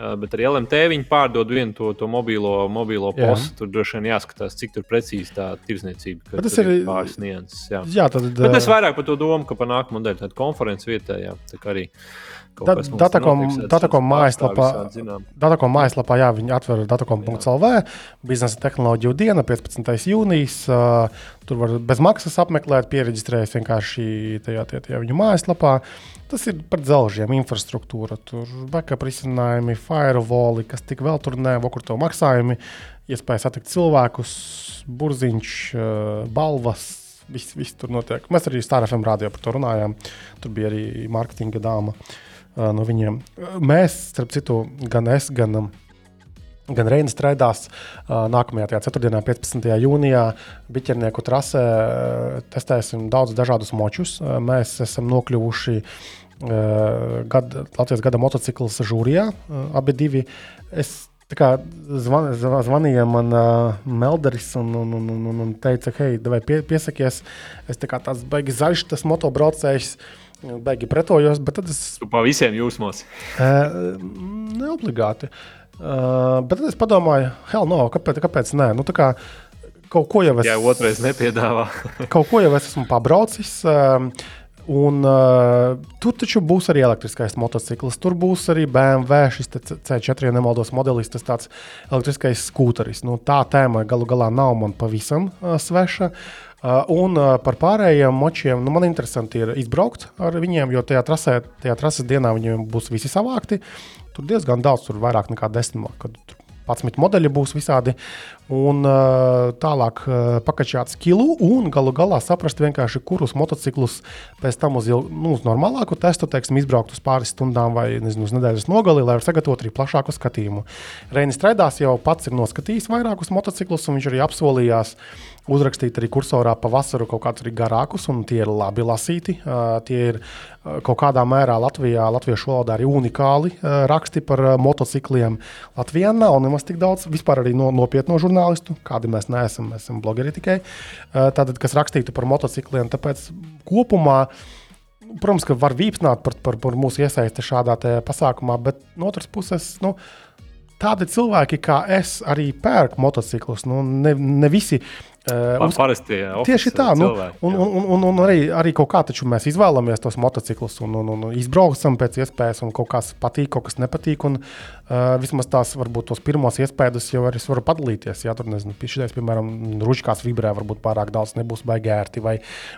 Uh, 0.00 0.14
bet 0.16 0.32
arī 0.32 0.46
LMT 0.48 0.78
viņi 0.94 1.04
pārdod 1.10 1.50
vienu 1.52 1.74
to, 1.76 1.90
to 1.98 2.06
mobilo, 2.08 2.54
mobilo 2.72 3.10
postu. 3.12 3.52
Tur 3.58 3.70
droši 3.74 3.98
vien 3.98 4.10
jāskatās, 4.14 4.56
cik 4.56 4.72
tur 4.78 4.86
tā 5.36 5.50
tirzniecība 5.66 6.40
tas 6.40 6.56
ir. 6.62 6.70
Pāris 6.86 7.18
nianses. 7.20 7.66
Jā. 7.68 7.82
Jā, 7.92 8.06
tad, 8.12 8.30
bet 8.38 8.56
es 8.56 8.68
vairāk 8.70 8.96
par 8.96 9.04
to 9.04 9.18
domāju, 9.20 9.50
ka 9.50 9.58
par 9.58 9.68
nākamo 9.68 10.00
nedēļu 10.00 10.22
tādu 10.22 10.38
konferences 10.38 10.88
vietā, 10.88 11.18
jā, 11.20 11.34
tā 11.50 11.60
arī. 11.74 11.90
Datakom 12.60 14.04
mājaslapā, 14.04 14.66
Datakom 15.40 15.72
mājaslapā 15.72 16.18
jā, 16.20 16.30
viņi 16.36 16.52
atver 16.52 16.82
datakom.lv, 16.90 17.70
biznesa 18.26 18.60
tehnoloģiju 18.60 19.14
diena, 19.16 19.44
15. 19.46 19.92
jūnijas. 20.12 20.62
Tur 21.48 21.60
var 21.62 21.76
bez 21.92 22.02
maksas 22.04 22.36
apmeklēt, 22.42 22.90
pieregistrēties 22.92 23.56
vienkārši 23.56 24.06
tajā, 24.44 24.66
tajā, 24.68 24.84
tajā 24.88 25.04
viņu 25.04 25.16
mājaslapā. 25.22 25.78
Tas 26.30 26.46
ir 26.46 26.60
par 26.70 26.82
dzelžiem, 26.84 27.32
infrastruktūra, 27.40 28.14
tur 28.28 28.46
backup 28.70 29.02
risinājumi, 29.06 29.74
firewalli, 29.74 30.62
kas 30.70 30.84
tik 30.86 31.02
vēl 31.02 31.18
tur 31.22 31.34
nav, 31.40 31.66
kur 31.74 31.82
to 31.82 31.96
maksājumi, 31.98 32.54
iespēja 33.10 33.48
satikt 33.48 33.70
cilvēkus, 33.72 34.32
burziņš, 34.86 35.54
balvas. 36.34 36.88
Viss, 37.30 37.54
viss 37.54 37.76
tur 37.78 37.92
notiek. 37.94 38.24
Mēs 38.34 38.48
arī 38.50 38.58
Stāra 38.62 38.88
FM 38.90 39.06
rādījā 39.06 39.30
par 39.30 39.42
to 39.44 39.52
runājām. 39.54 39.92
Tur 40.42 40.50
bija 40.54 40.66
arī 40.66 41.06
mārketinga 41.14 41.60
dāma. 41.62 41.94
Uh, 41.94 42.30
no 42.56 42.84
viņiem. 42.86 43.20
Mēs, 43.62 43.96
starp 44.10 44.32
citu, 44.34 44.64
gan 44.90 45.08
es, 45.12 45.30
gan, 45.34 45.70
gan 46.76 46.90
Reinas 46.90 47.14
strādās 47.16 47.66
nākamajā 48.08 48.80
ceturtdienā, 48.86 49.22
15. 49.26 49.68
jūnijā, 49.84 50.24
Biķernieku 50.70 51.24
trasē 51.26 51.64
testēsim 52.52 53.08
daudz 53.12 53.34
dažādus 53.38 53.74
močus. 53.76 54.18
Mēs 54.20 54.78
esam 54.84 55.10
nokļuvuši 55.10 55.78
gada, 57.30 57.66
Latvijas 57.76 58.02
gada 58.04 58.20
motocikla 58.20 58.70
žūrijā, 58.70 59.28
abi 59.76 59.96
divi. 59.96 60.24
Es 60.70 61.10
kā, 61.38 61.50
zvan, 62.02 62.32
zvanīja 62.34 63.04
man 63.08 63.30
uh, 63.34 63.76
Melderis 63.84 64.48
un, 64.58 64.72
un, 64.80 64.96
un, 64.98 65.10
un, 65.30 65.44
un 65.44 65.52
teica, 65.62 65.92
hei, 66.00 66.18
vai 66.24 66.40
pie, 66.42 66.60
piesakies. 66.66 67.22
Es 67.70 67.80
tā 67.80 67.90
kā 67.90 68.00
tāds 68.02 68.24
baigs 68.26 68.58
zaļš, 68.62 68.88
tas 68.94 69.06
motobraucējs. 69.08 69.94
Baigi 70.40 70.88
pretojos, 70.88 71.36
bet 71.44 71.58
tad 71.58 71.66
es. 71.68 71.98
Tu 72.00 72.06
pa 72.08 72.22
visiem 72.24 72.54
jūsmos? 72.56 73.02
Uh, 73.36 73.98
neobligāti. 74.56 75.28
Uh, 75.28 75.59
bet 75.80 76.58
tad 76.58 76.66
es 76.68 76.78
padomāju, 76.78 77.30
hell 77.52 77.68
no, 77.70 77.86
kāpēc, 77.92 78.20
kāpēc 78.24 78.52
nē? 78.60 78.72
Nu, 78.78 78.84
kā, 78.96 79.14
kaut 79.92 80.10
ko 80.12 80.24
jau 80.26 80.36
es. 80.40 80.48
Jā, 80.48 80.58
otrais 80.60 81.00
nepiedāvā. 81.04 81.68
kaut 82.14 82.28
ko 82.30 82.42
jau 82.44 82.52
es 82.58 82.68
esmu 82.72 82.86
pabraucis. 82.90 83.60
Uh, 83.64 84.10
Un, 84.70 85.00
uh, 85.02 85.78
tur 85.98 86.14
taču 86.20 86.38
būs 86.46 86.68
arī 86.70 86.84
elektriskais 86.84 87.34
motociklis. 87.40 87.96
Tur 87.98 88.14
būs 88.18 88.44
arī 88.52 88.68
BMW, 88.70 89.24
šis 89.34 89.50
C4, 89.56 90.28
ja 90.28 90.34
nemaldos, 90.36 90.70
modelis, 90.76 91.10
tas 91.10 91.24
tāds 91.26 91.50
elektriskais 91.88 92.44
skūteris. 92.50 93.02
Nu, 93.06 93.16
tā 93.18 93.40
tēma 93.50 93.82
galu 93.88 94.06
galā 94.06 94.28
nav 94.30 94.54
man 94.60 94.76
pavisam 94.76 95.30
uh, 95.40 95.56
sveša. 95.58 96.12
Uh, 96.60 96.84
un 96.92 97.16
uh, 97.16 97.32
par 97.40 97.56
pārējiem 97.58 98.14
močiem, 98.14 98.60
nu, 98.62 98.70
man 98.74 98.84
interesanti 98.84 99.40
ir 99.40 99.54
izbraukt 99.58 100.10
ar 100.20 100.36
viņiem, 100.38 100.74
jo 100.76 100.84
tajā 100.84 101.02
trasē, 101.08 101.38
tajā 101.64 101.76
trases 101.80 102.06
dienā 102.06 102.34
viņiem 102.36 102.66
būs 102.70 102.92
visi 102.92 103.08
savākti. 103.10 103.62
Tur 104.20 104.28
diezgan 104.28 104.60
daudz, 104.60 104.84
tur 104.84 104.98
vairāk 105.00 105.30
nekā 105.32 105.48
desmit, 105.48 105.88
kad 105.96 106.12
11 106.68 107.00
modeļi 107.00 107.30
būs 107.32 107.54
visādi 107.56 107.94
un 108.52 108.82
uh, 108.84 109.54
tālāk 109.62 110.02
uh, 110.04 110.18
pakačāt 110.44 110.92
skilu 110.92 111.38
un 111.40 111.70
galu 111.72 111.94
galā 111.96 112.18
saprast, 112.20 112.60
kurus 113.08 113.32
motociklus 113.38 114.00
pēc 114.42 114.58
tam 114.60 114.76
uz, 114.76 114.90
nu, 114.90 115.32
uz 115.32 115.46
normālāku 115.46 115.96
testu, 115.96 116.28
teiksim, 116.28 116.60
izbraukt 116.60 116.92
uz 116.92 117.00
pāris 117.00 117.32
stundām 117.32 117.72
vai 117.78 117.88
nezinu, 117.96 118.28
uz 118.28 118.36
nedēļas 118.36 118.68
nogali, 118.68 119.06
lai 119.08 119.16
sagatavotu 119.24 119.64
arī 119.64 119.72
plašāku 119.72 120.12
skatījumu. 120.12 120.66
Reinis 121.16 121.40
Strēdās 121.40 121.80
jau 121.80 121.96
pats 122.02 122.28
ir 122.28 122.36
noskatījis 122.36 122.90
vairākus 122.92 123.32
motociklus, 123.32 123.88
un 123.88 123.96
viņš 123.96 124.12
arī 124.12 124.20
apsolījās 124.26 124.98
uzrakstīt 125.50 125.98
arī 125.98 126.08
kursorā 126.12 126.52
pavasaru 126.58 127.06
kaut 127.10 127.24
kādus 127.24 127.44
arī 127.44 127.52
garākus, 127.58 128.06
un 128.12 128.22
tie 128.28 128.40
ir 128.44 128.50
labi 128.50 128.84
lasīti. 128.86 129.36
Uh, 129.42 129.78
tie 129.86 129.98
ir 130.12 130.20
uh, 130.20 130.78
kaut 130.86 130.98
kādā 131.02 131.24
mērā 131.28 131.56
Latvijā, 131.62 132.06
latviešu 132.14 132.52
valodā 132.52 132.76
arī 132.76 132.86
unikāli 132.88 133.52
uh, 133.56 133.82
raksti 133.90 134.22
par 134.26 134.44
uh, 134.44 134.54
motocikliem. 134.62 135.40
Latvijā 135.78 136.14
nav 136.16 136.38
nemaz 136.44 136.66
tik 136.68 136.80
daudz 136.80 137.08
vispār 137.10 137.42
arī 137.42 137.54
no, 137.58 137.70
nopietno 137.74 138.18
žurnālistu, 138.22 138.78
kādi 138.86 139.10
mēs 139.10 139.30
neesam, 139.32 139.72
mēs 139.74 139.86
esam 139.86 140.00
blogeri 140.04 140.32
tikai, 140.36 140.60
tātad, 141.12 141.56
kas 141.60 141.74
rakstītu 141.76 142.14
par 142.14 142.26
motocikliem. 142.30 142.90
Tāpēc 142.92 143.26
kopumā, 143.68 144.22
protams, 145.20 145.46
ka 145.48 145.56
var 145.58 145.74
vīpsnāt 145.78 146.24
par, 146.26 146.36
par, 146.44 146.58
par 146.62 146.78
mūsu 146.78 147.04
iesaisti 147.04 147.44
šādā 147.44 147.78
pasākumā, 148.06 148.58
bet 148.62 148.82
no 149.00 149.10
otras 149.10 149.30
puses, 149.30 149.72
nu, 149.84 149.96
tādi 150.80 151.08
cilvēki 151.10 151.60
kā 151.64 151.82
es 151.98 152.18
arī 152.26 152.50
pērk 152.56 152.98
motociklus. 153.00 153.66
Nu, 153.68 153.82
ne, 153.82 154.14
ne 154.14 154.52
visi 154.52 154.80
Uh, 154.80 155.09
uz... 155.66 155.76
Parasti, 155.78 156.18
jā, 156.20 156.34
tieši 156.46 156.72
tā, 156.76 156.90
nu, 156.98 157.10
cilvēki, 157.10 157.40
un, 157.46 157.58
un, 157.60 157.88
un, 157.96 158.06
un 158.10 158.22
arī, 158.24 158.38
arī 158.54 158.74
kaut 158.76 158.90
kā 158.92 159.04
mēs 159.30 159.48
izvēlamies 159.52 160.02
tos 160.02 160.18
motociklus 160.20 160.80
un, 160.84 160.98
un, 161.02 161.14
un 161.14 161.26
izbraucam 161.36 161.98
pēc 162.00 162.20
iespējas, 162.24 162.64
un 162.66 162.74
kaut 162.76 162.90
kas 162.92 163.12
patīk, 163.20 163.52
kaut 163.56 163.68
kas 163.68 163.78
nepatīk. 163.82 164.26
Un, 164.28 164.40
uh, 164.40 164.79
vismaz 165.22 165.46
tās 165.50 165.72
varbūt 165.78 166.08
tos 166.10 166.20
pirmos 166.24 166.58
iespējas 166.58 167.12
jau 167.12 167.22
arī 167.28 167.40
varu 167.44 167.62
padalīties. 167.66 168.24
Jā, 168.26 168.34
tur 168.34 168.48
nezinu, 168.50 168.74
šitais, 168.74 169.14
piemēram, 169.14 169.50
ručkās 169.86 170.24
vibrē, 170.26 170.50
varbūt 170.56 170.80
pārāk 170.82 171.12
daudz 171.14 171.36
nebūs 171.38 171.62
baigi 171.68 171.92
ērti, 171.94 172.22
vai, 172.24 172.36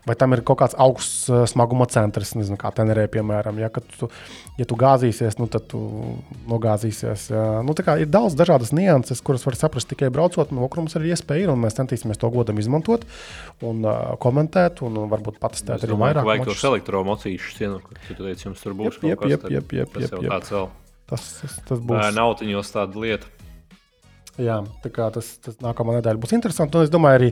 vai 0.09 0.17
tam 0.21 0.37
ir 0.37 0.43
kaut 0.45 0.61
kāds 0.61 0.77
augsts 0.77 1.31
smaguma 1.53 1.87
centrs, 1.93 2.35
nezinu, 2.37 2.59
kā 2.61 2.73
tenerē, 2.77 3.07
piemēram. 3.13 3.61
Ja, 3.63 3.71
tu, 3.73 4.11
ja 4.61 4.69
tu 4.69 4.77
gāzīsies, 4.79 5.39
nu, 5.41 5.49
tad 5.53 5.71
tu 5.73 5.81
nogāzīsies. 6.51 7.31
Jā. 7.33 7.47
Nu, 7.65 7.73
ir 7.73 8.13
daudz 8.13 8.37
dažādas 8.39 8.75
nianses, 8.77 9.25
kuras 9.25 9.47
var 9.49 9.57
saprast 9.59 9.89
tikai 9.93 10.13
braucot, 10.13 10.53
un 10.53 10.63
okrums 10.67 10.99
arī 11.01 11.15
iespēja 11.17 11.47
ir, 11.47 11.55
un 11.55 11.65
mēs 11.65 11.79
centīsimies 11.81 12.21
to 12.21 12.29
godam 12.35 12.61
izmantot 12.61 13.09
un 13.65 13.83
uh, 13.87 14.13
komentēt, 14.23 14.85
un 14.85 15.01
uh, 15.01 15.09
varbūt 15.13 15.41
patestēt 15.43 15.89
arī 15.89 15.99
vairāk. 16.05 16.29
Vajag 16.29 16.53
tos 16.53 16.69
elektromocīšus, 16.73 17.65
ja 17.65 17.75
tu 18.13 18.21
teici, 18.21 18.49
jums 18.51 18.63
tur 18.63 18.77
būs 18.79 19.01
jep, 19.01 19.25
jep, 19.25 19.49
jep, 19.49 19.51
jep, 19.51 19.77
jep, 19.81 20.01
jep, 20.05 20.23
tāds 20.29 20.53
vēl. 20.55 20.71
Tas, 21.11 21.25
tas, 21.41 21.57
tas 21.69 21.81
būs. 21.83 22.13
Nautiņos 22.17 22.75
tāda 22.75 23.03
lieta. 23.03 23.31
Jā, 24.41 24.63
tā 24.81 24.89
kā 24.89 25.11
tas, 25.13 25.27
tas 25.45 25.59
nākamā 25.61 25.99
nedēļa 25.99 26.21
būs 26.23 26.33
interesanti. 26.33 26.79
Un 26.79 26.87
es 26.87 26.93
domāju, 26.93 27.19
arī, 27.19 27.29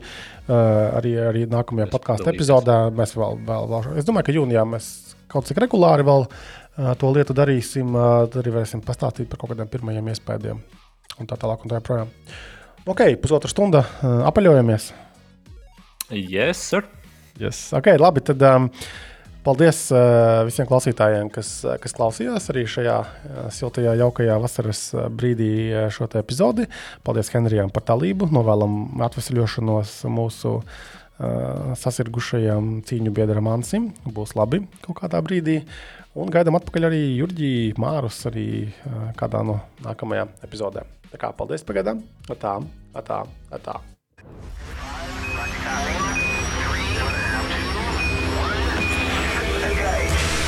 uh, 0.51 0.99
arī, 0.99 1.15
arī 1.31 1.45
nākamajā 1.49 1.89
podkāstu 1.95 2.29
epizodē 2.35 2.77
mēs 2.97 3.15
vēl, 3.17 3.41
vēl, 3.49 3.71
vēl. 3.71 3.89
Es 4.03 4.09
domāju, 4.09 4.29
ka 4.29 4.37
jūnijā 4.37 4.67
mēs 4.69 4.91
kaut 5.33 5.49
cik 5.49 5.63
regulāri 5.65 6.05
vēl 6.05 6.27
uh, 6.27 6.93
to 7.01 7.13
lietu 7.15 7.37
darīsim. 7.37 7.95
Uh, 7.97 8.27
tad 8.29 8.43
arī 8.43 8.53
varēsim 8.59 8.85
pastāstīt 8.85 9.31
par 9.33 9.41
kaut 9.41 9.55
kādiem 9.55 9.71
pirmajiem 9.73 10.13
iespējām 10.13 10.61
un 11.21 11.31
tā 11.31 11.41
tālāk 11.41 11.65
un 11.65 11.73
tā 11.73 11.81
joprojām. 11.81 12.13
Ok, 12.89 13.05
pusotra 13.23 13.49
stunda 13.53 13.85
uh, 13.85 14.21
apaļojamies. 14.29 14.91
Yes, 16.11 16.61
sir. 16.73 16.85
Yes. 17.41 17.71
Okay, 17.77 17.97
labi, 18.01 18.21
tad 18.27 18.43
um, 18.45 18.69
paldies 19.47 19.83
uh, 19.95 20.43
visiem 20.49 20.69
klausītājiem, 20.69 21.31
kas, 21.35 21.53
uh, 21.67 21.77
kas 21.83 21.95
klausījās 21.97 22.49
arī 22.53 22.65
šajā 22.69 22.97
uh, 23.01 23.43
siltajā, 23.55 23.97
jaukajā 24.01 24.39
vasaras 24.43 24.83
brīdī 25.17 25.51
šo 25.95 26.09
epizodi. 26.21 26.69
Paldies 27.07 27.33
Henrijam 27.35 27.73
par 27.75 27.87
dalību. 27.91 28.31
Novēlam 28.35 29.03
atvesaļošanos 29.07 29.95
mūsu 30.13 30.57
uh, 30.61 31.75
sasirgušajam 31.81 32.81
cīņu 32.89 33.15
biedram 33.17 33.51
Ansim. 33.53 33.91
Būs 34.05 34.37
labi 34.39 34.65
kaut 34.85 35.03
kādā 35.03 35.23
brīdī. 35.25 35.61
Un 36.19 36.33
gaidām 36.33 36.59
atpakaļ 36.59 36.89
arī 36.89 37.05
Jurģiju 37.21 37.79
Mārus 37.81 38.25
arī 38.31 38.49
uh, 38.67 39.13
kādā 39.19 39.45
no 39.47 39.61
nākamajām 39.87 40.35
epizodēm. 40.47 40.99
Tā 41.11 41.23
kā 41.23 41.33
paldies 41.35 41.67
pagaidām. 41.67 42.05
Tā, 42.31 42.59
tā, 43.07 43.25
tā. 43.63 43.81